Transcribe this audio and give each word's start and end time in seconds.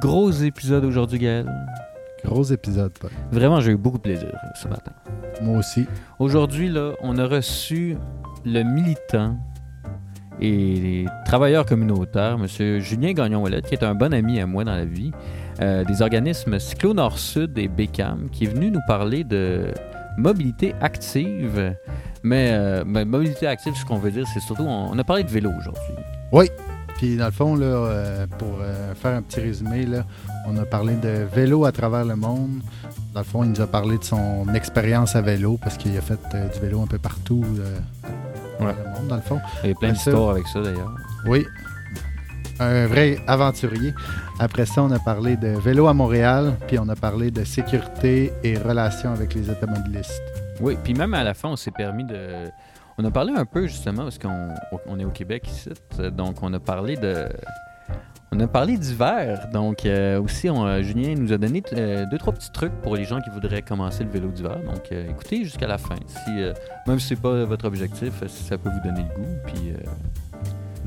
gros 0.00 0.30
épisode 0.30 0.84
aujourd'hui, 0.84 1.18
Gaël. 1.18 1.46
Gros 2.24 2.44
épisode, 2.44 2.92
Paul. 2.98 3.10
Vraiment, 3.30 3.60
j'ai 3.60 3.72
eu 3.72 3.76
beaucoup 3.76 3.98
de 3.98 4.02
plaisir 4.02 4.32
ce 4.60 4.68
matin. 4.68 4.92
Moi 5.42 5.58
aussi. 5.58 5.86
Aujourd'hui, 6.18 6.68
là, 6.68 6.92
on 7.02 7.18
a 7.18 7.26
reçu 7.26 7.96
le 8.44 8.62
militant 8.62 9.36
et 10.40 11.04
travailleur 11.26 11.66
communautaire, 11.66 12.38
M. 12.40 12.80
Julien 12.80 13.12
Gagnon-Ouellette, 13.12 13.66
qui 13.66 13.74
est 13.74 13.84
un 13.84 13.94
bon 13.94 14.12
ami 14.14 14.40
à 14.40 14.46
moi 14.46 14.64
dans 14.64 14.74
la 14.74 14.86
vie, 14.86 15.12
euh, 15.60 15.84
des 15.84 16.00
organismes 16.00 16.58
Cyclo 16.58 16.94
Nord-Sud 16.94 17.58
et 17.58 17.68
BECAM, 17.68 18.28
qui 18.30 18.44
est 18.44 18.48
venu 18.48 18.70
nous 18.70 18.80
parler 18.86 19.24
de 19.24 19.66
mobilité 20.16 20.74
active. 20.80 21.74
Mais, 22.22 22.50
euh, 22.52 22.84
mais 22.86 23.04
mobilité 23.04 23.46
active, 23.46 23.74
ce 23.74 23.84
qu'on 23.84 23.98
veut 23.98 24.10
dire, 24.10 24.26
c'est 24.32 24.40
surtout, 24.40 24.64
on, 24.64 24.90
on 24.92 24.98
a 24.98 25.04
parlé 25.04 25.24
de 25.24 25.30
vélo 25.30 25.50
aujourd'hui. 25.58 25.94
Oui. 26.32 26.48
Puis 27.00 27.16
dans 27.16 27.24
le 27.24 27.30
fond, 27.30 27.54
là, 27.56 27.64
euh, 27.64 28.26
pour 28.38 28.58
euh, 28.60 28.94
faire 28.94 29.16
un 29.16 29.22
petit 29.22 29.40
résumé, 29.40 29.86
là, 29.86 30.04
on 30.46 30.54
a 30.58 30.66
parlé 30.66 30.96
de 30.96 31.24
vélo 31.34 31.64
à 31.64 31.72
travers 31.72 32.04
le 32.04 32.14
monde. 32.14 32.60
Dans 33.14 33.20
le 33.20 33.24
fond, 33.24 33.42
il 33.42 33.52
nous 33.52 33.60
a 33.62 33.66
parlé 33.66 33.96
de 33.96 34.04
son 34.04 34.46
expérience 34.52 35.16
à 35.16 35.22
vélo 35.22 35.58
parce 35.62 35.78
qu'il 35.78 35.96
a 35.96 36.02
fait 36.02 36.18
euh, 36.34 36.46
du 36.52 36.60
vélo 36.60 36.82
un 36.82 36.86
peu 36.86 36.98
partout 36.98 37.42
dans 38.58 38.66
Ouais. 38.66 38.74
le 38.84 38.90
monde, 39.00 39.08
dans 39.08 39.16
le 39.16 39.22
fond. 39.22 39.40
Il 39.64 39.70
y 39.70 39.72
a 39.72 39.74
plein 39.76 39.92
d'histoires 39.92 40.28
avec 40.32 40.46
ça, 40.48 40.60
d'ailleurs. 40.60 40.94
Oui. 41.24 41.46
Un 42.58 42.86
vrai 42.86 43.18
aventurier. 43.26 43.94
Après 44.38 44.66
ça, 44.66 44.82
on 44.82 44.90
a 44.90 44.98
parlé 44.98 45.38
de 45.38 45.48
vélo 45.58 45.86
à 45.88 45.94
Montréal, 45.94 46.52
puis 46.68 46.78
on 46.78 46.86
a 46.90 46.96
parlé 46.96 47.30
de 47.30 47.44
sécurité 47.44 48.30
et 48.44 48.58
relations 48.58 49.10
avec 49.14 49.32
les 49.32 49.48
automobilistes. 49.48 50.20
Oui, 50.60 50.76
puis 50.84 50.92
même 50.92 51.14
à 51.14 51.24
la 51.24 51.32
fin, 51.32 51.48
on 51.48 51.56
s'est 51.56 51.70
permis 51.70 52.04
de. 52.04 52.50
On 53.00 53.04
a 53.06 53.10
parlé 53.10 53.32
un 53.34 53.46
peu 53.46 53.66
justement 53.66 54.02
parce 54.02 54.18
qu'on 54.18 54.50
on 54.86 54.98
est 54.98 55.06
au 55.06 55.10
Québec 55.10 55.48
ici, 55.48 55.70
donc 56.12 56.42
on 56.42 56.52
a 56.52 56.60
parlé 56.60 56.96
de. 56.96 57.30
On 58.30 58.38
a 58.40 58.46
parlé 58.46 58.76
d'hiver, 58.76 59.48
donc 59.54 59.86
euh, 59.86 60.20
aussi 60.20 60.50
euh, 60.50 60.82
Julien 60.82 61.14
nous 61.16 61.32
a 61.32 61.38
donné 61.38 61.62
euh, 61.72 62.04
deux 62.10 62.18
trois 62.18 62.34
petits 62.34 62.52
trucs 62.52 62.74
pour 62.82 62.94
les 62.96 63.04
gens 63.04 63.20
qui 63.22 63.30
voudraient 63.30 63.62
commencer 63.62 64.04
le 64.04 64.10
vélo 64.10 64.28
d'hiver. 64.28 64.58
Donc 64.66 64.82
euh, 64.92 65.08
écoutez 65.08 65.44
jusqu'à 65.44 65.66
la 65.66 65.78
fin, 65.78 65.94
si 66.06 66.30
même 66.86 67.00
si 67.00 67.08
c'est 67.08 67.20
pas 67.20 67.46
votre 67.46 67.64
objectif, 67.64 68.12
si 68.26 68.44
ça 68.44 68.58
peut 68.58 68.68
vous 68.68 68.86
donner 68.86 69.06
le 69.08 69.22
goût. 69.22 69.30
Puis 69.46 69.72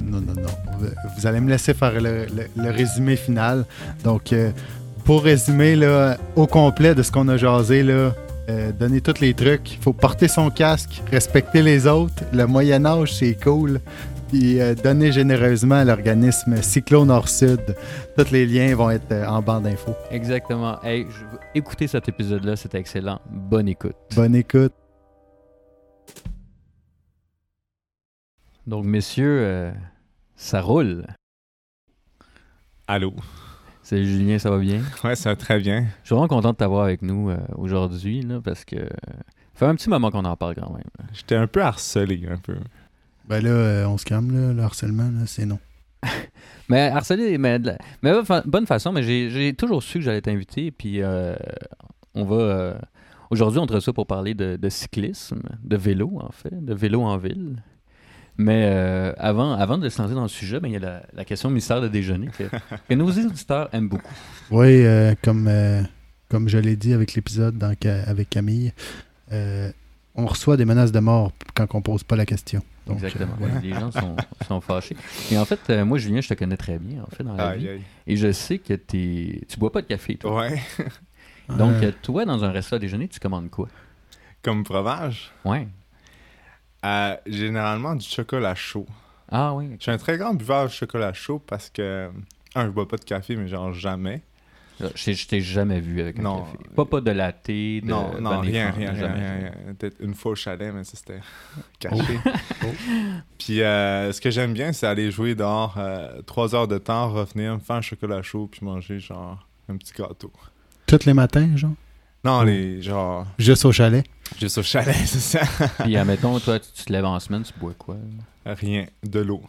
Non, 0.03 0.21
non, 0.21 0.35
non. 0.39 0.87
Vous- 1.17 1.25
allez 1.25 1.39
me 1.39 1.49
laisser 1.49 1.73
faire 1.73 1.99
le, 1.99 2.27
résumé 2.69 3.15
final. 3.15 3.65
Donc, 4.03 4.35
pour 5.03 5.23
résumer 5.23 5.75
au 6.35 6.45
complet 6.45 6.93
de 6.93 7.01
ce 7.01 7.11
qu'on 7.11 7.27
a 7.27 7.37
jasé, 7.37 7.81
là, 7.81 8.11
euh, 8.49 8.71
donner 8.71 9.01
tous 9.01 9.19
les 9.19 9.33
trucs. 9.33 9.73
Il 9.73 9.77
faut 9.77 9.93
porter 9.93 10.27
son 10.27 10.49
casque, 10.49 11.01
respecter 11.11 11.61
les 11.61 11.87
autres. 11.87 12.23
Le 12.33 12.45
Moyen-Âge, 12.45 13.13
c'est 13.13 13.35
cool. 13.41 13.79
Puis 14.29 14.59
euh, 14.59 14.73
donner 14.73 15.11
généreusement 15.11 15.75
à 15.75 15.85
l'organisme 15.85 16.61
Cyclo 16.61 17.05
Nord-Sud. 17.05 17.75
Tous 18.17 18.31
les 18.31 18.45
liens 18.47 18.75
vont 18.75 18.89
être 18.89 19.11
euh, 19.11 19.27
en 19.27 19.41
barre 19.41 19.61
d'infos. 19.61 19.95
exactement. 20.09 20.81
Hey, 20.83 21.05
je 21.09 21.25
veux 21.25 21.39
écouter 21.53 21.87
cet 21.87 22.09
épisode-là, 22.09 22.55
c'était 22.55 22.79
excellent. 22.79 23.21
Bonne 23.29 23.67
écoute. 23.67 23.95
Bonne 24.15 24.35
écoute. 24.35 24.73
Donc 28.65 28.85
messieurs, 28.85 29.39
euh, 29.41 29.71
ça 30.35 30.61
roule. 30.61 31.05
Allô? 32.87 33.13
Salut 33.83 34.05
Julien, 34.05 34.39
ça 34.39 34.49
va 34.49 34.57
bien? 34.59 34.81
Ouais, 35.03 35.15
ça 35.15 35.29
va 35.31 35.35
très 35.35 35.59
bien. 35.59 35.85
Je 36.03 36.07
suis 36.07 36.15
vraiment 36.15 36.27
content 36.29 36.51
de 36.51 36.55
t'avoir 36.57 36.85
avec 36.85 37.01
nous 37.01 37.29
euh, 37.29 37.37
aujourd'hui, 37.57 38.21
là, 38.21 38.39
parce 38.41 38.63
que 38.63 38.77
ça 38.77 38.85
fait 39.55 39.65
un 39.65 39.75
petit 39.75 39.89
moment 39.89 40.09
qu'on 40.09 40.23
en 40.25 40.37
parle 40.37 40.55
quand 40.55 40.71
même. 40.71 40.83
J'étais 41.13 41.35
un 41.35 41.47
peu 41.47 41.61
harcelé, 41.61 42.25
un 42.31 42.37
peu. 42.37 42.55
Ben 43.27 43.43
là, 43.43 43.49
euh, 43.49 43.85
on 43.87 43.97
se 43.97 44.05
calme, 44.05 44.31
là, 44.33 44.53
le 44.53 44.61
harcèlement, 44.63 45.03
là, 45.09 45.25
c'est 45.25 45.45
non. 45.45 45.59
Mais 46.69 46.87
harceler, 46.87 47.37
mais, 47.37 47.59
de 47.59 47.67
la- 47.67 47.77
mais 48.01 48.23
fa- 48.23 48.43
bonne 48.45 48.65
façon, 48.65 48.91
mais 48.93 49.03
j'ai 49.03 49.29
j'ai 49.29 49.53
toujours 49.53 49.83
su 49.83 49.99
que 49.99 50.05
j'allais 50.05 50.21
t'inviter, 50.21 50.71
puis 50.71 51.01
euh, 51.01 51.35
on 52.15 52.23
va... 52.23 52.35
euh, 52.35 52.73
aujourd'hui, 53.29 53.59
on 53.59 53.67
te 53.67 53.73
reçoit 53.73 53.93
pour 53.93 54.07
parler 54.07 54.33
de, 54.33 54.55
de 54.55 54.69
cyclisme, 54.69 55.41
de 55.61 55.75
vélo, 55.77 56.19
en 56.21 56.31
fait, 56.31 56.53
de 56.65 56.73
vélo 56.73 57.01
en 57.01 57.17
ville. 57.17 57.61
Mais 58.37 58.63
euh, 58.65 59.13
avant, 59.17 59.53
avant 59.53 59.77
de 59.77 59.87
se 59.89 60.01
lancer 60.01 60.15
dans 60.15 60.23
le 60.23 60.27
sujet, 60.27 60.59
ben, 60.59 60.67
il 60.69 60.73
y 60.73 60.77
a 60.77 60.79
la, 60.79 61.03
la 61.13 61.25
question 61.25 61.49
mystère 61.49 61.81
de 61.81 61.87
déjeuner 61.87 62.27
que, 62.37 62.43
que 62.89 62.93
nos 62.95 63.09
auditeurs 63.11 63.69
aiment 63.73 63.89
beaucoup. 63.89 64.13
Oui, 64.49 64.85
euh, 64.85 65.13
comme, 65.23 65.47
euh, 65.47 65.81
comme 66.29 66.49
je 66.49 66.57
l'ai 66.57 66.75
dit 66.75 66.93
avec 66.93 67.13
l'épisode 67.13 67.61
avec 67.63 68.29
Camille, 68.29 68.73
euh, 69.31 69.71
on 70.15 70.25
reçoit 70.25 70.57
des 70.57 70.65
menaces 70.65 70.91
de 70.91 70.99
mort 70.99 71.31
quand 71.55 71.73
on 71.75 71.81
pose 71.81 72.03
pas 72.03 72.15
la 72.15 72.25
question. 72.25 72.61
Donc, 72.85 72.97
Exactement. 72.97 73.35
euh. 73.41 73.59
Les 73.61 73.71
gens 73.71 73.91
sont, 73.91 74.15
sont 74.47 74.61
fâchés. 74.61 74.97
Et 75.31 75.37
en 75.37 75.45
fait, 75.45 75.59
euh, 75.69 75.85
moi, 75.85 75.97
Julien, 75.97 76.19
je 76.21 76.27
te 76.27 76.33
connais 76.33 76.57
très 76.57 76.77
bien, 76.79 77.01
en 77.03 77.15
fait, 77.15 77.23
dans 77.23 77.33
la 77.35 77.55
vie. 77.55 77.69
Aïe. 77.69 77.81
Et 78.07 78.17
je 78.17 78.31
sais 78.31 78.57
que 78.57 78.73
t'es... 78.73 79.41
tu 79.47 79.57
bois 79.57 79.71
pas 79.71 79.81
de 79.81 79.87
café, 79.87 80.17
toi. 80.17 80.41
Ouais. 80.41 80.61
Donc, 81.57 81.75
toi, 82.01 82.25
dans 82.25 82.43
un 82.43 82.51
restaurant 82.51 82.77
à 82.77 82.79
déjeuner, 82.79 83.07
tu 83.07 83.19
commandes 83.19 83.49
quoi? 83.49 83.69
Comme 84.41 84.63
breuvage, 84.63 85.31
Ouais. 85.45 85.67
Euh, 86.83 87.15
généralement 87.27 87.95
du 87.95 88.05
chocolat 88.07 88.55
chaud. 88.55 88.85
Ah 89.31 89.53
oui. 89.53 89.69
Je 89.77 89.83
suis 89.83 89.91
un 89.91 89.97
très 89.97 90.17
grand 90.17 90.33
buveur 90.33 90.65
de 90.65 90.71
chocolat 90.71 91.13
chaud 91.13 91.39
parce 91.45 91.69
que, 91.69 92.09
un, 92.55 92.65
je 92.65 92.69
bois 92.69 92.87
pas 92.87 92.97
de 92.97 93.03
café, 93.05 93.35
mais 93.35 93.47
genre 93.47 93.73
jamais. 93.73 94.21
Je, 94.79 95.13
je 95.13 95.27
t'ai 95.27 95.39
jamais 95.39 95.79
vu 95.79 96.01
avec 96.01 96.19
un 96.19 96.23
Non. 96.23 96.41
café. 96.43 96.57
Pas, 96.75 96.85
pas 96.85 96.99
de 97.01 97.11
latte, 97.11 97.47
de 97.47 97.81
non, 97.85 98.19
non, 98.19 98.39
rien, 98.41 98.71
rien, 98.71 98.91
rien, 98.91 99.13
rien, 99.13 99.33
rien. 99.35 99.51
Peut-être 99.77 99.97
une 100.01 100.13
fois 100.15 100.31
au 100.31 100.35
chalet, 100.35 100.73
mais 100.73 100.83
ça 100.83 100.97
c'était 100.97 101.19
caché. 101.79 102.19
Puis 103.37 103.61
euh, 103.61 104.11
ce 104.11 104.21
que 104.21 104.29
j'aime 104.31 104.53
bien, 104.53 104.73
c'est 104.73 104.87
aller 104.87 105.11
jouer 105.11 105.35
dehors 105.35 105.75
euh, 105.77 106.21
trois 106.25 106.55
heures 106.55 106.67
de 106.67 106.77
temps, 106.77 107.11
revenir, 107.11 107.53
me 107.53 107.59
faire 107.59 107.77
un 107.77 107.81
chocolat 107.81 108.21
chaud, 108.21 108.47
puis 108.51 108.61
manger 108.65 108.99
genre 108.99 109.47
un 109.69 109.77
petit 109.77 109.93
gâteau. 109.93 110.31
Tous 110.85 111.05
les 111.05 111.13
matins, 111.13 111.55
genre? 111.55 111.71
Non, 112.23 112.39
Oh. 112.41 112.43
les 112.43 112.81
genre 112.81 113.25
Juste 113.37 113.65
au 113.65 113.71
chalet? 113.71 114.05
Juste 114.39 114.57
au 114.57 114.63
chalet, 114.63 114.95
c'est 115.05 115.19
ça. 115.39 115.41
Puis, 115.83 115.95
admettons, 115.97 116.39
toi, 116.39 116.59
tu, 116.59 116.67
tu 116.73 116.83
te 116.85 116.91
lèves 116.93 117.05
en 117.05 117.19
semaine, 117.19 117.43
tu 117.43 117.53
bois 117.59 117.73
quoi? 117.77 117.97
Rien, 118.45 118.87
de 119.03 119.19
l'eau. 119.19 119.41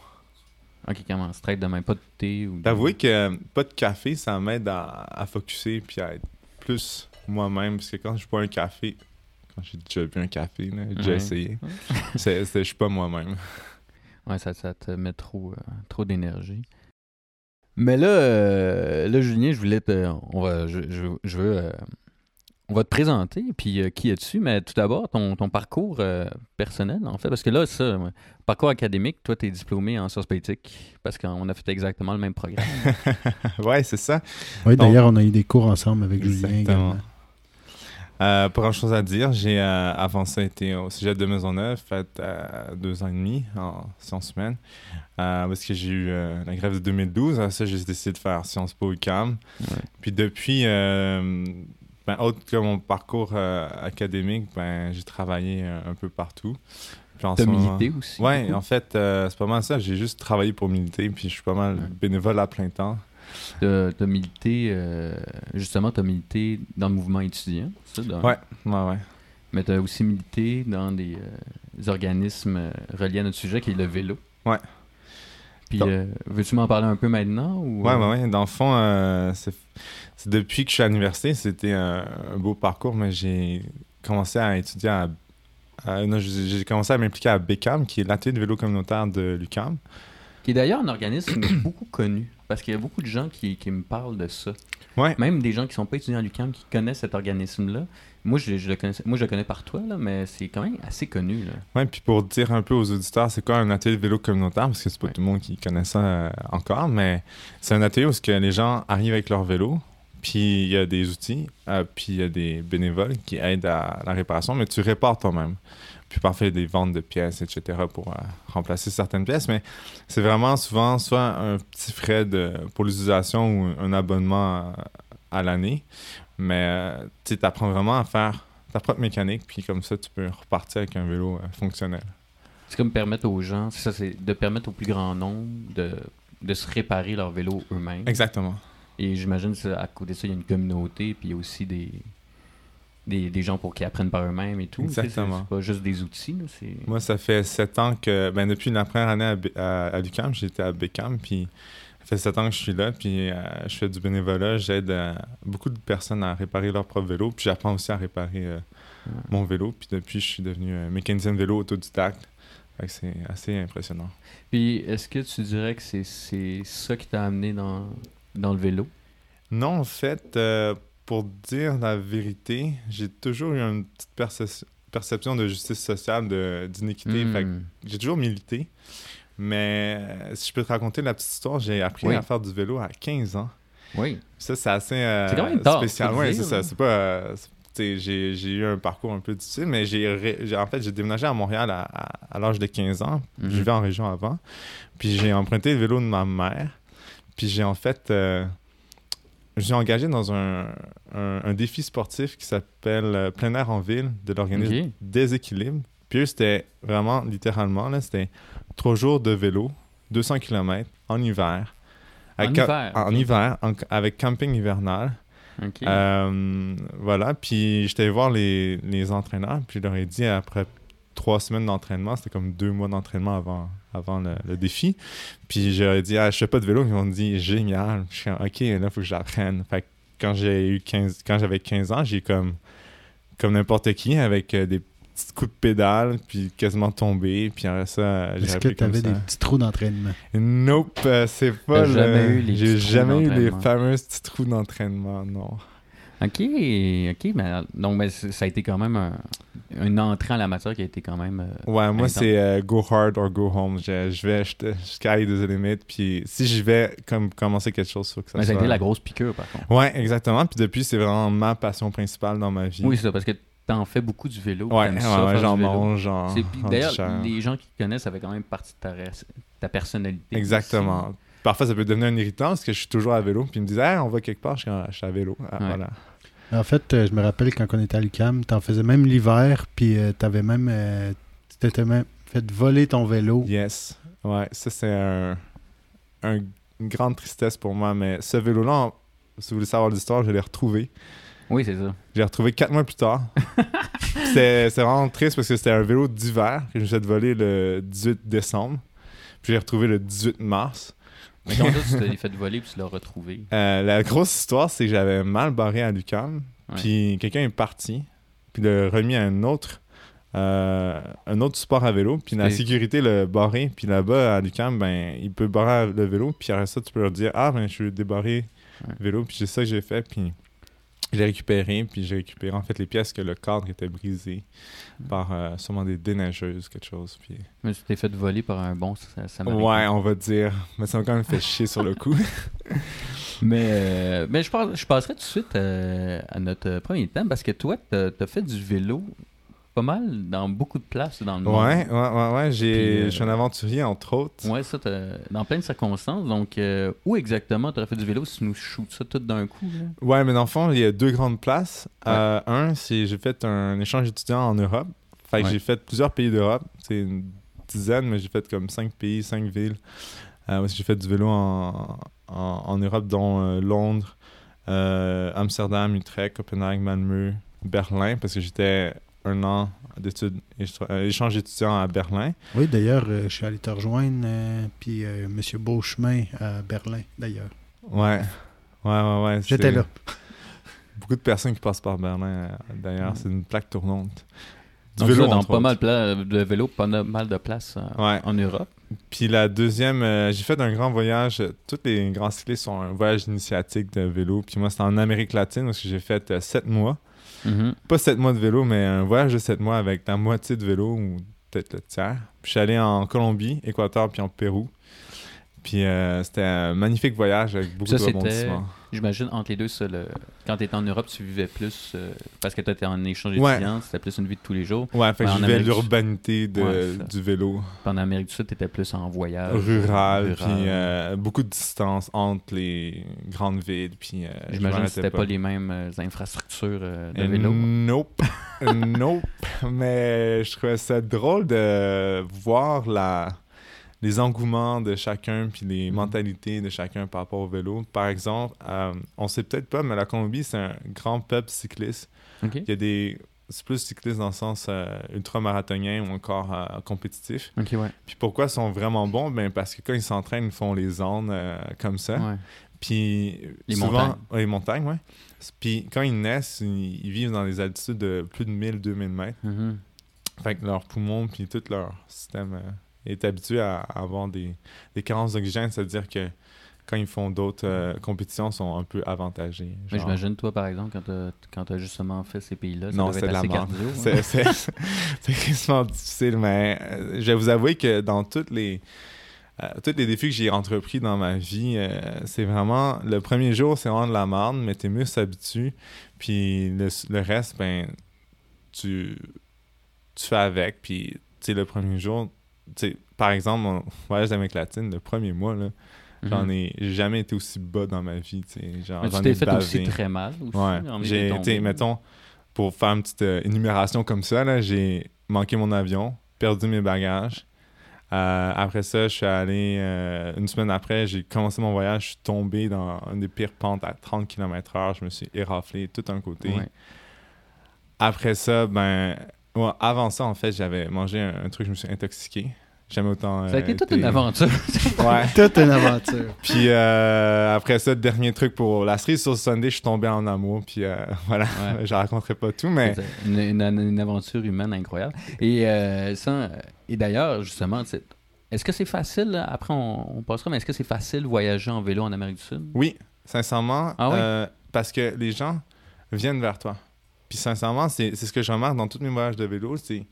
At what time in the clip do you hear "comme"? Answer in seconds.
129.61-129.83, 132.77-132.91, 222.29-222.51, 228.25-228.45, 232.21-232.53, 233.37-233.53, 257.05-257.33, 358.47-358.69, 451.79-451.97, 504.03-504.23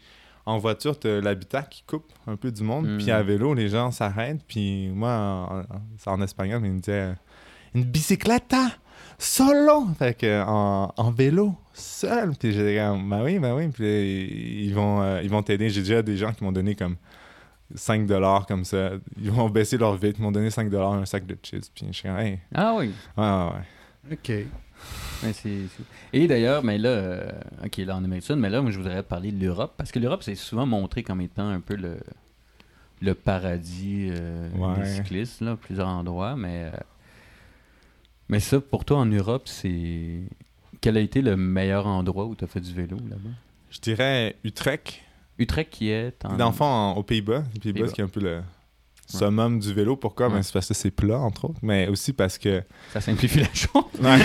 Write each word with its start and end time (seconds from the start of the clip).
en 0.45 0.57
voiture, 0.57 0.99
tu 0.99 1.21
l'habitat 1.21 1.61
qui 1.63 1.83
coupe 1.87 2.11
un 2.27 2.35
peu 2.35 2.51
du 2.51 2.63
monde, 2.63 2.85
Mm. 2.87 2.97
puis 2.97 3.11
à 3.11 3.23
vélo, 3.23 3.53
les 3.53 3.69
gens 3.69 3.91
s'arrêtent, 3.91 4.43
puis 4.47 4.89
moi, 4.89 5.11
en, 5.11 5.59
en- 5.59 5.81
c'est 5.97 6.09
en 6.09 6.21
espagnol, 6.21 6.59
mais 6.61 6.67
ils 6.67 6.73
me 6.73 6.79
disaient 6.79 7.13
«Une 7.75 7.83
bicicleta 7.85 8.67
solo!» 9.17 9.85
Fait 9.99 10.13
que 10.17 10.43
en, 10.45 10.93
en 10.97 11.11
vélo, 11.11 11.55
seul. 11.73 12.31
Puis 12.37 12.51
j'ai 12.51 12.73
dit 12.73 12.75
«Ben 13.09 13.23
oui, 13.23 13.39
ben 13.39 13.55
oui.» 13.55 13.67
Puis 13.73 14.65
ils 14.65 14.73
vont 14.73 15.01
euh, 15.01 15.21
ils 15.23 15.29
vont 15.29 15.41
t'aider. 15.43 15.69
J'ai 15.69 15.81
déjà 15.81 16.01
des 16.01 16.17
gens 16.17 16.33
qui 16.33 16.43
m'ont 16.43 16.51
donné 16.51 16.75
comme 16.75 16.97
5 17.75 18.05
dollars 18.05 18.45
comme 18.45 18.65
ça. 18.65 18.91
Ils 19.21 19.31
vont 19.31 19.49
baisser 19.49 19.77
leur 19.77 19.95
vitre, 19.95 20.19
ils 20.19 20.23
m'ont 20.23 20.31
donné 20.31 20.49
5 20.49 20.69
dollars 20.69 20.93
un 20.93 21.05
sac 21.05 21.25
de 21.25 21.37
chips. 21.41 21.69
Puis 21.73 21.85
je 21.87 21.93
suis 21.93 22.03
comme 22.03 22.17
«Hey! 22.19 22.39
Ah 22.53 22.73
oui. 22.77 22.91
Ouais, 23.17 23.23
ouais, 23.23 23.49
ouais. 24.09 24.13
OK. 24.13 24.47
Mais 25.23 25.31
Et 26.11 26.27
d'ailleurs, 26.27 26.63
mais 26.63 26.77
là, 26.77 26.89
euh, 26.89 27.31
ok, 27.65 27.77
là 27.77 27.95
en 27.95 28.03
Amérique 28.03 28.23
du 28.23 28.27
Sud, 28.27 28.35
mais 28.37 28.49
là, 28.49 28.61
moi, 28.61 28.71
je 28.71 28.77
voudrais 28.77 29.03
parler 29.03 29.31
de 29.31 29.43
l'Europe, 29.43 29.73
parce 29.77 29.91
que 29.91 29.99
l'Europe, 29.99 30.21
c'est 30.23 30.35
souvent 30.35 30.65
montré 30.65 31.03
comme 31.03 31.21
étant 31.21 31.47
un 31.47 31.61
peu 31.61 31.75
le, 31.75 31.97
le 33.01 33.13
paradis 33.13 34.09
euh, 34.11 34.49
Ouais. 34.57 34.79
des 34.81 34.85
cyclistes, 34.85 35.41
là, 35.41 35.55
plusieurs 35.55 35.87
endroits, 35.87 36.35
mais, 36.35 36.71
euh, 36.73 36.77
mais 38.29 38.39
ça, 38.39 38.59
pour 38.59 38.85
toi, 38.85 38.97
en 38.99 39.05
Europe, 39.05 39.43
c'est... 39.45 40.21
Quel 40.81 40.97
a 40.97 40.99
été 40.99 41.21
le 41.21 41.37
meilleur 41.37 41.87
endroit 41.87 42.25
où 42.25 42.35
tu 42.35 42.43
as 42.43 42.47
fait 42.47 42.59
du 42.59 42.73
vélo, 42.73 42.97
là-bas? 43.09 43.29
Je 43.71 43.79
dirais 43.79 44.35
Utrecht. 44.43 44.99
Utrecht 45.39 45.69
qui 45.71 45.89
est 45.89 46.23
en... 46.25 46.37
Aux 46.97 47.03
Pays-Bas. 47.03 47.43
Les 47.53 47.59
Pays-Bas, 47.61 47.79
Pays-Bas. 47.79 47.93
c'est 47.95 48.01
un 48.01 48.07
peu 48.09 48.19
le 48.19 48.41
summum 49.07 49.59
du 49.59 49.73
vélo. 49.73 49.95
Pourquoi? 49.95 50.27
Ouais. 50.27 50.33
Ben, 50.35 50.43
c'est 50.43 50.53
parce 50.53 50.67
que 50.67 50.73
c'est 50.73 50.91
plat, 50.91 51.19
entre 51.19 51.45
autres, 51.45 51.59
mais 51.61 51.87
aussi 51.87 52.13
parce 52.13 52.37
que 52.37 52.63
Ça 52.91 53.01
simplifie 53.01 53.39
la 53.39 53.53
chose. 53.53 53.69
Ouais. 54.01 54.17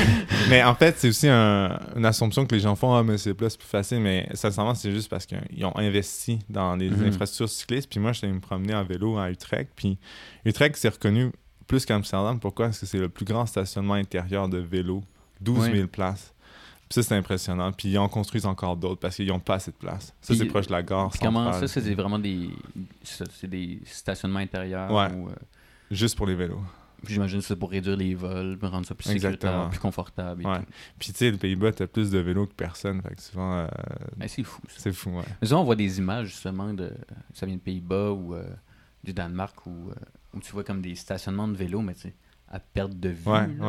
mais 0.49 0.63
en 0.65 0.75
fait, 0.75 0.97
c'est 0.99 1.09
aussi 1.09 1.29
un- 1.29 1.79
une 1.97 2.05
assumption 2.07 2.47
que 2.47 2.55
les 2.55 2.61
gens 2.61 2.75
font 2.75 2.95
Ah, 2.95 3.03
mais 3.03 3.19
c'est 3.19 3.35
plat, 3.35 3.51
c'est 3.51 3.59
plus 3.59 3.69
facile. 3.69 4.01
Mais 4.01 4.29
sincèrement, 4.35 4.75
c'est 4.75 4.91
juste 4.93 5.09
parce 5.11 5.27
qu'ils 5.27 5.65
ont 5.65 5.77
investi 5.77 6.39
dans 6.49 6.75
les 6.77 6.89
Mhm. 6.91 7.09
infrastructures 7.09 7.49
cyclistes. 7.49 7.91
Puis 7.91 8.01
moi, 8.01 8.13
je 8.13 8.19
suis 8.19 8.27
allé 8.27 8.35
me 8.35 8.41
promener 8.41 8.75
en 8.75 8.85
vélo 8.85 9.19
à 9.19 9.31
Utrecht. 9.31 9.71
Puis 9.77 9.99
Utrecht, 10.45 10.77
c'est 10.77 10.89
reconnu 10.89 11.31
plus 11.67 11.85
qu'Amsterdam. 11.85 12.41
Pourquoi? 12.41 12.67
Parce 12.67 12.79
que 12.81 12.87
c'est 12.87 12.99
le 12.99 13.09
plus 13.11 13.25
grand 13.27 13.45
stationnement 13.47 13.95
intérieur 13.95 14.49
de 14.49 14.59
vélo 14.59 15.03
12 15.41 15.65
000 15.65 15.75
Ouais. 15.77 15.87
places. 15.87 16.33
Puis 16.89 16.95
ça, 16.95 17.03
c'est 17.03 17.15
impressionnant. 17.17 17.71
Puis 17.73 17.91
ils 17.91 17.99
en 17.99 18.09
construisent 18.09 18.47
encore 18.47 18.77
d'autres 18.77 19.01
parce 19.01 19.17
qu'ils 19.17 19.29
n'ont 19.29 19.41
pas 19.41 19.55
assez 19.57 19.71
de 19.71 19.77
place. 19.77 20.15
Ça, 20.21 20.35
c'est 20.35 20.47
proche 20.47 20.67
de 20.69 20.73
la 20.73 20.83
gare. 20.83 21.11
Comment 21.21 21.53
ça, 21.53 21.69
c'est 21.69 21.95
vraiment 21.95 22.19
des... 22.19 22.51
des 23.45 23.81
stationnements 23.85 24.39
intérieurs 24.41 24.91
Ouais. 24.91 25.13
où, 25.13 25.29
euh, 25.29 25.33
Juste 25.91 26.17
pour 26.17 26.27
les 26.27 26.35
vélos. 26.35 26.61
J'imagine 27.07 27.39
que 27.39 27.45
c'est 27.45 27.55
pour 27.57 27.71
réduire 27.71 27.97
les 27.97 28.15
vols, 28.15 28.59
pour 28.59 28.71
rendre 28.71 28.85
ça 28.85 28.95
plus 28.95 29.05
sécuritaire, 29.09 29.69
plus 29.71 29.79
confortable. 29.79 30.43
et 30.43 30.47
Ouais. 30.47 30.59
tout. 30.59 30.65
Puis 30.99 31.13
tu 31.13 31.19
sais, 31.19 31.31
les 31.31 31.39
Pays-Bas, 31.39 31.73
t'as 31.73 31.87
plus 31.87 32.11
de 32.11 32.19
vélos 32.19 32.47
que 32.47 32.55
personne. 32.55 33.01
Fait 33.03 33.15
que 33.15 33.23
souvent, 33.23 33.53
euh, 33.59 33.69
Mais 34.17 34.27
c'est 34.27 34.43
fou. 34.43 34.61
C'est 34.77 34.93
fou, 34.93 35.11
ouais. 35.11 35.23
Mais 35.41 35.47
souvent, 35.47 35.61
on 35.61 35.65
voit 35.65 35.77
des 35.77 35.99
images 35.99 36.27
justement 36.29 36.75
de. 36.75 36.91
Ça 37.35 37.47
vient 37.47 37.55
de 37.55 37.61
Pays-Bas 37.61 38.11
ou 38.11 38.35
euh, 38.35 38.43
du 39.05 39.13
Danemark 39.13 39.65
où, 39.67 39.91
euh, 39.91 39.95
où 40.35 40.41
tu 40.41 40.51
vois 40.53 40.65
comme 40.65 40.83
des 40.83 40.97
stationnements 40.97 41.47
de 41.47 41.55
vélos, 41.57 41.83
mais 41.83 41.95
tu 41.95 42.01
sais, 42.01 42.15
à 42.51 42.59
perte 42.59 42.99
de 42.99 43.11
vue. 43.11 43.31
Ouais, 43.31 43.47
là, 43.47 43.67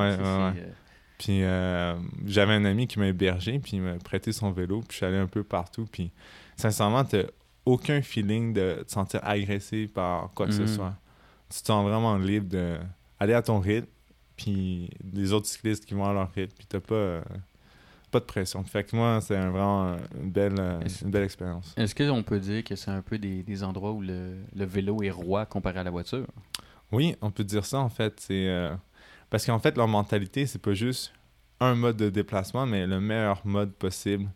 ouais, 0.51 0.73
Puis 1.19 1.43
euh, 1.43 1.95
j'avais 2.25 2.53
un 2.53 2.65
ami 2.65 2.87
qui 2.87 2.97
m'a 2.97 3.07
hébergé, 3.07 3.59
puis 3.59 3.73
il 3.77 3.81
m'a 3.83 3.93
prêté 3.95 4.31
son 4.31 4.51
vélo, 4.51 4.79
puis 4.79 4.87
je 4.91 4.95
suis 4.95 5.05
allé 5.05 5.17
un 5.17 5.27
peu 5.27 5.43
partout. 5.43 5.85
Puis 5.91 6.11
sincèrement, 6.55 7.03
t'as 7.03 7.23
aucun 7.65 8.01
feeling 8.01 8.53
de 8.53 8.83
te 8.87 8.91
sentir 8.91 9.19
agressé 9.23 9.87
par 9.87 10.31
quoi 10.33 10.47
que 10.47 10.53
ce 10.53 10.61
Mhm. 10.63 10.67
soit. 10.67 10.95
Tu 11.53 11.61
te 11.61 11.67
sens 11.67 11.85
vraiment 11.85 12.17
libre 12.17 12.47
de 12.49 12.77
aller 13.19 13.33
à 13.33 13.41
ton 13.43 13.59
rythme, 13.59 13.87
puis 14.37 14.89
les 15.13 15.33
autres 15.33 15.45
cyclistes 15.47 15.85
qui 15.85 15.93
vont 15.93 16.05
à 16.05 16.13
leur 16.13 16.31
rythme, 16.31 16.53
puis 16.57 16.65
t'as 16.67 16.79
pas, 16.79 16.95
euh, 16.95 17.21
pas 18.11 18.19
de 18.21 18.25
pression. 18.25 18.63
Fait 18.63 18.83
que 18.85 18.95
moi, 18.95 19.19
c'est 19.21 19.35
un- 19.35 19.51
vraiment 19.51 19.97
une 20.19 20.31
belle, 20.31 20.55
euh, 20.57 20.79
une 21.03 21.11
belle 21.11 21.23
expérience. 21.25 21.73
Est-ce 21.77 21.93
qu'on 21.93 22.23
peut 22.23 22.39
dire 22.39 22.63
que 22.63 22.75
c'est 22.77 22.91
un 22.91 23.01
peu 23.01 23.17
des, 23.19 23.43
des 23.43 23.63
endroits 23.63 23.91
où 23.91 24.01
le, 24.01 24.37
le 24.55 24.65
vélo 24.65 25.03
est 25.03 25.11
roi 25.11 25.45
comparé 25.45 25.79
à 25.79 25.83
la 25.83 25.91
voiture? 25.91 26.25
Oui, 26.93 27.15
on 27.21 27.29
peut 27.29 27.43
dire 27.43 27.65
ça 27.65 27.79
en 27.79 27.89
fait. 27.89 28.19
C'est 28.21 28.47
euh, 28.47 28.73
parce 29.29 29.45
qu'en 29.45 29.59
fait 29.59 29.75
leur 29.77 29.87
mentalité 29.87 30.45
c'est 30.45 30.61
pas 30.61 30.73
juste 30.73 31.13
un 31.59 31.75
mode 31.75 31.97
de 31.97 32.09
déplacement, 32.09 32.65
mais 32.65 32.87
le 32.87 32.99
meilleur 32.99 33.41
mode 33.45 33.73
possible 33.73 34.29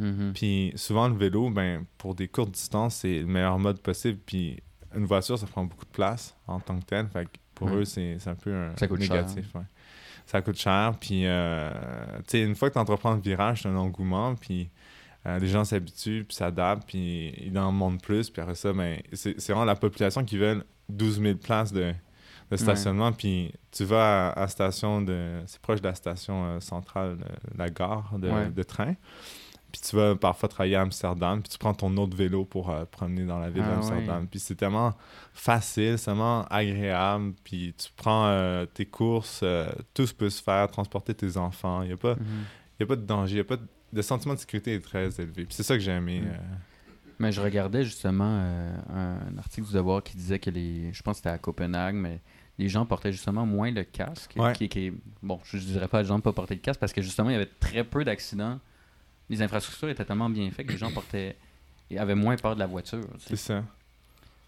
Mhm. 0.00 0.32
Puis 0.32 0.72
souvent, 0.76 1.08
le 1.08 1.16
vélo, 1.16 1.50
ben, 1.50 1.84
pour 1.98 2.14
des 2.14 2.28
courtes 2.28 2.52
distances, 2.52 2.94
c'est 2.98 3.18
le 3.18 3.26
meilleur 3.26 3.58
mode 3.58 3.80
possible. 3.80 4.16
Puis 4.24 4.62
une 4.94 5.06
voiture, 5.06 5.36
ça 5.36 5.46
prend 5.48 5.64
beaucoup 5.64 5.84
de 5.86 5.90
place 5.90 6.36
en 6.46 6.60
tant 6.60 6.78
que 6.78 6.84
tel. 6.84 7.08
Fait 7.08 7.24
que 7.24 7.30
pour 7.52 7.66
Ouais. 7.66 7.78
eux, 7.78 7.84
c'est 7.84 8.16
c'est 8.20 8.30
un 8.30 8.36
peu 8.36 8.54
un 8.54 8.76
Ça 8.76 8.86
coûte 8.86 9.02
cher. 9.02 9.16
négatif. 9.16 9.52
ouais. 9.56 9.62
Ça 10.24 10.40
coûte 10.40 10.56
cher. 10.56 10.94
Puis, 11.00 11.22
euh, 11.26 11.68
tu 12.18 12.22
sais, 12.28 12.42
une 12.44 12.54
fois 12.54 12.68
que 12.68 12.74
tu 12.74 12.78
entreprends 12.78 13.12
le 13.14 13.20
virage, 13.20 13.62
c'est 13.62 13.68
un 13.68 13.74
engouement. 13.74 14.36
Puis 14.36 14.70
euh, 15.26 15.40
les 15.40 15.48
gens 15.48 15.64
s'habituent, 15.64 16.22
puis 16.22 16.36
s'adaptent, 16.36 16.86
puis 16.86 17.34
ils 17.44 17.58
en 17.58 17.72
montent 17.72 18.00
plus. 18.00 18.30
Puis 18.30 18.40
après 18.40 18.54
ça, 18.54 18.72
ben, 18.72 19.00
c'est 19.12 19.40
c'est 19.40 19.52
vraiment 19.52 19.64
la 19.64 19.74
population 19.74 20.24
qui 20.24 20.38
veut 20.38 20.64
12 20.88 21.20
000 21.20 21.38
places 21.38 21.72
de, 21.72 21.92
de 22.50 22.56
stationnement. 22.56 23.12
Puis 23.12 23.52
tu 23.70 23.84
vas 23.84 24.28
à, 24.30 24.42
à 24.42 24.48
station 24.48 25.02
de. 25.02 25.40
C'est 25.46 25.60
proche 25.60 25.80
de 25.80 25.88
la 25.88 25.94
station 25.94 26.44
euh, 26.46 26.60
centrale, 26.60 27.18
de 27.18 27.58
la 27.58 27.68
gare 27.70 28.18
de, 28.18 28.28
Ouais. 28.30 28.50
de 28.50 28.62
train. 28.62 28.94
Puis 29.70 29.82
tu 29.82 29.96
vas 29.96 30.16
parfois 30.16 30.48
travailler 30.48 30.76
à 30.76 30.80
Amsterdam, 30.80 31.42
puis 31.42 31.50
tu 31.50 31.58
prends 31.58 31.74
ton 31.74 31.94
autre 31.98 32.16
vélo 32.16 32.46
pour 32.46 32.70
euh, 32.70 32.86
promener 32.86 33.26
dans 33.26 33.38
la 33.38 33.50
ville 33.50 33.62
Ah 33.66 33.74
d'Amsterdam. 33.74 34.26
Puis 34.26 34.40
c'est 34.40 34.54
tellement 34.54 34.94
facile, 35.34 35.98
c'est 35.98 36.06
tellement 36.06 36.44
agréable. 36.46 37.34
Puis 37.44 37.74
tu 37.76 37.88
prends 37.94 38.26
euh, 38.28 38.64
tes 38.66 38.86
courses, 38.86 39.44
tout 39.92 40.06
se 40.06 40.14
peut 40.14 40.30
se 40.30 40.42
faire, 40.42 40.68
transporter 40.68 41.14
tes 41.14 41.36
enfants. 41.36 41.82
Il 41.82 41.88
n'y 41.88 41.92
a, 41.92 41.96
pas- 41.98 42.14
Mhm. 42.14 42.44
y 42.80 42.82
a 42.82 42.86
pas 42.86 42.96
de 42.96 43.02
danger, 43.02 43.36
il 43.36 43.40
a 43.40 43.44
pas 43.44 43.56
de... 43.56 43.66
Le 43.92 44.02
sentiment 44.02 44.34
de 44.34 44.38
sécurité 44.38 44.74
est 44.74 44.80
très 44.80 45.06
élevé. 45.20 45.44
Puis 45.44 45.54
c'est 45.54 45.62
ça 45.62 45.74
que 45.74 45.80
j'ai 45.80 45.92
aimé. 45.92 46.20
Mm. 46.20 46.26
euh. 46.26 46.36
Mais 47.18 47.32
je 47.32 47.40
regardais 47.40 47.84
justement 47.84 48.38
euh, 48.42 48.76
un 49.34 49.38
article 49.38 49.66
du 49.66 49.72
Devoir 49.74 50.02
qui 50.02 50.16
disait 50.16 50.38
que 50.38 50.50
les. 50.50 50.92
Je 50.92 51.02
pense 51.02 51.14
que 51.14 51.16
c'était 51.18 51.30
à 51.30 51.38
Copenhague, 51.38 51.94
mais 51.96 52.20
les 52.58 52.68
gens 52.68 52.84
portaient 52.86 53.12
justement 53.12 53.46
moins 53.46 53.70
le 53.70 53.84
casque. 53.84 54.34
Ouais. 54.36 54.52
Qui, 54.52 54.92
bon, 55.22 55.38
je 55.44 55.56
ne 55.56 55.62
dirais 55.62 55.88
pas 55.88 56.00
aux 56.00 56.04
gens 56.04 56.14
de 56.14 56.18
ne 56.18 56.22
pas 56.22 56.32
porter 56.32 56.54
le 56.54 56.60
casque 56.60 56.80
parce 56.80 56.92
que 56.92 57.02
justement, 57.02 57.30
il 57.30 57.34
y 57.34 57.36
avait 57.36 57.50
très 57.60 57.84
peu 57.84 58.04
d'accidents. 58.04 58.58
Les 59.30 59.42
infrastructures 59.42 59.88
étaient 59.90 60.04
tellement 60.04 60.30
bien 60.30 60.50
faites 60.50 60.66
que 60.66 60.72
les 60.72 60.78
gens 60.78 60.90
portaient. 60.90 61.36
et 61.90 61.98
avaient 61.98 62.14
moins 62.14 62.36
peur 62.36 62.54
de 62.54 62.60
la 62.60 62.66
voiture. 62.66 63.00
tu 63.14 63.20
sais, 63.20 63.26
C'est 63.28 63.36
ça. 63.36 63.64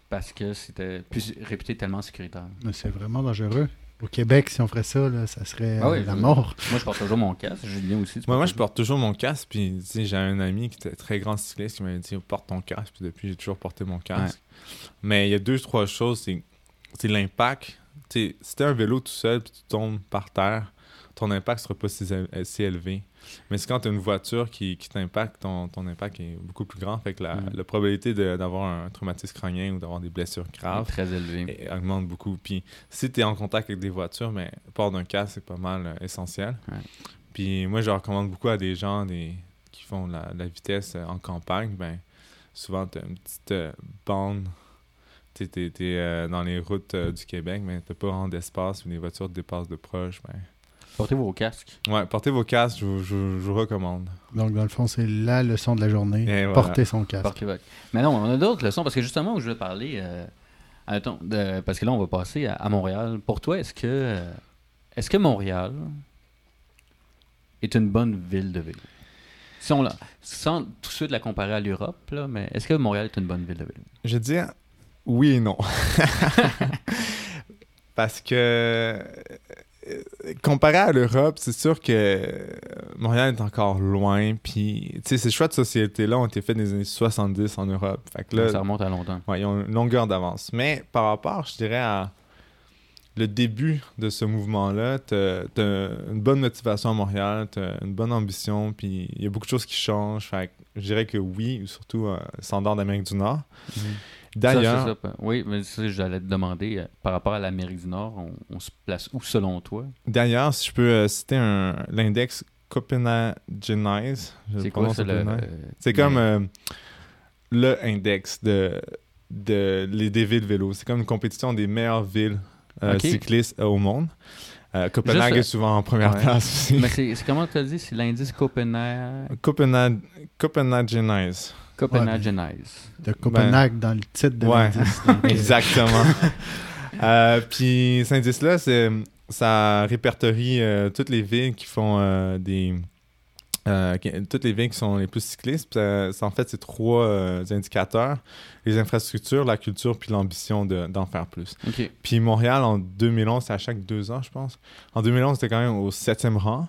parce 0.09 0.33
que 0.33 0.53
c'était 0.53 0.99
plus 1.01 1.33
réputé 1.41 1.77
tellement 1.77 2.01
sécuritaire. 2.01 2.47
Mais 2.65 2.73
c'est 2.73 2.89
vraiment 2.89 3.23
dangereux. 3.23 3.69
Au 4.01 4.07
Québec, 4.07 4.49
si 4.49 4.59
on 4.61 4.67
ferait 4.67 4.81
ça, 4.83 5.07
là, 5.09 5.27
ça 5.27 5.45
serait 5.45 5.79
Ah 5.79 5.91
oui, 5.91 5.99
euh, 5.99 6.05
la 6.05 6.15
mort. 6.15 6.55
Moi, 6.71 6.79
je 6.79 6.83
porte 6.83 6.97
toujours 6.97 7.19
mon 7.19 7.35
casque. 7.35 7.63
Julien 7.67 7.99
aussi. 8.01 8.19
Moi, 8.27 8.35
moi, 8.35 8.47
je 8.47 8.55
porte 8.55 8.75
toujours 8.75 8.97
mon 8.97 9.13
casque. 9.13 9.47
Puis, 9.51 9.77
tu 9.79 9.85
sais, 9.85 10.05
j'ai 10.05 10.17
un 10.17 10.39
ami 10.39 10.69
qui 10.69 10.77
était 10.77 10.95
très 10.95 11.19
grand 11.19 11.37
cycliste 11.37 11.77
qui 11.77 11.83
m'avait 11.83 11.99
dit 11.99 12.17
porte 12.17 12.47
ton 12.47 12.61
casque. 12.61 12.93
Puis, 12.95 13.05
depuis, 13.05 13.27
j'ai 13.29 13.35
toujours 13.35 13.57
porté 13.57 13.85
mon 13.85 13.99
casque. 13.99 14.41
Mais 15.03 15.27
il 15.27 15.31
y 15.31 15.35
a 15.35 15.39
deux, 15.39 15.59
trois 15.59 15.85
choses. 15.85 16.19
C'est 16.21 16.41
c'est 16.99 17.07
l'impact. 17.07 17.77
Si 18.11 18.55
t'as 18.55 18.67
un 18.69 18.73
vélo 18.73 18.99
tout 18.99 19.11
seul 19.11 19.41
puis 19.41 19.51
tu 19.51 19.61
tombes 19.67 19.99
par 20.09 20.29
terre, 20.31 20.71
ton 21.15 21.29
impact 21.31 21.61
sera 21.61 21.73
pas 21.75 21.89
si, 21.89 22.07
euh, 22.11 22.25
si 22.43 22.63
élevé. 22.63 23.03
Mais 23.49 23.57
c'est 23.57 23.67
quand 23.67 23.79
tu 23.81 23.87
as 23.87 23.91
une 23.91 23.99
voiture 23.99 24.49
qui, 24.49 24.77
qui 24.77 24.89
t'impacte, 24.89 25.41
ton, 25.41 25.67
ton 25.67 25.85
impact 25.85 26.19
est 26.19 26.37
beaucoup 26.41 26.65
plus 26.65 26.79
grand. 26.79 26.97
Fait 26.99 27.13
que 27.13 27.21
la, 27.23 27.35
Mm. 27.35 27.49
la 27.53 27.63
probabilité 27.63 28.13
d'avoir 28.13 28.63
un 28.65 28.89
traumatisme 28.89 29.35
crânien 29.35 29.73
ou 29.73 29.79
d'avoir 29.79 29.99
des 29.99 30.09
blessures 30.09 30.45
est 30.51 30.57
graves 30.59 30.87
très 30.87 31.13
augmente 31.71 32.07
beaucoup. 32.07 32.37
Puis 32.41 32.63
si 32.89 33.11
tu 33.11 33.19
es 33.21 33.23
en 33.23 33.35
contact 33.35 33.69
avec 33.69 33.79
des 33.79 33.89
voitures, 33.89 34.31
mais 34.31 34.51
port 34.73 34.89
d'un 34.91 35.03
casque, 35.03 35.33
c'est 35.35 35.45
pas 35.45 35.57
mal 35.57 35.85
euh, 35.85 35.93
essentiel. 36.05 36.57
Ouais. 36.71 36.77
Puis 37.33 37.67
moi, 37.67 37.81
je 37.81 37.91
recommande 37.91 38.29
beaucoup 38.31 38.49
à 38.49 38.57
des 38.57 38.75
gens 38.75 39.05
des, 39.05 39.35
qui 39.71 39.83
font 39.83 40.07
la, 40.07 40.31
la 40.35 40.47
vitesse 40.47 40.93
euh, 40.95 41.05
en 41.05 41.17
campagne. 41.19 41.75
Ben, 41.75 41.99
souvent, 42.53 42.87
tu 42.87 42.97
as 42.97 43.03
une 43.05 43.17
petite 43.17 43.51
euh, 43.51 43.71
bande. 44.05 44.47
Tu 45.33 45.49
es, 45.79 46.27
dans 46.27 46.43
les 46.43 46.59
routes 46.59 46.93
euh, 46.93 47.11
du 47.11 47.25
Québec, 47.25 47.61
mais 47.65 47.81
tu 47.81 47.93
pas 47.93 48.07
vraiment 48.07 48.27
d'espace 48.27 48.85
où 48.85 48.89
les 48.89 48.97
voitures 48.97 49.27
te 49.29 49.33
dépassent 49.33 49.67
de 49.69 49.75
proche. 49.75 50.21
Ben. 50.27 50.39
Portez 50.97 51.15
vos 51.15 51.31
casques. 51.31 51.79
Ouais, 51.87 52.05
portez 52.05 52.29
vos 52.31 52.43
casques, 52.43 52.79
je, 52.79 52.85
vous- 52.85 52.99
je 53.03 53.15
vous- 53.15 53.31
je 53.39 53.45
vous 53.45 53.53
recommande. 53.55 54.09
Donc, 54.35 54.53
dans 54.53 54.61
le 54.63 54.67
fond, 54.69 54.87
c'est 54.87 55.07
la 55.07 55.41
leçon 55.41 55.75
de 55.75 55.81
la 55.81 55.87
journée. 55.89 56.23
Et 56.23 56.45
voilà. 56.45 56.53
Porter 56.53 56.83
son 56.85 57.05
casque. 57.05 57.23
Portez 57.23 57.45
votre- 57.45 57.63
Mais 57.93 58.01
non, 58.01 58.09
on 58.15 58.25
a 58.29 58.37
d'autres 58.37 58.65
leçons 58.65 58.83
parce 58.83 58.93
que 58.93 59.01
justement, 59.01 59.35
où 59.35 59.39
je 59.39 59.49
vais 59.51 59.55
parler. 59.57 59.99
euh, 60.03 60.25
attends, 60.87 61.17
de- 61.21 61.61
parce 61.61 61.79
que 61.79 61.85
là, 61.85 61.93
on 61.93 61.97
va 61.97 62.07
passer 62.07 62.45
à, 62.45 62.53
à 62.55 62.67
Montréal. 62.69 63.19
Pour 63.25 63.39
toi, 63.39 63.57
est-ce 63.57 63.73
que, 63.73 63.87
euh, 63.87 64.31
est-ce 64.97 65.09
que 65.09 65.17
Montréal 65.17 65.71
est 67.61 67.73
une 67.75 67.89
bonne 67.89 68.19
ville 68.29 68.51
de 68.51 68.59
vélo 68.59 68.79
si 69.59 69.71
on 69.73 69.83
la, 69.83 69.95
Sans 70.23 70.63
tout 70.63 70.69
de 70.89 70.93
suite 70.93 71.11
la 71.11 71.19
comparer 71.19 71.53
à 71.53 71.59
l'Europe, 71.59 72.09
là, 72.11 72.27
mais 72.27 72.49
est-ce 72.51 72.67
que 72.67 72.73
Montréal 72.73 73.05
est 73.05 73.17
une 73.19 73.27
bonne 73.27 73.45
ville 73.45 73.57
de 73.57 73.63
vélo 73.65 73.83
Je 74.03 74.15
veux 74.15 74.19
dire 74.19 74.51
oui 75.05 75.33
et 75.33 75.39
non. 75.39 75.57
Parce 77.95 78.21
que 78.21 78.35
euh, 78.35 79.03
comparé 80.41 80.77
à 80.77 80.91
l'Europe, 80.91 81.37
c'est 81.39 81.51
sûr 81.51 81.79
que 81.79 82.47
Montréal 82.97 83.35
est 83.35 83.41
encore 83.41 83.79
loin. 83.79 84.35
Puis, 84.35 84.91
tu 84.95 85.01
sais, 85.05 85.17
ces 85.17 85.31
choix 85.31 85.47
de 85.47 85.53
société-là 85.53 86.17
ont 86.17 86.27
été 86.27 86.41
faits 86.41 86.57
dans 86.57 86.63
les 86.63 86.73
années 86.73 86.83
70 86.83 87.57
en 87.57 87.65
Europe. 87.65 88.01
Fait 88.15 88.23
que 88.23 88.35
là, 88.35 88.49
Ça 88.49 88.59
remonte 88.59 88.81
à 88.81 88.89
longtemps. 88.89 89.21
Ouais, 89.27 89.41
ils 89.41 89.45
ont 89.45 89.65
une 89.65 89.73
longueur 89.73 90.07
d'avance. 90.07 90.51
Mais 90.53 90.83
par 90.91 91.05
rapport, 91.05 91.45
je 91.45 91.57
dirais, 91.57 91.77
à 91.77 92.11
le 93.17 93.27
début 93.27 93.81
de 93.97 94.09
ce 94.09 94.25
mouvement-là, 94.25 94.99
tu 94.99 95.15
as 95.15 95.43
une 96.11 96.21
bonne 96.21 96.39
motivation 96.39 96.91
à 96.91 96.93
Montréal, 96.93 97.47
tu 97.51 97.59
une 97.59 97.93
bonne 97.93 98.13
ambition, 98.13 98.73
puis 98.73 99.09
il 99.15 99.23
y 99.23 99.27
a 99.27 99.29
beaucoup 99.29 99.45
de 99.45 99.51
choses 99.51 99.65
qui 99.65 99.75
changent. 99.75 100.27
Fait 100.27 100.47
que 100.47 100.53
je 100.77 100.81
dirais 100.81 101.05
que 101.05 101.17
oui, 101.17 101.63
surtout 101.65 102.05
euh, 102.05 102.17
standard 102.39 102.75
d'Amérique 102.75 103.03
du 103.03 103.15
Nord. 103.15 103.41
Ça, 103.75 103.81
D'ailleurs, 104.35 104.87
c'est 105.01 105.07
ça, 105.07 105.13
oui, 105.19 105.43
mais 105.45 105.63
ça, 105.63 105.87
j'allais 105.87 106.19
te 106.19 106.25
demander, 106.25 106.77
euh, 106.77 106.85
par 107.03 107.11
rapport 107.11 107.33
à 107.33 107.39
l'Amérique 107.39 107.81
du 107.81 107.87
Nord, 107.87 108.13
on, 108.17 108.31
on 108.55 108.59
se 108.59 108.71
place 108.85 109.09
où 109.13 109.21
selon 109.21 109.59
toi? 109.61 109.85
D'ailleurs, 110.07 110.53
si 110.53 110.69
je 110.69 110.73
peux 110.73 110.81
euh, 110.81 111.07
citer 111.07 111.35
un- 111.35 111.75
l'index 111.89 112.43
le 114.53 114.61
C'est 114.61 114.71
quoi 114.71 114.87
peu 114.93 115.03
le. 115.03 115.13
euh, 115.13 115.37
C'est 115.79 115.91
comme 115.93 116.15
euh, 116.17 116.39
le 117.51 117.77
index 117.85 118.41
de, 118.41 118.81
de 119.29 119.89
les 119.91 120.09
des 120.09 120.23
villes 120.23 120.45
vélo. 120.45 120.71
C'est 120.71 120.85
comme 120.85 120.99
une 120.99 121.05
compétition 121.05 121.53
des 121.53 121.67
meilleures 121.67 122.03
villes 122.03 122.39
euh, 122.81 122.97
cyclistes 122.99 123.59
au 123.59 123.77
monde. 123.77 124.07
Euh, 124.73 124.87
Copenhague 124.87 125.33
Juste, 125.33 125.47
est 125.47 125.51
souvent 125.51 125.75
en 125.75 125.83
première 125.83 126.13
ouais. 126.15 126.21
place 126.21 126.45
aussi. 126.45 126.79
Mais 126.79 126.87
c'est 126.87 127.13
c'est 127.15 127.25
comment 127.25 127.45
tu 127.45 127.57
as 127.57 127.63
dit? 127.63 127.77
C'est 127.77 127.93
l'indice 127.93 128.31
Copenhague. 128.31 129.27
Copenhague, 129.41 129.99
Copenhagenize. 130.37 131.53
Copenhagenize. 131.87 132.89
De 132.99 133.11
Copenhague 133.13 133.79
dans 133.79 133.93
le 133.93 134.01
titre 134.13 134.37
de 134.37 134.47
Ouais. 134.47 134.71
l'indice. 134.75 135.01
Euh, 135.07 135.27
Exactement. 135.27 135.87
Euh, 137.03 137.41
puis 137.49 138.01
cet 138.05 138.17
indice-là, 138.19 138.57
c'est- 138.57 138.91
ça 139.29 139.85
répertorie 139.87 140.61
euh, 140.61 140.89
toutes 140.89 141.09
les 141.09 141.21
villes 141.21 141.55
qui 141.55 141.65
font 141.65 141.97
euh, 141.99 142.37
des. 142.37 142.75
euh, 143.67 143.97
qui- 143.97 144.11
toutes 144.27 144.43
les 144.43 144.53
villes 144.53 144.69
qui 144.69 144.77
sont 144.77 144.97
les 144.97 145.07
plus 145.07 145.23
cyclistes. 145.23 145.73
Ça- 145.73 146.11
ça, 146.11 146.25
en 146.25 146.31
fait, 146.31 146.49
c'est 146.49 146.59
trois 146.59 147.05
euh, 147.05 147.45
indicateurs 147.49 148.17
les 148.65 148.77
infrastructures, 148.77 149.45
la 149.45 149.57
culture, 149.57 149.97
puis 149.97 150.11
l'ambition 150.11 150.65
de- 150.65 150.85
d'en 150.87 151.05
faire 151.07 151.25
plus. 151.25 151.55
Puis 152.03 152.19
Montréal, 152.19 152.63
en 152.63 152.77
2011, 152.77 153.45
c'est 153.45 153.53
à 153.53 153.57
chaque 153.57 153.83
deux 153.85 154.11
ans, 154.11 154.21
je 154.21 154.29
pense. 154.29 154.59
En 154.93 155.01
2011, 155.01 155.35
c'était 155.37 155.49
quand 155.49 155.61
même 155.61 155.77
au 155.77 155.89
septième 155.91 156.37
rang. 156.37 156.67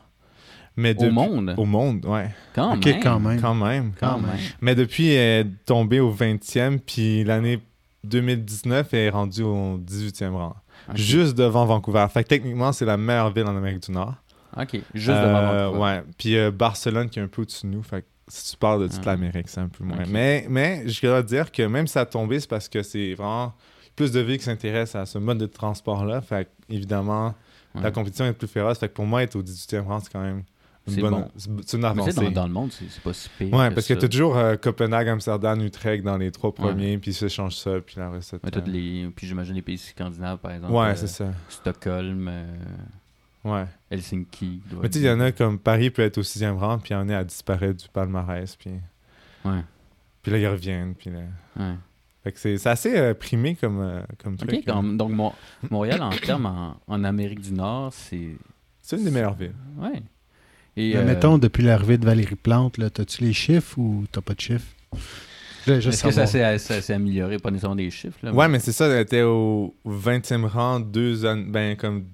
Mais 0.76 0.94
Au 1.02 1.10
monde 1.10 1.54
Au 1.58 1.64
monde, 1.66 2.06
ouais. 2.06 2.30
Quand 2.54 2.76
même. 2.76 3.00
quand 3.02 3.20
même. 3.20 3.40
Quand 3.40 3.54
même. 3.54 3.92
Quand 4.00 4.18
même. 4.18 4.30
Mais 4.60 4.74
depuis, 4.74 5.08
elle 5.10 5.46
est 5.46 5.50
tombée 5.66 6.00
au 6.00 6.10
20e, 6.12 6.78
puis 6.78 7.24
l'année 7.24 7.60
2019, 8.04 8.92
elle 8.94 8.98
est 9.00 9.10
rendue 9.10 9.42
au 9.42 9.78
18e 9.78 10.30
rang. 10.32 10.56
Juste 10.94 11.34
devant 11.36 11.64
Vancouver. 11.66 12.06
Fait 12.12 12.24
que 12.24 12.28
techniquement, 12.28 12.72
c'est 12.72 12.84
la 12.84 12.96
meilleure 12.96 13.32
ville 13.32 13.44
en 13.46 13.56
Amérique 13.56 13.82
du 13.84 13.92
Nord. 13.92 14.14
Ok. 14.56 14.80
Juste 14.94 15.08
devant 15.18 15.38
Euh, 15.38 15.66
Vancouver. 15.68 15.82
Ouais. 15.82 16.02
Puis 16.18 16.36
euh, 16.36 16.50
Barcelone 16.50 17.08
qui 17.08 17.18
est 17.18 17.22
un 17.22 17.28
peu 17.28 17.42
au-dessus 17.42 17.66
de 17.66 17.72
nous. 17.72 17.82
Fait 17.82 18.02
que 18.02 18.06
si 18.28 18.52
tu 18.52 18.56
parles 18.56 18.82
de 18.82 18.88
toute 18.88 19.02
Ah. 19.06 19.10
l'Amérique, 19.12 19.48
c'est 19.48 19.60
un 19.60 19.68
peu 19.68 19.84
moins. 19.84 19.98
Mais, 20.08 20.46
mais 20.50 20.88
je 20.88 21.06
dois 21.06 21.22
dire 21.22 21.52
que 21.52 21.62
même 21.62 21.86
si 21.86 21.92
ça 21.92 22.00
a 22.00 22.06
tombé, 22.06 22.40
c'est 22.40 22.48
parce 22.50 22.68
que 22.68 22.82
c'est 22.82 23.14
vraiment 23.14 23.52
plus 23.94 24.10
de 24.10 24.20
villes 24.20 24.38
qui 24.38 24.44
s'intéressent 24.44 25.02
à 25.02 25.06
ce 25.06 25.18
mode 25.18 25.38
de 25.38 25.46
transport-là. 25.46 26.20
Fait 26.20 26.46
que, 26.46 26.74
évidemment, 26.74 27.34
Ouais. 27.74 27.82
la 27.82 27.90
compétition 27.90 28.26
est 28.26 28.32
plus 28.34 28.48
féroce. 28.48 28.78
Fait 28.78 28.88
que 28.88 28.92
pour 28.94 29.06
moi, 29.06 29.22
être 29.22 29.34
au 29.36 29.42
18e 29.42 29.86
rang, 29.86 30.00
c'est 30.00 30.12
quand 30.12 30.20
même 30.22 30.42
C'est 30.86 31.00
bonne. 31.00 31.10
bon. 31.12 31.28
Une 31.72 31.84
avancée. 31.84 32.12
dans, 32.12 32.30
dans 32.30 32.46
le 32.46 32.52
monde, 32.52 32.72
c'est 32.72 33.00
pas 33.02 33.12
si 33.12 33.28
pire. 33.38 33.52
Ouais, 33.54 33.68
que 33.68 33.74
parce 33.74 33.86
que 33.86 33.94
ça. 33.94 34.00
tu 34.00 34.06
as 34.06 34.08
toujours 34.08 34.36
euh, 34.36 34.56
Copenhague, 34.56 35.08
Amsterdam, 35.08 35.60
Utrecht 35.60 36.02
dans 36.04 36.16
les 36.16 36.30
trois 36.32 36.52
premiers, 36.52 36.98
puis 36.98 37.12
ils 37.12 37.14
se 37.14 37.28
changent 37.28 37.56
ça, 37.56 37.80
puis 37.80 37.94
la 37.98 38.10
recette. 38.10 38.42
Les... 38.66 39.08
Puis 39.14 39.26
j'imagine 39.28 39.54
les 39.54 39.62
pays 39.62 39.78
scandinaves, 39.78 40.38
par 40.38 40.50
exemple. 40.52 40.72
Ouais, 40.72 40.86
euh, 40.88 40.94
c'est 40.96 41.06
ça. 41.06 41.30
Stockholm, 41.48 42.26
euh, 42.28 42.56
Ouais. 43.44 43.66
Helsinki. 43.90 44.60
Mais 44.80 44.88
tu 44.88 44.98
sais, 44.98 45.04
il 45.04 45.08
y 45.08 45.10
en 45.10 45.18
a 45.20 45.32
comme 45.32 45.58
Paris 45.58 45.90
peut 45.90 46.02
être 46.02 46.18
au 46.18 46.22
sixième 46.22 46.56
rang, 46.56 46.78
puis 46.78 46.90
il 46.90 46.96
y 46.96 46.96
en 46.96 47.08
a 47.08 47.18
à 47.18 47.24
disparaître 47.24 47.82
du 47.82 47.88
palmarès, 47.88 48.54
puis, 48.56 48.70
Ouais. 49.44 49.62
puis 50.22 50.30
là, 50.32 50.38
ils 50.38 50.46
reviennent. 50.46 50.94
Puis 50.94 51.10
là... 51.10 51.20
ouais. 51.58 51.74
Fait 52.22 52.30
que 52.30 52.38
c'est 52.38 52.56
c'est 52.56 52.68
assez 52.68 52.96
euh, 52.96 53.14
primé 53.14 53.56
comme, 53.56 53.80
euh, 53.80 54.00
comme 54.22 54.36
truc. 54.36 54.62
Quand- 54.64 54.84
donc 54.84 55.10
Mo- 55.10 55.34
Montréal, 55.70 56.00
en 56.02 56.10
termes 56.10 56.46
en, 56.46 56.76
en 56.86 57.02
Amérique 57.04 57.40
du 57.40 57.52
Nord, 57.52 57.92
c'est. 57.92 58.36
C'est 58.80 58.96
une 58.96 59.04
des 59.04 59.10
meilleures 59.10 59.34
villes. 59.34 59.54
Ouais. 59.76 60.00
Et, 60.76 60.94
Mais 60.94 61.00
euh, 61.00 61.04
mettons, 61.04 61.38
depuis 61.38 61.62
l'arrivée 61.62 61.98
de 61.98 62.04
Valérie 62.06 62.34
Plante, 62.36 62.78
là, 62.78 62.90
t'as-tu 62.90 63.24
les 63.24 63.32
chiffres 63.32 63.78
ou 63.78 64.04
t'as 64.10 64.20
pas 64.20 64.34
de 64.34 64.40
chiffres? 64.40 64.66
Est-ce 65.66 66.02
que 66.02 66.10
ça 66.10 66.26
s'est 66.26 66.58
ça 66.58 66.80
s'est 66.80 66.94
amélioré, 66.94 67.38
pas 67.38 67.50
nécessairement 67.50 67.76
des 67.76 67.90
chiffres? 67.90 68.18
Là, 68.22 68.32
Ouais, 68.32 68.48
mais 68.48 68.58
c'est 68.58 68.72
ça, 68.72 68.86
elle 68.86 69.00
était 69.00 69.22
au 69.22 69.74
20e 69.86 70.46
rang 70.46 70.80
deux 70.80 71.24
années, 71.24 71.46
ben 71.48 71.76
comme 71.76 72.04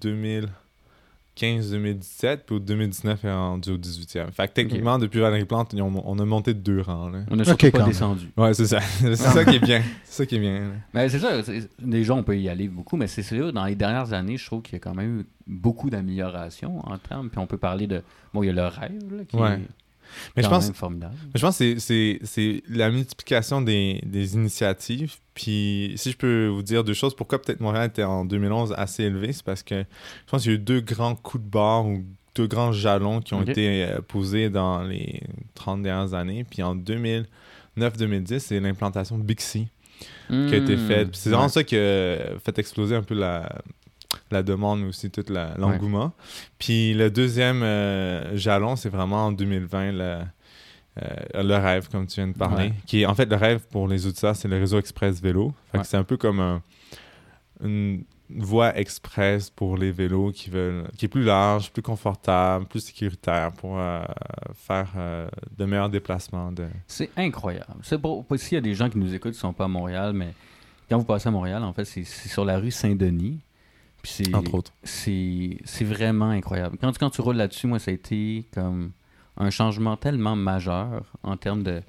2015-2017, 1.39 2.39
puis 2.47 2.57
au 2.57 2.59
2019, 2.59 3.21
il 3.23 3.27
est 3.29 3.33
rendu 3.33 3.71
au 3.71 3.79
18e. 3.79 4.31
Fait 4.33 4.49
que 4.49 4.53
techniquement, 4.53 4.99
depuis 4.99 5.21
Valérie 5.21 5.45
Plante, 5.45 5.75
on, 5.75 6.03
on 6.05 6.19
a 6.19 6.25
monté 6.25 6.55
de 6.55 6.61
deux 6.61 6.81
rangs. 6.81 7.09
Là. 7.09 7.21
On 7.31 7.39
a 7.39 7.45
surtout 7.45 7.71
pas 7.71 7.83
descendu. 7.83 8.27
Ouais, 8.37 8.55
c'est 8.55 8.67
ça. 8.67 8.81
c'est 9.01 9.17
ça 9.17 9.45
qui 9.45 9.57
est 9.57 9.65
bien. 9.65 9.83
C'est 10.05 10.23
ça 10.23 10.27
qui 10.27 10.37
est 10.37 10.41
bien. 10.41 10.61
là. 10.61 10.67
Mais 10.95 11.09
c'est 11.09 11.19
ça, 11.19 11.41
déjà 11.81 12.15
on 12.15 12.23
peut 12.23 12.39
y 12.39 12.49
aller 12.49 12.69
beaucoup, 12.69 12.97
mais 12.97 13.07
c'est 13.07 13.23
sûr, 13.23 13.53
dans 13.53 13.65
les 13.65 13.75
dernières 13.75 14.13
années, 14.13 14.37
je 14.37 14.47
trouve 14.47 14.63
qu'il 14.63 14.75
y 14.75 14.77
a 14.77 14.81
quand 14.81 14.95
même 14.95 15.21
eu 15.21 15.27
beaucoup 15.47 15.91
d'améliorations 15.91 16.79
en 16.87 16.99
termes. 16.99 17.31
Puis 17.31 17.39
on 17.39 17.47
peut 17.47 17.59
parler 17.59 17.87
de. 17.87 18.03
Bon, 18.35 18.43
il 18.43 18.47
y 18.47 18.51
a 18.51 18.53
le 18.53 18.67
rêve, 18.67 19.17
là, 19.17 19.25
qui 19.25 19.37
Ouais. 19.37 19.55
est 19.55 19.61
Mais 20.37 20.43
je 20.43 20.49
pense, 20.49 20.65
même 20.67 20.75
formidable. 20.75 21.15
je 21.35 21.41
pense 21.41 21.59
que 21.59 21.79
c'est- 21.79 22.63
la 22.69 22.91
multiplication 22.91 23.61
des, 23.63 24.01
des 24.05 24.35
initiatives. 24.35 25.15
Puis 25.35 25.93
si 25.97 26.11
je 26.13 26.17
peux 26.17 26.47
vous 26.49 26.63
dire 26.63 26.85
deux 26.85 26.95
choses, 26.95 27.15
pourquoi 27.15 27.41
peut-être 27.41 27.61
Montréal 27.61 27.87
était 27.89 28.03
en 28.05 28.25
2011 28.25 28.75
assez 28.77 29.05
élevé, 29.05 29.33
c'est 29.33 29.45
parce 29.45 29.63
que 29.63 29.81
je 29.81 30.31
pense 30.31 30.43
qu'il 30.43 30.53
y 30.53 30.55
a 30.55 30.57
eu 30.57 30.61
deux 30.61 30.81
grands 30.81 31.15
coups 31.15 31.45
de 31.45 31.49
barre 31.51 31.87
ou 31.87 32.05
deux 32.35 32.47
grands 32.47 32.73
jalons 32.73 33.21
qui 33.21 33.35
ont 33.35 33.43
été 33.43 33.85
euh, 33.85 34.01
posés 34.07 34.49
dans 34.51 34.83
les 34.83 35.23
30 35.55 35.83
dernières 35.83 36.15
années. 36.15 36.45
Puis 36.49 36.63
en 36.63 36.75
2009-2010, 37.77 38.39
c'est 38.41 38.61
l'implantation 38.61 39.19
de 39.19 39.23
Bixi. 39.23 39.69
qui 40.29 40.35
a 40.55 40.57
été 40.59 40.77
Hmm. 40.77 40.87
faite. 40.87 41.09
Puis 41.11 41.19
C'est 41.21 41.31
vraiment 41.31 41.45
Ouais. 41.45 41.49
ça 41.49 41.65
qui 41.65 41.75
a 41.77 42.39
fait 42.45 42.57
exploser 42.59 42.95
un 42.95 43.03
peu 43.03 43.15
la, 43.15 43.61
la 44.31 44.43
demande, 44.43 44.81
mais 44.81 44.87
aussi 44.89 45.11
tout 45.11 45.25
l'engouement. 45.29 46.13
Puis 46.59 46.95
le 46.95 47.11
deuxième 47.11 47.63
euh, 47.63 48.37
jalon, 48.37 48.77
c'est 48.77 48.89
vraiment 48.89 49.27
en 49.27 49.33
2020, 49.33 49.93
le, 49.93 49.99
euh, 50.01 50.23
le 51.35 51.55
rêve, 51.57 51.89
comme 51.91 52.07
tu 52.07 52.17
viens 52.17 52.29
de 52.29 52.33
parler. 52.37 52.69
Ouais. 52.69 52.75
Qui 52.87 53.03
est, 53.03 53.07
en 53.07 53.15
fait, 53.15 53.27
le 53.29 53.37
rêve 53.37 53.67
pour 53.71 53.87
les 53.89 54.07
auditeurs, 54.07 54.35
c'est 54.37 54.49
le 54.49 54.59
réseau 54.59 54.79
express 54.79 55.21
vélo. 55.21 55.53
Ouais. 55.75 55.85
c'est 55.85 55.97
un 55.97 56.05
peu 56.05 56.17
comme 56.17 56.41
un- 56.41 56.63
une 57.63 58.05
voie 58.31 58.77
express 58.79 59.51
pour 59.51 59.77
les 59.77 59.91
vélos 59.91 60.33
qui 60.33 60.49
veulent, 60.51 60.85
qui 60.97 61.07
est 61.07 61.09
plus 61.09 61.25
large, 61.25 61.71
plus 61.73 61.83
confortable, 61.83 62.67
plus 62.67 62.81
sécuritaire 62.81 63.53
pour 63.53 63.79
euh, 63.79 64.03
faire 64.55 64.89
de 65.57 65.65
meilleurs 65.65 65.89
déplacements. 65.91 66.53
De... 66.53 66.67
C'est 66.87 67.11
incroyable. 67.17 67.77
C'est 67.83 67.99
pour, 67.99 68.25
pour- 68.25 68.39
s'il 68.39 68.55
y 68.55 68.59
a 68.59 68.61
des 68.63 68.75
gens 68.75 68.89
qui 68.89 68.99
nous 68.99 69.13
écoutent 69.15 69.33
qui 69.33 69.39
ne 69.39 69.41
sont 69.41 69.53
pas 69.53 69.65
à 69.65 69.69
Montréal, 69.69 70.13
mais 70.15 70.33
quand 70.89 70.99
vous 70.99 71.05
passez 71.05 71.29
à 71.29 71.31
Montréal, 71.33 71.63
en 71.65 71.73
fait, 71.73 71.85
c'est 71.85 72.05
sur 72.05 72.45
la 72.45 72.59
rue 72.59 72.71
Saint-Denis. 72.71 73.41
Puis 74.03 74.33
Entre 74.35 74.55
autres. 74.55 74.73
c'est 74.85 75.59
c'est 75.65 75.85
vraiment 75.85 76.31
incroyable. 76.31 76.77
Quand, 76.81 76.93
tu- 76.93 76.99
quand 76.99 77.11
tu 77.11 77.21
roules 77.21 77.37
là-dessus, 77.37 77.67
moi, 77.67 77.79
ça 77.79 77.91
a 77.91 77.95
été 77.95 78.47
comme 78.55 78.93
un 79.37 79.51
changement 79.51 79.97
tellement 79.97 80.37
majeur 80.37 81.05
en 81.23 81.37
termes 81.37 81.63
de 81.63 81.83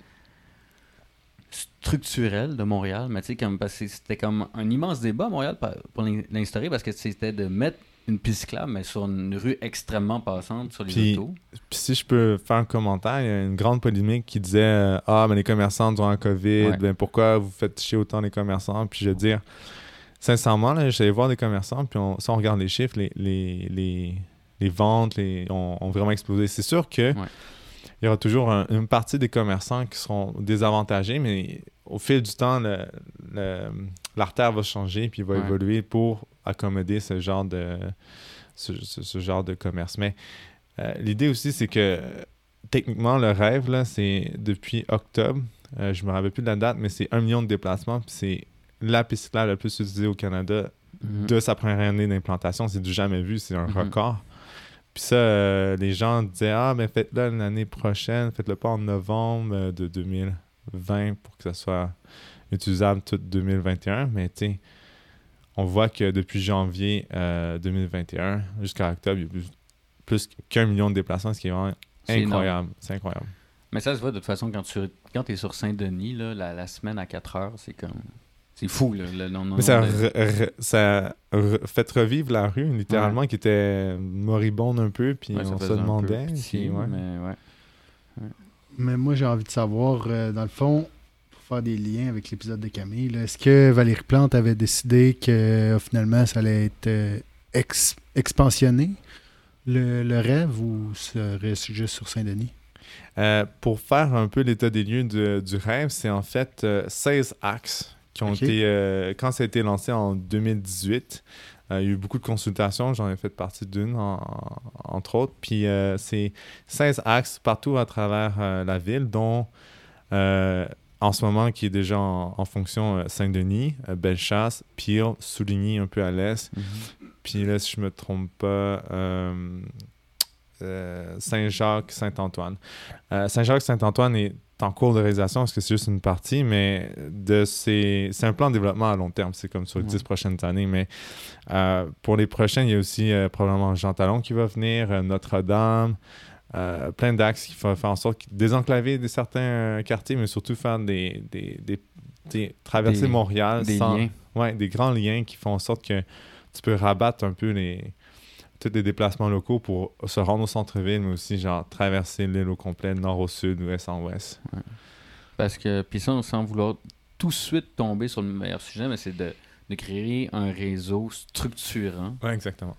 structurel 1.52 2.56
de 2.56 2.64
Montréal. 2.64 3.08
Mais 3.10 3.22
tu 3.22 3.28
sais, 3.28 3.36
comme, 3.36 3.58
c'était 3.68 4.18
comme 4.18 4.48
un 4.54 4.70
immense 4.70 5.00
débat 5.02 5.26
à 5.26 5.30
Montréal 5.30 5.58
pour 5.94 6.04
l'in- 6.04 6.22
l'instaurer 6.32 6.70
parce 6.70 6.84
que 6.84 6.92
c'était 6.92 7.32
de 7.32 7.46
mettre 7.46 7.78
une 8.08 8.18
piste 8.20 8.42
cyclable, 8.42 8.72
mais 8.72 8.84
sur 8.84 9.06
une 9.06 9.36
rue 9.38 9.58
extrêmement 9.62 10.20
passante 10.20 10.74
sur 10.74 10.84
les 10.84 10.92
Puis- 10.94 11.14
autos. 11.18 11.34
Puis 11.52 11.80
si 11.80 11.94
je 11.96 12.06
peux 12.06 12.38
faire 12.44 12.58
un 12.58 12.66
commentaire, 12.66 13.22
il 13.22 13.26
y 13.28 13.30
a 13.30 13.44
une 13.44 13.56
grande 13.56 13.82
polémique 13.82 14.26
qui 14.26 14.40
disait 14.40 14.62
euh, 14.62 14.98
Ah, 15.06 15.28
mais 15.30 15.36
les 15.36 15.44
commerçants 15.44 15.92
durant 15.92 16.10
la 16.10 16.18
COVID, 16.18 16.66
Ouais. 16.70 16.78
ben 16.78 16.94
pourquoi 16.96 17.38
vous 17.38 17.52
faites 17.52 17.80
chier 17.80 17.98
autant 17.98 18.20
les 18.22 18.32
commerçants 18.32 18.88
Puis 18.88 19.06
je 19.06 19.10
veux 19.10 19.16
dire, 19.16 19.42
sincèrement, 20.20 20.74
là, 20.74 20.90
j'allais 20.90 21.12
voir 21.12 21.30
des 21.30 21.36
commerçants, 21.38 21.86
puis 21.86 22.00
on, 22.00 22.20
si 22.20 22.30
on 22.30 22.36
regarde 22.36 22.60
les 22.60 22.68
chiffres, 22.68 22.98
les, 22.98 23.12
les, 23.16 23.68
les, 23.70 24.16
les 24.60 24.70
ventes 24.70 25.16
les, 25.16 25.46
ont, 25.50 25.78
ont 25.82 25.90
vraiment 25.92 26.12
explosé. 26.12 26.48
C'est 26.48 26.62
sûr 26.62 26.88
que 26.90 27.14
Ouais. 27.14 27.28
il 28.02 28.06
y 28.06 28.08
aura 28.08 28.18
toujours 28.18 28.52
un- 28.52 28.66
une 28.70 28.88
partie 28.88 29.18
des 29.20 29.30
commerçants 29.30 29.86
qui 29.86 29.98
seront 29.98 30.34
désavantagés, 30.40 31.20
mais 31.20 31.62
au 31.86 31.98
fil 32.00 32.22
du 32.22 32.34
temps, 32.34 32.60
le- 32.60 32.86
le- 33.32 33.72
l'artère 34.16 34.52
va 34.52 34.62
changer 34.64 35.10
puis 35.10 35.22
va 35.22 35.36
Ouais. 35.36 35.40
évoluer 35.40 35.82
pour 35.82 36.28
accommoder 36.46 37.00
ce 37.00 37.20
genre 37.20 37.46
de, 37.46 37.78
ce, 38.56 38.74
ce- 38.84 39.02
ce 39.04 39.20
genre 39.20 39.44
de 39.44 39.54
commerce. 39.54 39.98
Mais 39.98 40.16
euh, 40.80 40.94
l'idée 41.00 41.30
aussi, 41.30 41.52
c'est 41.52 41.68
que 41.68 42.00
techniquement, 42.72 43.18
le 43.18 43.32
rêve, 43.32 43.70
là, 43.70 43.86
c'est 43.86 44.34
depuis 44.38 44.86
octobre, 44.90 45.42
euh, 45.80 45.94
je 45.94 46.06
me 46.06 46.12
rappelle 46.12 46.32
plus 46.32 46.42
de 46.42 46.48
la 46.48 46.56
date, 46.56 46.78
mais 46.80 46.90
c'est 46.90 47.08
un 47.12 47.22
million 47.22 47.42
de 47.42 47.48
déplacements, 47.48 48.00
puis 48.02 48.12
c'est 48.12 48.44
la 48.82 49.04
piste 49.04 49.26
cyclable 49.26 49.52
la 49.52 49.58
plus 49.58 49.74
utilisée 49.80 50.08
au 50.08 50.14
Canada 50.16 50.70
Mhm. 51.02 51.28
de 51.28 51.40
sa 51.40 51.56
première 51.56 51.80
année 51.80 52.08
d'implantation. 52.08 52.68
C'est 52.68 52.82
du 52.82 52.92
jamais 52.92 53.22
vu, 53.22 53.40
c'est 53.40 53.56
un 53.56 53.68
Mhm. 53.68 53.78
record. 53.78 54.24
Puis 54.94 55.04
ça, 55.04 55.16
euh, 55.16 55.78
les 55.78 55.94
gens 55.94 56.24
disaient 56.24 56.52
Ah, 56.52 56.74
mais 56.76 56.88
faites-le 56.88 57.30
l'année 57.38 57.66
prochaine, 57.66 58.32
faites-le 58.32 58.56
pas 58.56 58.70
en 58.70 58.78
novembre 58.80 59.56
euh, 59.56 59.72
de 59.72 59.88
2020 59.88 61.14
pour 61.22 61.38
que 61.38 61.44
ça 61.44 61.54
soit 61.54 61.92
utilisable 62.52 63.02
tout 63.02 63.18
2021. 63.18 64.08
Mais 64.08 64.28
tu 64.30 64.34
sais, 64.48 64.60
on 65.56 65.64
voit 65.66 65.90
que 65.90 66.12
depuis 66.12 66.42
janvier 66.42 67.08
euh, 67.14 67.58
2021 67.60 68.42
jusqu'à 68.62 68.92
octobre, 68.92 69.20
il 69.20 69.24
y 69.24 69.26
a 69.26 69.30
plus, 69.30 69.52
plus 70.06 70.30
qu'un 70.50 70.66
million 70.66 70.90
de 70.90 70.96
déplacements, 70.96 71.34
ce 71.34 71.40
qui 71.42 71.48
est 71.48 71.52
vraiment 71.52 71.74
incroyable. 72.10 72.70
C'est 72.80 72.94
incroyable. 72.96 73.28
Mais 73.72 73.80
ça 73.80 73.96
se 73.96 74.02
voit 74.02 74.12
de 74.12 74.18
toute 74.18 74.26
façon 74.26 74.52
quand 74.52 74.64
tu 74.64 74.80
quand 75.14 75.30
es 75.30 75.36
sur 75.36 75.54
Saint-Denis, 75.54 76.14
la, 76.14 76.34
la 76.54 76.68
semaine 76.68 76.98
à 76.98 77.06
4 77.06 77.36
heures, 77.36 77.54
c'est 77.58 77.74
comme. 77.74 77.94
C'est 78.60 78.68
fou, 78.68 78.94
là. 78.94 79.06
le 79.12 79.30
nombre 79.30 79.56
Mais 79.56 79.62
ça, 79.62 79.82
de- 79.82 79.88
re- 79.88 80.12
re- 80.14 80.50
ça 80.60 81.16
re- 81.32 81.66
fait 81.66 81.90
revivre 81.92 82.32
la 82.34 82.50
rue, 82.50 82.66
littéralement, 82.78 83.26
qui 83.26 83.36
était 83.36 83.96
moribonde 83.98 84.80
un 84.82 84.90
peu, 84.90 85.16
puis 85.16 85.34
Ouais, 85.36 85.46
ça 85.46 85.52
on 85.52 85.58
se 85.58 85.64
faisait 85.64 85.74
un 85.74 85.78
peu 85.78 85.82
demandait. 85.84 86.26
pitié, 86.28 86.60
puis 86.68 86.70
ouais. 86.70 86.86
mais 86.88 87.26
ouais. 87.28 87.36
Mais 88.78 88.98
moi, 88.98 89.16
j'ai 89.16 89.26
envie 89.26 89.44
de 89.44 89.52
savoir, 89.52 90.06
euh, 90.08 90.32
dans 90.32 90.44
le 90.44 90.48
fond, 90.50 90.88
pour 91.32 91.42
faire 91.42 91.62
des 91.62 91.78
liens 91.78 92.08
avec 92.10 92.30
l'épisode 92.32 92.60
de 92.60 92.68
Camille, 92.68 93.16
est-ce 93.16 93.38
que 93.38 93.72
Valérie 93.72 94.04
Plante 94.08 94.36
avait 94.36 94.56
décidé 94.56 95.14
que 95.20 95.32
euh, 95.32 95.80
finalement, 95.80 96.26
ça 96.26 96.40
allait 96.40 96.66
être 96.66 96.88
euh, 96.88 97.20
ex- 97.54 97.96
expansionné, 98.16 98.92
le, 99.66 100.04
le 100.04 100.20
rêve, 100.20 100.60
ou 100.62 100.92
serait 100.96 101.56
juste 101.56 101.96
sur 101.96 102.08
Saint-Denis? 102.08 102.54
Euh, 103.18 103.46
pour 103.62 103.80
faire 103.80 104.16
un 104.16 104.28
peu 104.28 104.42
l'état 104.42 104.70
des 104.70 104.84
lieux 104.84 105.04
de- 105.04 105.42
du 105.46 105.58
rêve, 105.58 105.90
c'est 105.90 106.10
en 106.10 106.22
fait 106.22 106.62
euh, 106.64 106.84
16 106.88 107.36
axes 107.42 107.96
qui 108.14 108.24
ont 108.24 108.34
été. 108.34 108.62
euh, 108.64 109.14
quand 109.18 109.32
ça 109.32 109.44
a 109.44 109.46
été 109.46 109.62
lancé 109.64 109.92
en 109.92 110.16
2018, 110.16 111.24
euh, 111.72 111.82
il 111.82 111.86
y 111.86 111.90
a 111.90 111.94
eu 111.94 111.98
beaucoup 111.98 112.18
de 112.18 112.26
consultations, 112.26 112.94
j'en 112.94 113.10
ai 113.10 113.16
fait 113.16 113.30
partie 113.30 113.66
d'une, 113.66 113.96
en- 113.96 114.20
entre 114.84 115.16
autres. 115.16 115.34
Puis 115.42 115.68
euh, 115.68 115.98
c'est 115.98 116.34
16 116.68 117.02
axes 117.06 117.40
partout 117.40 117.78
à 117.78 117.86
travers 117.86 118.40
la 118.66 118.78
ville, 118.80 119.06
dont 119.10 119.46
en 120.12 121.12
ce 121.14 121.24
moment 121.24 121.52
qui 121.52 121.68
est 121.68 121.70
déjà 121.70 121.98
en, 122.00 122.34
en 122.38 122.46
fonction 122.46 123.04
Saint-Denis, 123.08 123.76
Bellechasse, 123.88 124.64
Peel, 124.76 125.14
Souligny 125.20 125.78
un 125.78 125.88
peu 125.88 126.04
à 126.04 126.12
l'est, 126.12 126.52
Mhm. 126.58 126.64
puis 127.24 127.46
là, 127.46 127.58
si 127.60 127.74
je 127.76 127.82
me 127.82 127.90
trompe 127.92 128.30
pas, 128.40 128.84
Saint-Jacques, 131.20 131.92
Saint-Antoine. 131.92 132.58
Saint-Jacques, 133.28 133.62
Saint-Antoine 133.62 134.16
est 134.16 134.36
en 134.62 134.72
cours 134.72 134.94
de 134.94 135.00
réalisation 135.00 135.42
parce 135.42 135.54
que 135.54 135.62
c'est 135.62 135.74
juste 135.76 135.88
une 135.88 136.02
partie, 136.02 136.44
mais 136.44 136.92
de 137.10 137.46
ces... 137.46 138.10
c'est 138.12 138.26
un 138.28 138.34
plan 138.34 138.50
de 138.50 138.54
développement 138.56 138.92
à 138.92 138.96
long 138.98 139.10
terme. 139.12 139.34
C'est 139.34 139.48
comme 139.52 139.66
sur 139.66 139.80
les 139.80 139.86
Ouais. 139.86 139.92
10 139.92 140.04
prochaines 140.04 140.38
années. 140.44 140.66
Mais 140.66 140.88
euh, 141.52 141.88
pour 142.02 142.18
les 142.18 142.28
prochaines, 142.28 142.68
il 142.68 142.72
y 142.72 142.76
a 142.76 142.80
aussi 142.80 143.12
euh, 143.12 143.30
probablement 143.30 143.74
Jean 143.76 143.94
Talon 143.94 144.20
qui 144.22 144.34
va 144.34 144.46
venir, 144.48 144.92
euh, 144.92 145.02
Notre-Dame, 145.02 145.96
plein 146.98 147.14
d'axes 147.14 147.46
qui 147.46 147.56
vont 147.62 147.76
faire 147.76 147.92
en 147.92 147.96
sorte 147.96 148.22
de 148.32 148.36
désenclaver 148.38 148.98
des 148.98 149.08
certains 149.08 149.82
quartiers, 149.86 150.16
mais 150.16 150.28
surtout 150.28 150.56
faire 150.56 150.80
des, 150.80 151.24
des, 151.32 151.60
des- 151.64 151.80
des- 152.30 152.56
traverser 152.64 153.08
Montréal 153.08 153.64
Des 153.66 153.78
sans, 153.78 153.96
liens. 153.98 154.10
Ouais, 154.36 154.54
des 154.54 154.68
grands 154.70 154.92
liens 154.92 155.24
qui 155.24 155.36
font 155.36 155.52
en 155.52 155.60
sorte 155.60 155.86
que 155.88 156.02
tu 156.54 156.62
peux 156.64 156.74
rabattre 156.76 157.24
un 157.24 157.34
peu 157.34 157.52
les 157.52 157.94
tous 158.60 158.72
les 158.74 158.84
déplacements 158.84 159.30
locaux 159.30 159.60
pour 159.60 159.94
se 160.06 160.20
rendre 160.20 160.44
au 160.44 160.48
centre-ville, 160.48 161.02
mais 161.02 161.14
aussi 161.14 161.38
genre 161.40 161.68
traverser 161.70 162.28
l'île 162.28 162.50
au 162.50 162.56
complet, 162.56 162.94
nord 162.94 163.20
au 163.20 163.28
sud, 163.28 163.62
ouest 163.62 163.88
en 163.88 164.04
ouest. 164.04 164.42
Parce 165.38 165.58
que, 165.58 165.82
puis 165.82 166.00
ça, 166.02 166.22
sans 166.22 166.44
vouloir 166.44 166.76
tout 167.18 167.28
de 167.30 167.34
suite 167.34 167.76
tomber 167.76 168.08
sur 168.10 168.22
le 168.22 168.28
meilleur 168.30 168.60
sujet, 168.62 168.88
mais 168.90 168.98
c'est 168.98 169.16
de, 169.16 169.34
de 169.70 169.76
créer 169.76 170.30
un 170.34 170.52
réseau 170.52 171.10
structurant, 171.10 172.18
Ouais, 172.22 172.34
exactement. 172.34 172.76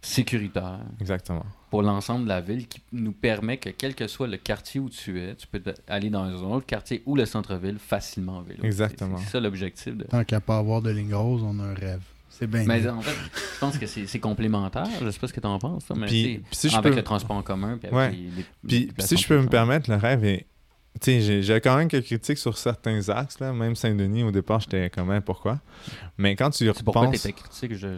sécuritaire, 0.00 0.80
Exactement. 1.00 1.44
pour 1.70 1.82
l'ensemble 1.82 2.24
de 2.24 2.28
la 2.28 2.40
ville 2.40 2.66
qui 2.68 2.80
nous 2.92 3.12
permet 3.12 3.56
que 3.58 3.70
quel 3.70 3.94
que 3.94 4.06
soit 4.06 4.26
le 4.26 4.36
quartier 4.38 4.80
où 4.80 4.88
tu 4.90 5.20
es, 5.20 5.34
tu 5.34 5.46
peux 5.46 5.62
aller 5.88 6.10
dans 6.10 6.24
un 6.24 6.56
autre 6.56 6.66
quartier 6.66 7.02
ou 7.06 7.16
le 7.16 7.24
centre-ville 7.26 7.78
facilement 7.78 8.38
en 8.38 8.42
vélo. 8.42 8.64
Exactement. 8.64 9.16
C'est 9.18 9.24
c'est 9.24 9.30
ça 9.32 9.40
l'objectif. 9.40 9.94
De... 9.96 10.04
Tant 10.04 10.24
qu'à 10.24 10.40
pas 10.40 10.58
avoir 10.58 10.82
de 10.82 10.90
ligne 10.90 11.14
rose, 11.14 11.42
on 11.42 11.58
a 11.60 11.64
un 11.64 11.74
rêve. 11.74 12.02
C'est 12.36 12.46
bien. 12.48 12.64
Mais 12.66 12.86
en 12.88 13.00
fait, 13.00 13.12
je 13.54 13.58
pense 13.60 13.78
que 13.78 13.86
c'est 13.86 14.18
complémentaire. 14.18 14.86
Je 15.00 15.08
sais 15.10 15.18
pas 15.20 15.28
ce 15.28 15.32
que 15.32 15.40
tu 15.40 15.46
en 15.46 15.58
penses. 15.58 15.84
Mais 15.96 16.06
Puis- 16.06 16.22
tu 16.24 16.32
sais, 16.32 16.38
puis 16.38 16.56
si 16.56 16.68
je 16.68 16.76
avec 16.76 16.90
peux- 16.92 16.96
le 16.96 17.04
transport 17.04 17.36
en 17.36 17.42
commun. 17.42 17.78
Puis, 17.78 17.88
avec 17.88 17.96
Ouais. 17.96 18.10
les- 18.10 18.16
les- 18.16 18.80
les 18.80 18.86
Puis, 18.86 18.92
si 19.06 19.16
je 19.16 19.28
peux 19.28 19.40
me 19.40 19.46
permettre, 19.48 19.88
le 19.90 19.96
rêve 19.96 20.24
est. 20.24 20.46
Tu 21.00 21.20
sais, 21.20 21.42
j'ai- 21.42 21.60
quand 21.60 21.76
même 21.76 21.88
quelques 21.88 22.06
critiques 22.06 22.38
sur 22.38 22.56
certains 22.58 23.08
axes, 23.08 23.40
là. 23.40 23.52
Même 23.52 23.74
Saint-Denis, 23.76 24.22
au 24.24 24.30
départ, 24.30 24.60
j'étais 24.60 24.90
quand 24.90 25.04
même 25.04 25.22
pourquoi? 25.22 25.60
Mais 26.18 26.36
quand 26.36 26.50
tu 26.50 26.64
y 26.64 26.72
C'est 26.74 26.82
pourquoi 26.84 27.02
tu 27.02 27.06
repenses. 27.08 27.26
étais 27.26 27.32
critique. 27.32 27.74
Je... 27.74 27.88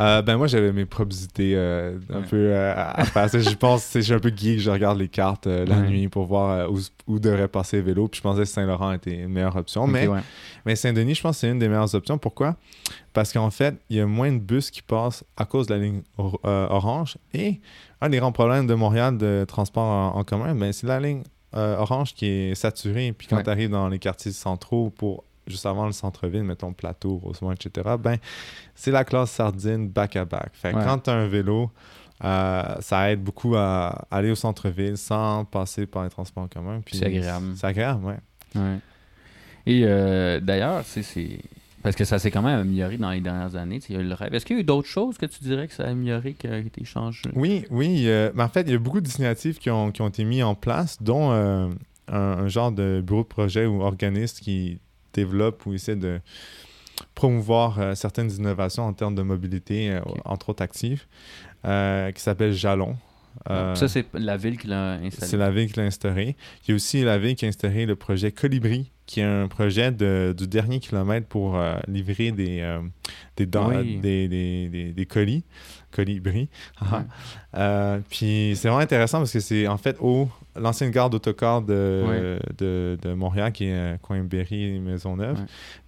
Euh, 0.00 0.22
ben 0.22 0.36
moi 0.38 0.46
j'avais 0.46 0.72
mes 0.72 0.86
propres 0.86 1.14
idées 1.24 1.52
euh, 1.54 1.98
un 2.10 2.20
Ouais. 2.20 2.26
peu 2.28 2.36
euh, 2.36 2.72
à 2.74 3.28
sais, 3.28 3.40
je 3.42 3.54
pense, 3.54 3.90
je 3.94 4.00
suis 4.00 4.12
un 4.14 4.18
peu 4.18 4.32
geek, 4.34 4.58
je 4.58 4.70
regarde 4.70 4.98
les 4.98 5.08
cartes 5.08 5.46
la 5.46 5.62
Ouais. 5.76 5.88
nuit 5.88 6.08
pour 6.08 6.24
voir 6.26 6.70
où, 6.72 6.78
où 7.06 7.18
devrait 7.18 7.48
passer 7.48 7.76
le 7.78 7.82
vélo. 7.82 8.08
Puis 8.08 8.18
je 8.18 8.22
pensais 8.22 8.40
que 8.42 8.46
Saint-Laurent 8.46 8.92
était 8.92 9.14
une 9.14 9.28
meilleure 9.28 9.56
option. 9.56 9.86
mais 9.86 10.06
Ok, 10.06 10.14
ouais. 10.14 10.20
mais 10.64 10.74
Saint-Denis, 10.76 11.14
je 11.16 11.22
pense 11.22 11.36
que 11.36 11.40
c'est 11.40 11.50
une 11.50 11.58
des 11.58 11.68
meilleures 11.68 11.94
options. 11.94 12.16
Pourquoi? 12.18 12.56
Parce 13.12 13.32
qu'en 13.32 13.50
fait, 13.50 13.74
il 13.90 13.96
y 13.96 14.00
a 14.00 14.06
moins 14.06 14.32
de 14.32 14.38
bus 14.38 14.70
qui 14.70 14.82
passent 14.82 15.22
à 15.36 15.44
cause 15.44 15.66
de 15.66 15.74
la 15.74 15.80
ligne 15.80 16.02
or- 16.16 16.40
orange. 16.44 17.18
Et 17.34 17.60
un 18.00 18.08
des 18.08 18.18
grands 18.18 18.32
problèmes 18.32 18.66
de 18.66 18.74
Montréal 18.74 19.18
de 19.18 19.44
transport 19.46 19.84
en, 19.84 20.16
en 20.18 20.24
commun, 20.24 20.54
ben, 20.54 20.72
c'est 20.72 20.86
la 20.86 20.98
ligne 21.00 21.22
orange 21.52 22.14
qui 22.14 22.26
est 22.26 22.54
saturée. 22.54 23.12
Puis 23.12 23.26
quand 23.26 23.42
tu 23.42 23.50
arrives 23.50 23.70
dans 23.70 23.88
les 23.88 23.98
quartiers 23.98 24.32
centraux 24.32 24.90
pour 24.90 25.24
juste 25.50 25.66
avant 25.66 25.86
le 25.86 25.92
centre-ville, 25.92 26.44
mettons 26.44 26.72
Plateau, 26.72 27.16
Rosemont, 27.18 27.52
etc., 27.52 27.96
ben, 27.98 28.16
c'est 28.74 28.90
la 28.90 29.04
classe 29.04 29.30
sardine 29.30 29.88
back-à-back. 29.88 30.50
Fait 30.54 30.74
Ouais. 30.74 30.82
quand 30.84 30.98
tu 30.98 31.10
as 31.10 31.14
un 31.14 31.26
vélo, 31.26 31.70
euh, 32.24 32.62
ça 32.80 33.10
aide 33.10 33.22
beaucoup 33.22 33.54
à 33.56 34.06
aller 34.10 34.30
au 34.30 34.34
centre-ville 34.34 34.96
sans 34.96 35.44
passer 35.44 35.86
par 35.86 36.04
les 36.04 36.10
transports 36.10 36.44
en 36.44 36.48
commun. 36.48 36.80
Puis 36.84 36.96
C'est 36.98 37.06
agréable. 37.06 37.46
C'est 37.56 37.66
agréable, 37.66 38.04
ouais. 38.04 38.18
Ouais. 38.54 38.78
Et 39.66 39.82
euh, 39.84 40.40
d'ailleurs, 40.40 40.82
c'est-. 40.84 41.40
Parce 41.82 41.96
que 41.96 42.04
ça 42.04 42.18
s'est 42.18 42.30
quand 42.30 42.42
même 42.42 42.60
amélioré 42.60 42.98
dans 42.98 43.10
les 43.10 43.22
dernières 43.22 43.56
années. 43.56 43.80
Il 43.88 43.94
y 43.94 43.98
a 43.98 44.02
eu 44.02 44.06
le 44.06 44.12
rêve. 44.14 44.34
Est-ce 44.34 44.44
qu'il 44.44 44.56
y 44.56 44.58
a 44.58 44.60
eu 44.60 44.64
d'autres 44.64 44.86
choses 44.88 45.16
que 45.16 45.24
tu 45.24 45.42
dirais 45.42 45.66
que 45.66 45.72
ça 45.72 45.84
a 45.84 45.88
amélioré, 45.88 46.34
qui 46.34 46.46
a 46.46 46.58
été 46.58 46.84
changé? 46.84 47.22
Oui, 47.34 47.64
oui. 47.70 48.02
euh, 48.06 48.30
mais 48.34 48.42
en 48.42 48.48
fait, 48.50 48.62
il 48.62 48.72
y 48.72 48.74
a 48.74 48.78
beaucoup 48.78 49.00
d'initiatives 49.00 49.56
qui 49.58 49.70
ont, 49.70 49.90
qui 49.90 50.02
ont 50.02 50.08
été 50.08 50.24
mises 50.24 50.42
en 50.42 50.54
place, 50.54 50.98
dont 51.02 51.30
un, 51.32 51.70
un 52.08 52.48
genre 52.48 52.70
de 52.70 53.02
bureau 53.02 53.22
de 53.22 53.28
projet 53.28 53.64
ou 53.64 53.80
organisme 53.80 54.40
qui 54.42 54.78
développe 55.12 55.64
ou 55.66 55.74
essaie 55.74 55.96
de 55.96 56.20
promouvoir 57.14 57.78
euh, 57.78 57.94
certaines 57.94 58.30
innovations 58.30 58.84
en 58.84 58.92
termes 58.92 59.14
de 59.14 59.22
mobilité, 59.22 59.90
euh, 59.90 60.00
entre 60.24 60.50
autres 60.50 60.62
actives, 60.62 61.04
euh, 61.64 62.10
qui 62.12 62.20
s'appelle 62.22 62.52
Jalon. 62.52 62.96
Euh, 63.48 63.74
Ça, 63.74 63.88
c'est 63.88 64.06
la 64.12 64.36
ville 64.36 64.58
qui 64.58 64.66
l'a 64.66 64.94
installé. 64.94 65.30
c'est 65.30 65.36
la 65.36 65.50
ville 65.50 65.72
qui 65.72 65.78
l'a 65.78 65.86
instauré. 65.86 66.36
Il 66.66 66.70
y 66.70 66.72
a 66.72 66.74
aussi 66.74 67.02
la 67.02 67.18
ville 67.18 67.36
qui 67.36 67.44
a 67.44 67.48
instauré 67.48 67.86
le 67.86 67.96
projet 67.96 68.32
Colibri, 68.32 68.90
qui 69.10 69.18
est 69.20 69.24
un 69.24 69.48
projet 69.48 69.90
de- 69.90 70.32
du 70.38 70.46
dernier 70.46 70.78
kilomètre 70.78 71.26
pour 71.26 71.56
euh, 71.58 71.74
livrer 71.88 72.30
des, 72.30 72.60
euh, 72.60 72.78
des, 73.36 73.44
dents- 73.44 73.68
Oui. 73.70 73.96
des, 73.96 74.28
des, 74.28 74.68
des- 74.68 74.92
des 74.92 75.06
colis. 75.06 75.42
Colibri. 75.90 76.48
Ouais. 76.82 76.98
Euh, 77.56 77.98
puis 78.08 78.52
c'est 78.54 78.68
vraiment 78.68 78.78
intéressant 78.82 79.18
parce 79.18 79.32
que 79.32 79.40
c'est 79.40 79.66
en 79.66 79.76
fait 79.78 79.96
au 79.98 80.28
l'ancienne 80.54 80.92
gare 80.92 81.10
d'autocar 81.10 81.60
de, 81.62 82.38
de, 82.58 82.96
de 83.02 83.12
Montréal 83.14 83.50
qui 83.50 83.64
est 83.64 83.72
euh, 83.74 83.96
coin 84.00 84.20
Berry 84.22 84.78
Maisonneuve. 84.78 85.40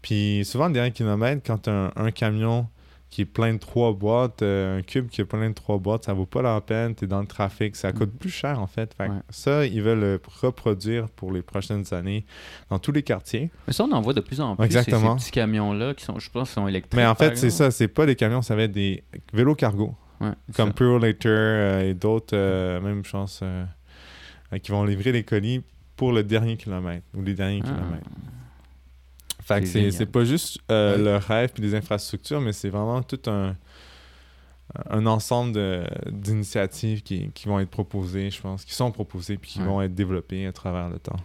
Puis 0.02 0.44
souvent 0.44 0.66
le 0.66 0.72
dernier 0.72 0.90
kilomètre, 0.90 1.42
quand 1.46 1.68
un, 1.68 1.92
un 1.94 2.10
camion 2.10 2.66
qui 3.12 3.20
est 3.20 3.26
plein 3.26 3.52
de 3.52 3.58
trois 3.58 3.92
boîtes, 3.92 4.40
euh, 4.40 4.78
un 4.78 4.82
cube 4.82 5.08
qui 5.10 5.20
est 5.20 5.26
plein 5.26 5.50
de 5.50 5.54
trois 5.54 5.76
boîtes, 5.76 6.06
ça 6.06 6.14
vaut 6.14 6.24
pas 6.24 6.40
la 6.40 6.58
peine, 6.62 6.94
tu 6.94 7.04
es 7.04 7.06
dans 7.06 7.20
le 7.20 7.26
trafic, 7.26 7.76
ça 7.76 7.92
coûte 7.92 8.10
Mhm. 8.10 8.18
plus 8.18 8.30
cher 8.30 8.58
en 8.58 8.66
fait. 8.66 8.94
Fait 8.94 9.06
que 9.08 9.12
Ouais. 9.12 9.18
Ça, 9.28 9.66
ils 9.66 9.82
veulent 9.82 10.00
le 10.00 10.20
reproduire 10.40 11.10
pour 11.10 11.30
les 11.30 11.42
prochaines 11.42 11.84
années 11.92 12.24
dans 12.70 12.78
tous 12.78 12.90
les 12.90 13.02
quartiers. 13.02 13.50
Mais 13.66 13.74
ça, 13.74 13.84
on 13.84 13.92
en 13.92 14.00
voit 14.00 14.14
de 14.14 14.22
plus 14.22 14.40
en 14.40 14.56
plus. 14.56 14.64
Exactement. 14.64 15.18
Ces, 15.18 15.24
ces 15.26 15.30
petits 15.30 15.40
camions-là 15.40 15.92
qui 15.92 16.04
sont, 16.06 16.18
je 16.18 16.30
pense, 16.30 16.48
sont 16.52 16.66
électriques. 16.66 16.96
Mais 16.96 17.04
en 17.06 17.14
fait, 17.14 17.36
c'est 17.36 17.50
ça, 17.50 17.70
c'est 17.70 17.88
pas 17.88 18.06
des 18.06 18.16
camions, 18.16 18.40
ça 18.40 18.56
va 18.56 18.62
être 18.62 18.72
des 18.72 19.04
vélos 19.34 19.56
cargo. 19.56 19.94
Ouais, 20.22 20.30
comme 20.56 20.68
ça. 20.70 20.74
Pure 20.74 20.98
Later 20.98 21.28
euh, 21.28 21.90
et 21.90 21.94
d'autres, 21.94 22.34
euh, 22.34 22.80
même 22.80 23.04
chance, 23.04 23.42
qui 24.62 24.70
vont 24.70 24.84
livrer 24.84 25.12
les 25.12 25.22
colis 25.24 25.60
pour 25.96 26.12
le 26.12 26.22
dernier 26.22 26.56
kilomètre 26.56 27.04
ou 27.14 27.20
les 27.22 27.34
derniers 27.34 27.60
Ah. 27.62 27.66
kilomètres. 27.68 28.10
Fait 29.44 29.60
que 29.60 29.66
C'est 29.66 30.06
pas 30.06 30.24
juste 30.24 30.58
euh, 30.70 30.96
Ouais. 30.96 31.02
le 31.02 31.16
rêve 31.16 31.50
puis 31.52 31.62
des 31.62 31.74
infrastructures, 31.74 32.40
mais 32.40 32.52
c'est 32.52 32.68
vraiment 32.70 33.02
tout 33.02 33.20
un, 33.28 33.56
un 34.88 35.06
ensemble 35.06 35.52
de- 35.52 35.84
d'initiatives 36.10 37.02
qui, 37.02 37.30
qui 37.32 37.48
vont 37.48 37.58
être 37.60 37.70
proposées, 37.70 38.30
je 38.30 38.40
pense, 38.40 38.64
qui 38.64 38.74
sont 38.74 38.90
proposées 38.92 39.36
puis 39.36 39.50
qui 39.52 39.58
Ouais. 39.60 39.66
vont 39.66 39.82
être 39.82 39.94
développées 39.94 40.46
à 40.46 40.52
travers 40.52 40.88
le 40.88 40.98
temps. 40.98 41.16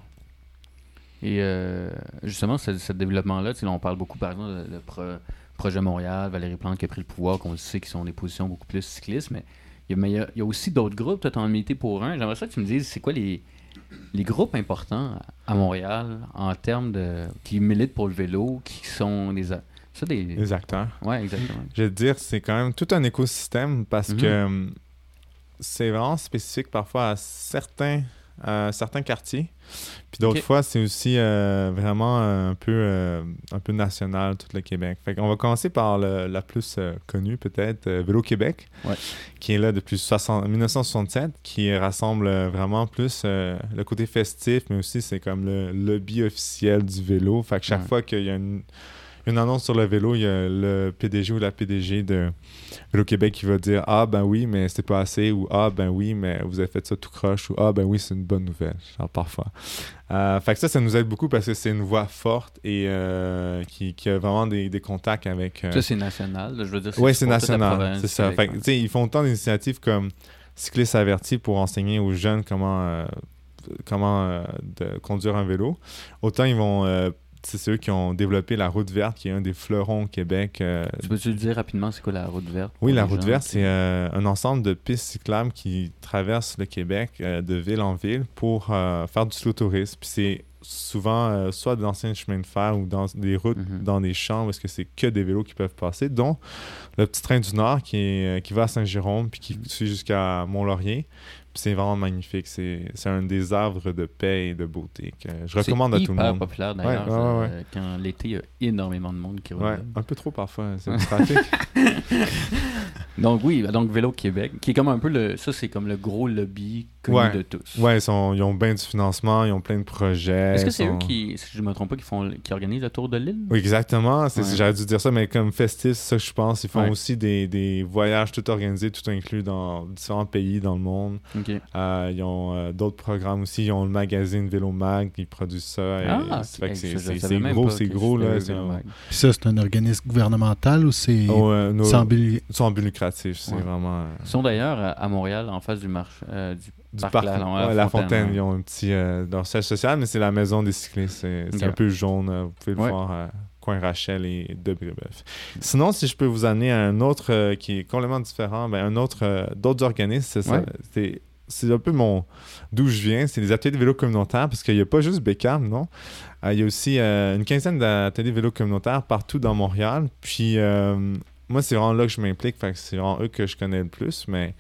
Et 1.24 1.38
euh, 1.42 1.90
justement, 2.24 2.58
ce, 2.58 2.78
ce 2.78 2.94
développement-là, 2.94 3.54
on 3.64 3.80
parle 3.80 3.98
beaucoup, 3.98 4.18
par 4.18 4.32
exemple, 4.32 4.70
de, 4.70 4.76
de 4.76 4.80
pro- 4.80 5.02
Projet 5.58 5.82
Montréal, 5.82 6.30
Valérie 6.30 6.56
Plante 6.58 6.78
qui 6.78 6.86
a 6.86 6.88
pris 6.88 7.02
le 7.02 7.08
pouvoir, 7.08 7.40
qu'on 7.40 7.52
le 7.52 7.58
sait, 7.58 7.80
qui 7.80 7.90
sont 7.90 8.06
des 8.06 8.14
positions 8.14 8.48
beaucoup 8.48 8.68
plus 8.68 8.84
cyclistes, 8.84 9.32
mais 9.32 9.44
il 9.90 9.94
y 9.94 9.96
a, 9.96 10.02
mais 10.02 10.12
il 10.12 10.14
y 10.14 10.20
a- 10.20 10.30
il 10.36 10.40
y 10.40 10.42
a 10.42 10.46
aussi 10.46 10.70
d'autres 10.70 10.96
groupes. 10.96 11.22
Toi, 11.22 11.32
tu 11.32 11.40
en 11.40 11.48
milité 11.48 11.74
pour 11.74 12.04
un. 12.04 12.16
J'aimerais 12.18 12.36
ça 12.36 12.46
que 12.48 12.54
tu 12.54 12.60
me 12.60 12.66
dises, 12.66 12.88
c'est 12.88 13.00
quoi 13.00 13.14
les, 13.14 13.42
les 14.14 14.24
groupes 14.24 14.56
importants 14.56 15.20
à 15.46 15.54
Montréal 15.56 16.20
en 16.34 16.54
termes 16.56 16.92
de. 16.92 17.26
qui 17.44 17.60
militent 17.60 17.94
pour 17.94 18.08
le 18.08 18.14
vélo, 18.14 18.62
qui 18.64 18.86
sont 18.88 19.34
des. 19.34 19.44
Ça, 19.94 20.06
des. 20.06 20.24
Les 20.24 20.54
acteurs. 20.54 20.88
Ouais, 21.02 21.24
exactement. 21.24 21.60
Je 21.76 21.84
te 21.84 21.90
dire, 21.90 22.20
c'est 22.20 22.42
quand 22.42 22.56
même 22.56 22.74
tout 22.74 22.88
un 22.92 23.04
écosystème 23.04 23.86
parce 23.86 24.10
Mhm. 24.10 24.18
que 24.22 24.46
hum, 24.46 24.74
c'est 25.60 25.90
vraiment 25.90 26.18
spécifique 26.18 26.70
parfois 26.70 27.10
à 27.12 27.16
certains, 27.16 28.04
à 28.44 28.72
certains 28.72 29.02
quartiers. 29.02 29.50
Puis 30.12 30.20
d'autres 30.22 30.42
fois, 30.42 30.64
c'est 30.64 30.82
aussi 30.82 31.16
euh, 31.18 31.72
vraiment 31.76 32.20
un 32.20 32.56
peu, 32.56 32.72
euh, 32.72 33.24
un 33.52 33.60
peu 33.60 33.74
national, 33.74 34.38
tout 34.38 34.48
le 34.54 34.62
Québec. 34.62 34.98
Fait 35.04 35.16
qu'on 35.16 35.28
va 35.28 35.36
commencer 35.36 35.70
par 35.70 35.98
le- 35.98 36.28
la 36.28 36.42
plus 36.42 36.76
euh, 36.78 36.94
connue, 37.06 37.36
peut-être, 37.38 37.90
Vélo 37.90 38.22
Québec, 38.22 38.70
Ouais. 38.86 38.96
qui 39.40 39.54
est 39.54 39.58
là 39.58 39.72
depuis 39.72 39.98
60 39.98 40.48
1967, 40.48 41.32
qui 41.44 41.76
rassemble 41.76 42.30
vraiment 42.48 42.88
plus 42.88 43.24
le 43.26 43.84
côté 43.84 44.06
festif, 44.06 44.64
mais 44.70 44.78
aussi 44.78 45.02
c'est 45.02 45.20
comme 45.20 45.46
le 45.46 45.72
lobby 45.72 46.24
officiel 46.24 46.84
du 46.84 47.04
vélo. 47.04 47.44
Fait 47.44 47.60
que 47.60 47.66
chaque 47.66 47.82
Ouais. 47.82 47.88
fois 47.88 48.02
qu'il 48.02 48.24
y 48.24 48.30
a 48.30 48.36
une 48.36 48.62
une 49.28 49.38
annonce 49.38 49.64
sur 49.66 49.76
le 49.76 49.84
vélo, 49.86 50.16
il 50.16 50.22
y 50.22 50.26
a 50.26 50.48
le 50.50 50.92
PDG 50.98 51.34
ou 51.34 51.40
la 51.40 51.52
PDG 51.52 52.02
de 52.02 52.32
Vélo 52.92 53.06
Québec 53.06 53.34
qui 53.34 53.46
va 53.46 53.58
dire 53.58 53.84
Ah 53.86 54.06
ben 54.06 54.24
oui, 54.24 54.46
mais 54.48 54.68
c'était 54.70 54.82
pas 54.84 55.00
assez, 55.02 55.32
ou 55.32 55.48
Ah 55.52 55.70
ben 55.70 55.90
oui, 55.90 56.14
mais 56.16 56.42
vous 56.46 56.60
avez 56.60 56.68
fait 56.70 56.86
ça 56.88 56.96
tout 56.96 57.10
croche, 57.10 57.50
ou 57.50 57.56
Ah 57.58 57.72
ben 57.74 57.84
oui, 57.84 58.00
c'est 58.00 58.14
une 58.16 58.24
bonne 58.24 58.46
nouvelle, 58.46 58.76
genre 58.98 59.10
parfois. 59.10 59.48
Euh, 60.12 60.40
fait 60.40 60.54
que 60.54 60.60
ça, 60.60 60.68
ça 60.70 60.80
nous 60.80 60.96
aide 60.96 61.08
beaucoup 61.08 61.28
parce 61.30 61.46
que 61.46 61.54
c'est 61.54 61.70
une 61.72 61.82
voix 61.82 62.06
forte 62.06 62.60
et 62.64 62.86
euh, 62.88 63.64
qui, 63.66 63.94
qui 63.94 64.10
a 64.10 64.18
vraiment 64.18 64.48
des, 64.48 64.70
des 64.70 64.80
contacts 64.80 65.28
avec. 65.28 65.64
euh, 65.66 65.72
Ça, 65.74 65.82
c'est 65.82 65.96
national. 65.98 66.56
je 66.58 66.64
veux 66.64 66.80
dire, 66.80 66.94
oui, 66.98 67.14
c'est 67.14 67.26
national. 67.28 67.98
C'est 68.00 68.08
ça. 68.08 68.32
Fait 68.32 68.48
que, 68.48 68.72
ils 68.72 68.90
font 68.90 69.08
tant 69.08 69.24
d'initiatives 69.24 69.80
comme 69.82 70.10
Cyclistes 70.56 70.96
avertis 70.96 71.38
pour 71.38 71.58
enseigner 71.58 72.00
aux 72.00 72.14
jeunes 72.14 72.44
comment, 72.44 73.06
comment 73.86 74.28
euh, 74.30 74.44
de 74.78 74.98
conduire 75.00 75.36
un 75.36 75.44
vélo. 75.44 75.78
Autant 76.22 76.46
ils 76.46 76.56
vont. 76.56 76.86
euh, 76.86 77.10
c'est 77.48 77.58
ceux 77.58 77.78
qui 77.78 77.90
ont 77.92 78.14
développé 78.14 78.56
la 78.56 78.68
route 78.68 78.92
verte, 78.92 79.18
qui 79.18 79.30
est 79.30 79.32
un 79.32 79.42
des 79.42 79.54
fleurons 79.54 80.04
au 80.04 80.08
Québec. 80.08 80.60
euh. 80.62 80.86
Tu 81.02 81.08
peux-tu 81.08 81.30
le 81.30 81.36
dire 81.36 81.56
rapidement, 81.56 81.92
c'est 81.92 82.02
quoi 82.02 82.14
la 82.14 82.26
route 82.28 82.50
verte? 82.50 82.74
oui, 82.82 82.92
la 82.94 83.06
route 83.06 83.22
gens 83.22 83.28
verte, 83.28 83.44
c'est 83.44 83.64
euh, 83.66 84.10
un 84.12 84.26
ensemble 84.26 84.64
de 84.64 84.74
pistes 84.74 85.06
cyclables 85.06 85.52
qui 85.52 85.92
traversent 86.02 86.58
le 86.58 86.66
Québec 86.66 87.12
euh, 87.22 87.42
de 87.42 87.56
ville 87.56 87.82
en 87.82 87.96
ville 87.96 88.26
pour 88.36 88.66
faire 88.68 89.26
du 89.26 89.38
slow 89.38 89.54
tourisme. 89.54 89.98
Puis 90.00 90.10
c'est 90.10 90.46
souvent 90.62 91.52
soit 91.52 91.76
d'anciens 91.76 92.14
chemins 92.14 92.40
de 92.40 92.46
fer 92.46 92.78
ou 92.78 92.86
dans 92.86 93.06
des 93.16 93.38
routes, 93.38 93.58
Mhm. 93.58 93.84
dans 93.84 94.02
des 94.02 94.14
champs 94.14 94.46
où 94.46 94.50
est-ce 94.50 94.60
que 94.60 94.68
c'est 94.68 94.86
que 94.96 95.08
des 95.08 95.24
vélos 95.24 95.44
qui 95.44 95.54
peuvent 95.54 95.74
passer, 95.76 96.10
dont 96.10 96.38
le 96.98 97.06
petit 97.08 97.22
train 97.22 97.40
du 97.40 97.56
Nord 97.56 97.82
qui, 97.84 97.98
est, 97.98 98.44
qui 98.44 98.54
va 98.54 98.64
à 98.64 98.68
Saint-Jérôme 98.68 99.30
puis 99.30 99.40
qui 99.40 99.60
suit 99.66 99.88
jusqu'à 99.88 100.46
Mont-Laurier. 100.48 101.08
C'est 101.58 101.74
vraiment 101.74 101.96
magnifique. 101.96 102.48
C'est 102.48 102.86
c'est 102.94 103.10
un 103.10 103.24
des 103.24 103.52
arbres 103.54 103.92
de 103.92 104.06
paix 104.06 104.50
et 104.50 104.54
de 104.56 104.66
beauté 104.66 105.14
que 105.22 105.30
je 105.46 105.58
recommande 105.58 105.94
à 105.96 106.00
C'est 106.00 106.06
tout 106.06 106.14
le 106.14 106.24
monde. 106.24 106.40
populaire 106.40 106.76
d'ailleurs. 106.76 107.08
Ouais, 107.08 107.14
ouais, 107.14 107.18
ça, 107.20 107.36
ouais. 107.40 107.48
euh, 107.52 107.62
Quand 107.74 107.98
l'été, 107.98 108.28
il 108.28 108.32
y 108.32 108.36
a 108.38 108.42
énormément 108.62 109.12
de 109.12 109.18
monde 109.18 109.42
qui 109.42 109.54
roule. 109.54 109.64
Ouais, 109.66 109.78
un 109.96 110.02
peu 110.02 110.16
trop 110.16 110.32
parfois, 110.32 110.76
c'est 110.78 110.92
le 110.92 110.98
trafic. 110.98 111.38
Donc 113.18 113.42
oui, 113.44 113.64
donc 113.64 113.90
Vélo 113.90 114.12
Québec, 114.12 114.52
qui 114.62 114.72
est 114.72 114.74
comme 114.76 114.90
un 114.90 115.00
peu 115.00 115.10
le. 115.10 115.38
Ça, 115.38 115.52
c'est 115.52 115.70
comme 115.70 115.88
le 115.88 115.98
gros 115.98 116.28
lobby 116.28 116.86
connu 117.02 117.32
de 117.38 117.42
tous. 117.42 117.78
ouais, 117.80 117.98
ils, 117.98 118.02
sont, 118.02 118.34
ils 118.36 118.44
ont 118.44 118.54
bien 118.54 118.76
du 118.76 118.84
financement, 118.84 119.44
ils 119.44 119.52
ont 119.52 119.60
plein 119.62 119.80
de 119.80 119.84
projets. 119.84 120.54
Est-ce 120.56 120.66
que 120.66 120.70
c'est 120.72 120.86
eux 120.88 120.98
qui, 121.00 121.34
si 121.36 121.48
je 121.58 121.62
ne 121.64 121.68
me 121.68 121.74
trompe 121.74 121.90
pas, 121.90 121.96
qui, 121.96 122.04
font, 122.04 122.30
qui 122.44 122.54
organisent 122.54 122.84
le 122.84 122.92
tour 122.92 123.10
de 123.10 123.18
l'île? 123.18 123.40
Oui, 123.50 123.58
exactement. 123.58 124.30
C'est. 124.30 124.44
J'aurais 124.56 124.74
dû 124.74 124.86
dire 124.86 125.02
ça, 125.02 125.10
mais 125.10 125.26
comme 125.28 125.52
festif, 125.52 125.94
c'est 125.94 126.10
ça 126.10 126.18
que 126.18 126.22
je 126.24 126.32
pense. 126.34 126.64
Ils 126.64 126.70
font 126.70 126.88
aussi 126.92 127.18
des, 127.18 127.48
des 127.48 127.82
voyages 127.82 128.32
tout 128.32 128.48
organisés, 128.52 128.92
tout 128.92 129.10
inclus 129.10 129.42
dans 129.42 129.86
différents 129.88 130.28
pays 130.28 130.60
dans 130.60 130.76
le 130.76 130.82
monde. 130.82 131.18
Ok. 131.50 131.62
Euh, 131.76 132.12
ils 132.14 132.24
ont 132.24 132.54
euh, 132.56 132.72
d'autres 132.72 132.96
programmes 132.96 133.44
aussi. 133.44 133.66
Ils 133.66 133.72
ont 133.72 133.84
le 133.84 133.90
magazine 133.90 134.48
Vélo 134.48 134.72
Mag, 134.72 135.12
ils 135.18 135.28
produisent 135.28 135.64
ça. 135.64 135.82
Ah, 136.32 136.44
ça 136.44 136.58
fait 136.60 136.68
que 136.68 136.72
ok, 136.74 137.20
c'est, 137.20 137.40
gros, 137.54 137.70
c'est 137.70 137.88
gros. 137.88 138.18
Là, 138.18 138.28
un- 138.36 138.82
ça, 139.12 139.34
c'est 139.34 139.48
un 139.48 139.58
organisme 139.58 140.08
gouvernemental 140.08 140.86
ou 140.86 140.92
c'est 140.92 141.28
Oh, 141.30 141.50
euh, 141.52 141.72
nos- 141.74 141.84
sans 141.84 142.06
but- 142.06 142.44
sans 142.50 142.72
but 142.72 142.82
lucratif. 142.84 143.38
C'est 143.40 143.54
Ouais. 143.56 143.62
vraiment. 143.62 144.02
euh, 144.02 144.06
Ils 144.22 144.28
sont 144.28 144.42
d'ailleurs 144.44 144.78
à- 144.80 145.08
Montréal, 145.08 145.50
en 145.50 145.62
face 145.62 145.80
du 145.80 145.88
marché. 145.88 146.26
euh, 146.30 146.56
du 146.56 146.72
du 146.94 147.02
parc 147.02 147.14
parc, 147.14 147.26
La, 147.26 147.32
ouais, 147.46 147.68
la 147.68 147.74
la 147.74 147.90
Fontaine, 147.90 148.30
ils 148.34 148.40
ont 148.42 148.54
un 148.54 148.62
petit 148.62 148.92
euh, 148.92 149.26
leur 149.30 149.46
siège 149.46 149.66
social, 149.66 150.00
mais 150.00 150.06
c'est 150.06 150.20
la 150.20 150.32
maison 150.32 150.64
des 150.64 150.72
cyclistes. 150.72 151.18
C'est, 151.52 151.64
un 151.64 151.72
peu 151.72 151.90
jaune. 151.90 152.30
euh, 152.30 152.44
Vous 152.44 152.52
pouvez 152.52 152.76
le 152.76 152.82
Ouais. 152.82 152.90
voir 152.90 153.12
à 153.12 153.30
coin 153.60 153.78
Rachel 153.80 154.26
et 154.26 154.56
de 154.58 154.74
Brébeuf. 154.74 155.24
Sinon, 155.60 155.92
si 155.92 156.08
je 156.08 156.16
peux 156.16 156.26
vous 156.26 156.46
amener 156.46 156.72
à 156.72 156.80
un 156.80 157.02
autre 157.02 157.32
euh, 157.34 157.56
qui 157.56 157.80
est 157.80 157.84
complètement 157.84 158.22
différent, 158.22 158.70
ben, 158.70 158.84
un 158.86 158.96
autre 158.96 159.20
euh, 159.24 159.46
d'autres 159.56 159.84
organismes, 159.84 160.28
c'est 160.28 160.42
ça. 160.42 160.60
Ouais. 160.60 160.66
C'est, 161.48 161.72
un 161.72 161.80
peu 161.80 161.92
mon 161.92 162.26
d'où 162.72 162.88
je 162.88 163.02
viens, 163.02 163.28
c'est 163.28 163.42
les 163.42 163.52
ateliers 163.52 163.72
de 163.72 163.78
vélo 163.78 163.94
communautaire, 163.94 164.50
parce 164.50 164.64
qu'il 164.64 164.76
n'y 164.76 164.82
a 164.82 164.86
pas 164.86 165.02
juste 165.02 165.22
Beckham, 165.22 165.68
non? 165.68 165.88
Euh, 166.44 166.54
il 166.54 166.60
y 166.60 166.64
a 166.64 166.66
aussi 166.66 167.00
euh, 167.00 167.36
une 167.36 167.46
quinzaine 167.46 167.80
d'ateliers 167.80 168.32
de 168.32 168.36
vélo 168.36 168.52
communautaire 168.52 169.04
partout 169.04 169.40
dans 169.40 169.54
Montréal. 169.54 170.08
Puis 170.22 170.58
euh, 170.58 171.16
moi, 171.50 171.62
c'est 171.62 171.76
vraiment 171.76 171.94
là 171.94 172.06
que 172.06 172.12
je 172.12 172.22
m'implique. 172.22 172.56
C'est 172.74 172.98
vraiment 172.98 173.20
eux 173.22 173.28
que 173.28 173.48
je 173.48 173.58
connais 173.58 173.80
le 173.80 173.88
plus. 173.88 174.26
Mais 174.28 174.54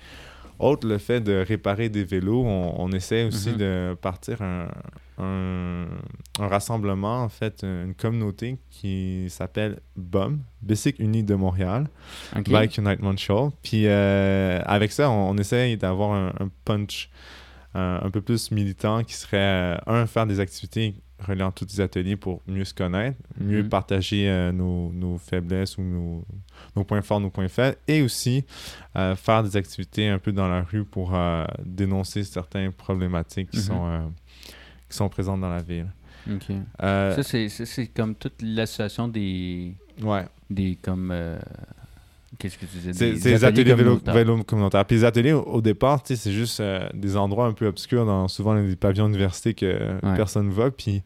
autre 0.60 0.88
le 0.88 0.98
fait 0.98 1.22
de 1.22 1.44
réparer 1.48 1.90
des 1.90 2.04
vélos, 2.04 2.44
on, 2.46 2.76
on 2.78 2.92
essaie 2.92 3.26
aussi 3.26 3.50
Mhm. 3.52 3.58
de 3.58 3.98
partir 4.02 4.42
un, 4.42 4.68
un, 5.20 5.86
un 6.40 6.48
rassemblement, 6.48 7.24
en 7.24 7.30
fait, 7.30 7.64
une 7.64 7.94
communauté 7.96 8.58
qui 8.70 9.28
s'appelle 9.30 9.80
BUM, 9.96 10.40
Bicycle 10.62 11.02
Uni 11.02 11.24
de 11.24 11.36
Montréal, 11.36 11.88
OK. 12.36 12.50
Bike 12.50 12.78
Unite 12.78 13.02
Montreal. 13.02 13.50
Puis 13.64 13.84
euh, 13.88 14.60
avec 14.66 14.92
ça, 14.92 15.10
on, 15.10 15.30
on 15.32 15.38
essaye 15.38 15.78
d'avoir 15.78 16.12
un, 16.14 16.28
un 16.40 16.50
punch 16.66 17.10
un, 17.74 18.00
un 18.04 18.10
peu 18.10 18.22
plus 18.22 18.52
militant 18.52 19.04
qui 19.04 19.14
serait, 19.14 19.38
euh, 19.38 19.78
un, 19.88 20.06
faire 20.08 20.26
des 20.26 20.40
activités 20.40 20.96
reliant 21.20 21.52
tous 21.52 21.66
les 21.66 21.82
ateliers 21.82 22.16
pour 22.16 22.42
mieux 22.48 22.64
se 22.66 22.74
connaître, 22.74 23.18
mieux 23.40 23.64
Mhm. 23.64 23.70
partager 23.70 24.30
euh, 24.30 24.52
nos, 24.52 24.92
nos 24.92 25.18
faiblesses 25.18 25.78
ou 25.78 25.82
nos, 25.82 26.26
nos 26.76 26.84
points 26.84 27.02
forts, 27.02 27.20
nos 27.20 27.30
points 27.32 27.48
faibles, 27.48 27.78
et 27.88 28.02
aussi 28.02 28.46
euh, 28.96 29.16
faire 29.16 29.44
des 29.44 29.58
activités 29.58 30.08
un 30.10 30.20
peu 30.20 30.32
dans 30.32 30.48
la 30.48 30.62
rue 30.64 30.86
pour 30.86 31.16
euh, 31.16 31.44
dénoncer 31.66 32.24
certaines 32.24 32.72
problématiques 32.72 33.50
qui, 33.50 33.58
Mhm. 33.58 33.64
sont, 33.64 34.12
qui 34.90 34.96
sont 34.98 35.10
présentes 35.10 35.42
dans 35.42 35.50
la 35.50 35.62
ville. 35.64 35.88
OK. 36.32 36.52
Ça, 36.80 37.24
c'est, 37.24 37.50
ça, 37.50 37.66
c'est 37.66 37.88
comme 37.88 38.14
toute 38.14 38.42
l'association 38.42 39.08
des. 39.08 39.74
ouais. 40.02 40.26
des 40.50 40.76
comme. 40.82 41.12
Qu'est-ce 42.38 42.58
que 42.58 42.66
tu 42.66 42.78
disais 42.78 42.94
C'est 42.94 43.14
Des 43.14 43.46
ateliers 43.46 43.64
vélo, 43.74 43.78
communautaires. 43.96 44.14
vélo 44.14 44.44
communautaires. 44.44 44.86
Puis 44.86 44.98
les 44.98 45.04
ateliers, 45.06 45.32
au, 45.32 45.44
au 45.44 45.62
départ, 45.62 46.02
c'est 46.04 46.32
juste 46.32 46.60
euh, 46.60 46.88
des 46.94 47.16
endroits 47.16 47.48
un 47.48 47.54
peu 47.54 47.68
obscurs 47.68 48.06
dans 48.06 48.28
souvent 48.28 48.54
les 48.54 48.76
pavillons 48.76 49.06
d'université 49.08 49.54
que 49.54 49.94
Ouais. 50.04 50.16
personne 50.16 50.48
ne 50.48 50.52
va, 50.52 50.70
puis 50.70 51.04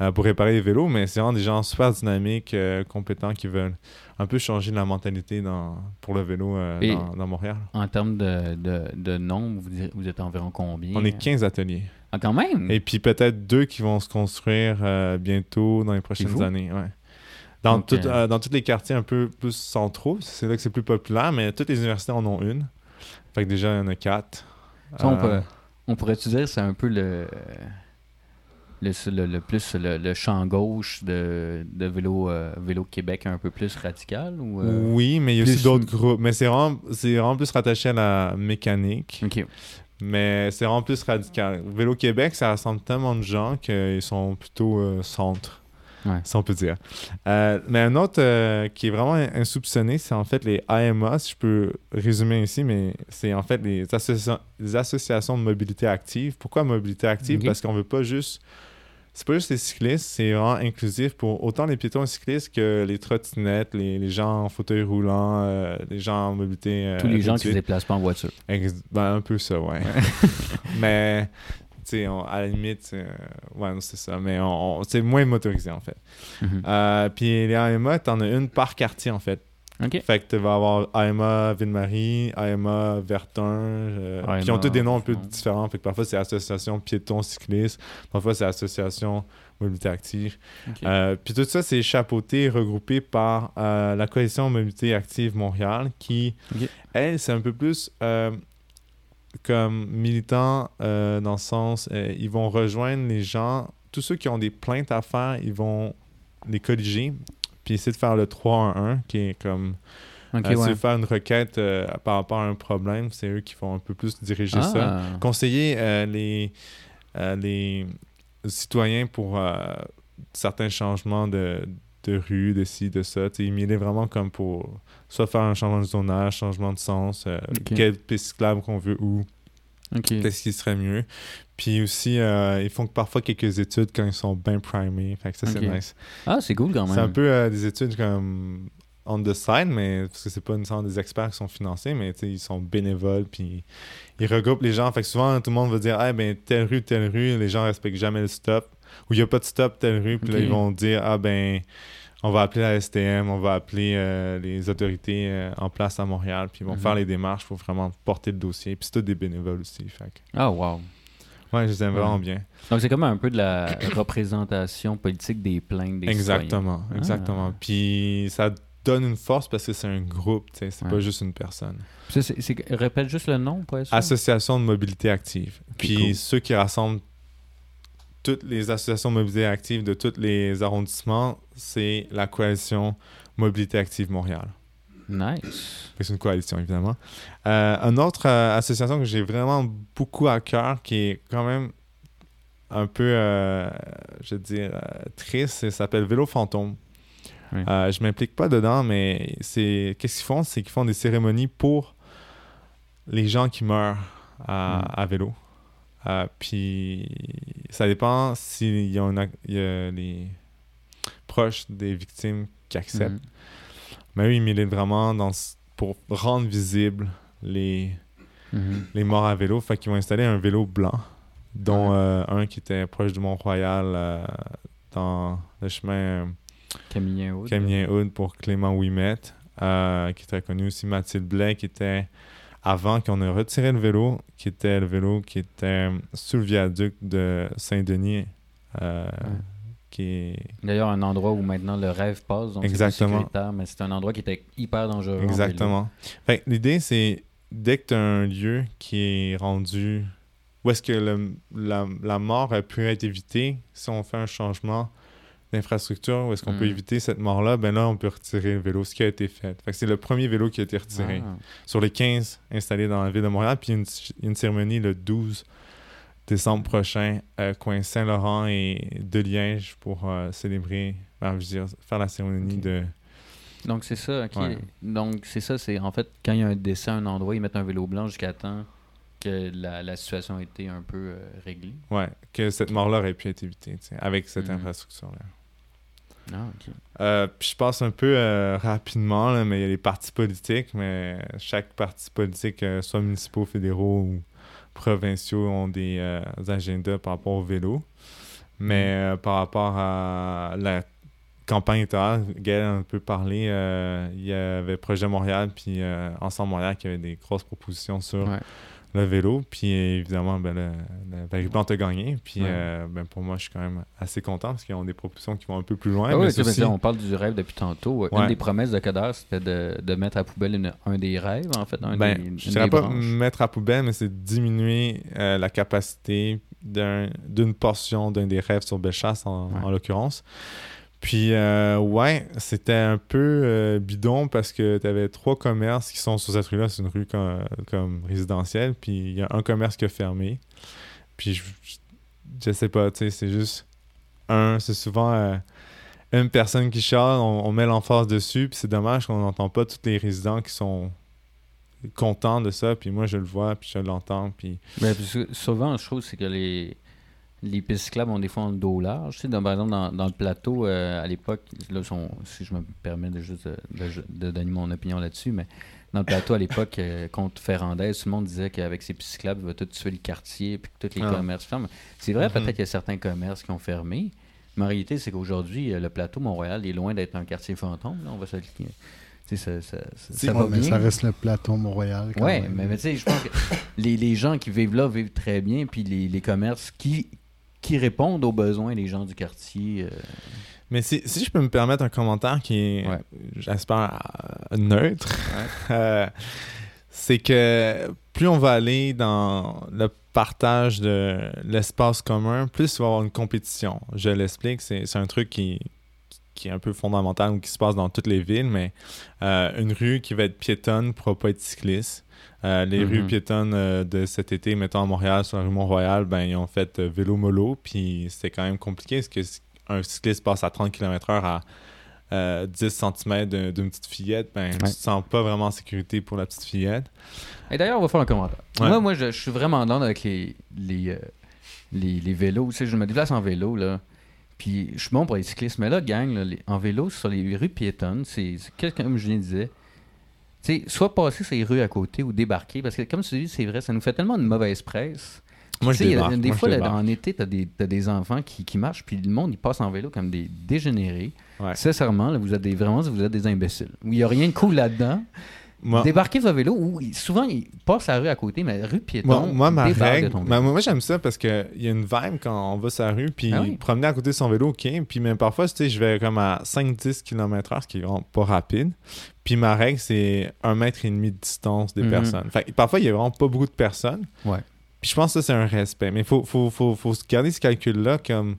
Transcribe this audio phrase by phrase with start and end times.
[0.00, 3.46] euh, pour réparer les vélos, mais c'est vraiment des gens super dynamiques, euh, compétents, qui
[3.46, 3.76] veulent
[4.18, 7.56] un peu changer la mentalité dans, pour le vélo dans, dans Montréal.
[7.72, 9.62] En termes de, de, de nombre,
[9.94, 10.90] vous, êtes environ combien?
[10.96, 11.82] On est 15 ateliers.
[12.10, 14.76] Ah, quand même Et puis peut-être deux qui vont se construire
[15.18, 16.70] bientôt dans les prochaines années.
[16.72, 16.90] Ouais.
[17.64, 20.62] Dans, Donc, tout- euh, dans tous les quartiers un peu plus centraux, c'est là que
[20.62, 22.68] c'est plus populaire, mais toutes les universités en ont une.
[23.34, 24.44] Fait que déjà, il y en a quatre.
[24.98, 25.44] Ça, on, Euh, peut-
[25.88, 27.26] on pourrait-tu dire c'est un peu le.
[28.82, 33.38] Le, le, le plus le, le champ gauche de, de vélo, euh, vélo Québec un
[33.38, 36.20] peu plus radical ou euh, Oui, mais il y a aussi d'autres groupes.
[36.20, 39.22] Mais c'est vraiment, c'est vraiment plus rattaché à la mécanique.
[39.24, 39.46] Ok.
[40.02, 41.62] Mais c'est vraiment plus radical.
[41.66, 45.62] Vélo Québec, ça rassemble tellement de gens qu'ils sont plutôt euh, centre,
[46.06, 46.20] Ouais.
[46.24, 46.76] si on peut dire.
[47.26, 51.32] Euh, mais un autre euh, qui est vraiment insoupçonné, c'est en fait les AMA, si
[51.32, 56.36] je peux résumer ici, mais c'est en fait les, associa- les associations de mobilité active.
[56.38, 57.42] Pourquoi mobilité active?
[57.44, 58.42] Parce qu'on veut pas juste...
[59.16, 62.84] C'est pas juste les cyclistes, c'est vraiment inclusif pour autant les piétons et cyclistes que
[62.84, 66.96] les trottinettes, les, les gens en fauteuil roulant, euh, les gens en mobilité...
[66.98, 67.62] Tous les gens qui se réduite.
[67.64, 68.30] déplacent pas en voiture.
[68.48, 69.82] Ex- ben, un peu ça, ouais.
[70.80, 71.28] mais,
[71.84, 73.04] tu sais, on- à la limite, euh,
[73.54, 74.18] ouais, c'est ça.
[74.18, 75.96] Mais on, on- c'est moins motorisé, en fait.
[76.42, 76.62] Mhm.
[76.66, 79.40] Euh, puis les AMA, t'en as une par quartier, en fait.
[80.06, 84.82] Fait que tu vas avoir AMA Ville-Marie, AMA Vertin, euh, AMA, qui ont tous des
[84.82, 85.26] noms un peu ouais.
[85.28, 85.68] différents.
[85.68, 87.80] Fait que parfois, c'est association piéton cycliste,
[88.12, 89.24] parfois, c'est association
[89.60, 90.36] mobilité active.
[90.84, 96.34] Euh, puis tout ça, c'est chapeauté, regroupé par euh, la coalition Mobilité Active Montréal, qui,
[96.92, 98.30] elle, c'est un peu plus euh,
[99.42, 104.28] comme militant euh, dans le sens, euh, ils vont rejoindre les gens, tous ceux qui
[104.28, 105.94] ont des plaintes à faire, ils vont
[106.48, 107.12] les colliger,
[107.64, 109.76] puis essayer de faire le 3-1-1, qui est comme,
[110.34, 110.74] Ok, euh, si ouais.
[110.74, 113.94] faire une requête euh, par rapport à un problème, c'est eux qui vont un peu
[113.94, 115.18] plus diriger ça Ah.
[115.20, 116.52] conseiller les,
[117.36, 117.86] les
[118.46, 119.38] citoyens pour
[120.32, 121.66] certains changements de,
[122.04, 123.28] de rue, de ci, de ça.
[123.30, 126.78] Tu sais, Ils milaient vraiment comme pour soit faire un changement de zonage, changement de
[126.78, 127.74] sens, euh, Ok.
[127.74, 129.24] quelle piste cyclable qu'on veut où,
[130.02, 131.04] qu'est-ce qui serait mieux.
[131.56, 135.16] Puis aussi, euh, ils font parfois quelques études quand ils sont bien primés.
[135.22, 135.94] Fait que ça, c'est nice.
[136.26, 136.94] Ah, c'est cool quand même.
[136.94, 138.68] C'est un peu euh, des études comme
[139.06, 142.10] on the side, mais parce que c'est pas nécessairement des experts qui sont financés, mais
[142.22, 143.62] ils sont bénévoles, puis
[144.18, 144.90] ils regroupent les gens.
[144.92, 147.48] Fait que souvent, tout le monde va dire, ah ben, telle rue, telle rue, les
[147.48, 148.66] gens respectent jamais le stop.
[149.10, 151.18] Ou il n'y a pas de stop, telle rue, puis là, ils vont dire, ah
[151.18, 151.60] ben,
[152.22, 156.06] on va appeler la STM, on va appeler euh, les autorités euh, en place à
[156.06, 156.80] Montréal, puis ils vont Mhm.
[156.80, 158.76] faire les démarches pour vraiment porter le dossier.
[158.76, 159.86] Puis c'est tous des bénévoles aussi.
[159.88, 160.80] Fait que, Ah, wow.
[161.52, 162.00] ouais, je les aime Ouais.
[162.00, 162.40] vraiment bien.
[162.70, 166.98] Donc, c'est comme un peu de la représentation politique des plaintes des Exactement, citoyens.
[166.98, 167.48] exactement.
[167.52, 167.56] Ah.
[167.60, 168.50] Puis ça
[168.84, 170.90] donne une force parce que c'est un groupe, tu sais, c'est Ouais.
[170.90, 171.76] pas juste une personne.
[172.10, 173.96] Ça, c'est- c'est- Répète juste le nom, pour être sûr.
[173.96, 175.60] Association de mobilité active.
[175.78, 176.14] Puis cool.
[176.14, 177.00] ceux qui rassemblent
[178.24, 182.96] toutes les associations mobilité active de tous les arrondissements, c'est la coalition
[183.36, 184.48] Mobilité active Montréal.
[185.08, 185.92] Nice.
[186.00, 186.96] C'est une coalition, évidemment.
[187.46, 191.70] Euh, une autre euh, association que j'ai vraiment beaucoup à cœur, qui est quand même
[192.70, 193.68] un peu, euh,
[194.22, 196.76] je veux dire, euh, triste, ça s'appelle Vélo Fantôme.
[197.52, 197.60] Oui.
[197.66, 200.42] Je m'implique pas dedans, mais c'est qu'est-ce qu'ils font?
[200.42, 201.94] C'est qu'ils font des cérémonies pour
[203.06, 203.98] les gens qui meurent
[204.48, 205.00] à, Mm.
[205.00, 205.32] à vélo.
[206.06, 207.08] Euh, puis
[207.70, 210.28] ça dépend s'il y, il y a les
[211.26, 213.12] proches des victimes qui acceptent.
[213.12, 213.30] Mhm.
[214.16, 215.30] Mais eux, ils militent vraiment dans,
[215.76, 217.08] pour rendre visible
[217.42, 217.90] les,
[218.52, 218.86] Mhm.
[218.94, 219.60] les morts à vélo.
[219.60, 221.00] Fait qu'ils vont installer un vélo blanc,
[221.54, 224.24] dont euh, un qui était proche du Mont-Royal euh,
[224.92, 226.32] dans le chemin
[226.90, 227.48] Camillien Aude.
[227.48, 229.16] Camillien Hood pour Clément Ouimet,
[229.58, 230.86] qui est très connu aussi.
[230.86, 232.06] Mathilde Blais, qui était
[232.64, 236.94] avant qu'on ait retiré le vélo, qui était le vélo qui était sous le viaduc
[237.02, 238.24] de Saint-Denis,
[238.82, 239.06] euh,
[239.90, 243.28] qui D'ailleurs, un endroit où maintenant le rêve passe, donc Exactement.
[243.52, 245.20] mais c'est un endroit qui était hyper dangereux.
[245.22, 245.88] Exactement.
[246.26, 250.04] Fait l'idée, c'est dès que tu as un lieu qui est rendu.
[250.64, 254.26] Où est-ce que le- la, la mort a pu être évitée si on fait un
[254.26, 254.88] changement
[255.54, 256.70] d'infrastructure, où est-ce qu'on peut Mm.
[256.70, 259.56] éviter cette mort-là, ben là, on peut retirer le vélo, ce qui a été fait.
[259.72, 261.22] C'est le premier vélo qui a été retiré.
[261.24, 261.36] Ah.
[261.66, 264.34] Sur les 15 installés dans la ville de Montréal, puis il y a une, une
[264.36, 265.44] cérémonie le 12
[266.26, 271.76] décembre prochain, euh, coin Saint-Laurent et de Liège pour euh, célébrer, ben, je veux dire,
[271.80, 272.82] faire la cérémonie de.
[273.66, 274.26] Donc c'est ça.
[274.36, 274.58] Ouais.
[274.82, 277.34] Donc c'est ça, c'est en fait quand il y a un décès à un endroit,
[277.34, 278.64] ils mettent un vélo blanc jusqu'à temps
[279.20, 281.72] que la, la situation a été un peu euh, réglée.
[281.90, 284.56] Ouais, que cette mort-là aurait pu être évitée, avec cette Mhm.
[284.56, 285.24] infrastructure-là.
[286.32, 286.36] Ah.
[287.00, 290.12] Euh, puis je passe un peu euh, rapidement, là, mais il y a les partis
[290.12, 294.22] politiques, mais chaque parti politique, euh, soit municipaux, fédéraux ou
[294.72, 296.00] provinciaux, ont des
[296.48, 297.82] agendas par rapport au vélo.
[298.58, 300.82] Mais euh, par rapport à la
[301.46, 303.44] campagne électorale, Gaël a un peu parlé,
[304.14, 305.82] il y avait Projet Montréal puis
[306.20, 308.40] Ensemble Montréal qui avait des grosses propositions sur Ouais.
[308.94, 309.42] Le vélo.
[309.50, 310.68] Puis évidemment, ben, le,
[311.10, 312.16] le- Valérie Plante a gagné.
[312.22, 312.46] Puis Ouais.
[312.48, 315.36] euh, ben, pour moi, je suis quand même assez content parce qu'ils ont des propositions
[315.36, 316.10] qui vont un peu plus loin.
[316.12, 318.08] Ah mais oui, sais, aussi- on parle du rêve depuis tantôt.
[318.10, 318.26] Une Ouais.
[318.28, 321.64] des promesses de Coder, c'était de, de mettre à poubelle une- un des rêves, en
[321.66, 321.82] fait.
[321.82, 323.04] Un Ben, des, je une dirais pas branches.
[323.04, 328.62] mettre à poubelle, mais c'est diminuer euh, la capacité d'un- d'une portion d'un des rêves
[328.62, 329.60] sur Bellechasse, en, Ouais.
[329.64, 330.22] en l'occurrence.
[331.04, 335.98] Puis, euh, ouais, c'était un peu euh, bidon parce que tu avais trois commerces qui
[335.98, 336.70] sont sur cette rue-là.
[336.70, 338.74] C'est une rue comme, comme résidentielle.
[338.74, 340.40] Puis, il y a un commerce qui a fermé.
[341.18, 341.42] Puis, je,
[342.42, 343.66] je, sais pas, tu sais, c'est juste
[344.30, 344.58] un.
[344.58, 345.36] C'est souvent euh,
[346.12, 348.48] une personne qui charle, on, on met l'emphase dessus.
[348.48, 350.90] Puis, c'est dommage qu'on n'entend pas tous les résidents qui sont
[351.94, 352.76] contents de ça.
[352.76, 354.30] Puis, moi, je le vois, puis je l'entends.
[354.30, 356.78] Puis, Ben, parce que souvent, je trouve c'est que les,
[357.44, 359.16] les pistes cyclables ont des fois le dos large.
[359.16, 361.42] Tu sais, dans- par exemple, dans, dans le plateau, euh, à l'époque,
[362.24, 363.48] si je me permets de juste
[364.08, 365.46] de, donner mon opinion là-dessus, mais
[365.92, 369.10] dans le plateau, à l'époque, euh, contre Ferrandaise, tout le monde disait qu'avec ces pistes
[369.12, 371.10] cyclables, il va tout tuer le quartier, puis que tous les Ah.
[371.12, 371.68] commerces ferment.
[371.98, 372.32] C'est vrai, Mhm.
[372.32, 374.10] peut-être qu'il y a certains commerces qui ont fermé,
[374.56, 377.98] mais en réalité, c'est qu'aujourd'hui, euh, le plateau Montréal est loin d'être un quartier fantôme.
[378.04, 378.36] Là, on va se
[379.26, 380.68] ça, ça, ça, ça Ouais, va mais bien.
[380.68, 382.12] ça reste le plateau Montréal.
[382.20, 382.52] même.
[382.54, 383.28] mais, mais tu sais, je pense que
[383.78, 387.08] les, les gens qui vivent là vivent très bien, puis les, les commerces qui,
[387.64, 389.84] qui répondent aux besoins des gens du quartier.
[389.84, 389.88] euh,
[390.70, 393.00] Mais si, si je peux me permettre un commentaire qui est, Ouais.
[393.36, 393.98] j'espère,
[394.52, 395.08] euh, neutre,
[395.70, 396.06] euh,
[396.90, 402.84] c'est que plus on va aller dans le partage de l'espace commun, plus il va
[402.84, 403.80] y avoir une compétition.
[403.94, 405.58] Je l'explique, c'est c'est un truc qui,
[406.34, 408.72] qui est un peu fondamental ou qui se passe dans toutes les villes, mais
[409.22, 412.04] euh, une rue qui va être piétonne ne pourra pas être cycliste.
[412.44, 412.90] Euh, les Mhm.
[412.92, 416.36] rues piétonnes euh, de cet été, mettons à Montréal, sur la rue Mont-Royal, ben, ils
[416.36, 419.20] ont fait euh, vélo-mollo, puis c'était quand même compliqué parce que
[419.68, 421.40] un cycliste passe à 30 km/h à
[422.12, 424.70] euh, 10 cm d'une petite fillette, ben, tu Ouais.
[424.70, 426.84] te sens pas vraiment en sécurité pour la petite fillette.
[427.50, 428.40] Et d'ailleurs, on va faire un commentaire.
[428.60, 428.68] Ouais.
[428.68, 430.98] Moi, moi je, je suis vraiment dans avec les, les, euh,
[431.72, 432.48] les, les vélos.
[432.50, 433.80] Tu sais, je me déplace en vélo, là.
[434.36, 435.58] Puis je suis bon pour les cyclistes.
[435.58, 438.36] Mais là, gang, là, les- en vélo, sur les rues piétonnes, c'est
[438.76, 439.48] comme Julien disait,
[440.44, 442.62] tu soit passer les rues à côté ou débarquer.
[442.62, 445.22] Parce que, comme tu dis, c'est vrai, ça nous fait tellement de mauvaise presse.
[445.62, 446.14] Moi, Tu je y a- débarque.
[446.16, 446.74] Des Moi, je fois, là, débarque.
[446.74, 449.60] en été, t'as des, t'as des enfants qui, qui marchent, puis le monde, il passe
[449.60, 451.12] en vélo comme des dégénérés.
[451.40, 451.54] Ouais.
[451.54, 453.70] Sincèrement, là, vous êtes des, vraiment, vous êtes des imbéciles.
[453.84, 455.02] Il n'y a rien de cool là-dedans.
[455.66, 458.66] Moi, Débarquer votre vélo, ou il- souvent, il passe la rue à côté, mais la
[458.66, 461.68] rue piéton, Moi, moi, ma débarque de règle, ton moi, j'aime ça parce qu'il y
[461.68, 463.56] a une vibe quand on va sur la rue, puis Ah oui.
[463.56, 464.68] promener à côté de son vélo, ok.
[464.86, 468.02] Puis même parfois, tu sais, je vais comme à 5-10 km/h, ce qui est vraiment
[468.12, 468.72] pas rapide.
[469.24, 471.90] Puis ma règle, c'est un mètre et demi de distance des Mhm.
[471.90, 472.30] personnes.
[472.30, 474.06] Fait que parfois, il y a vraiment pas beaucoup de personnes.
[474.24, 474.38] Ouais.
[474.80, 475.90] Puis je pense que ça, c'est un respect.
[475.90, 478.36] Mais il faut, faut, faut, faut se garder ce calcul-là comme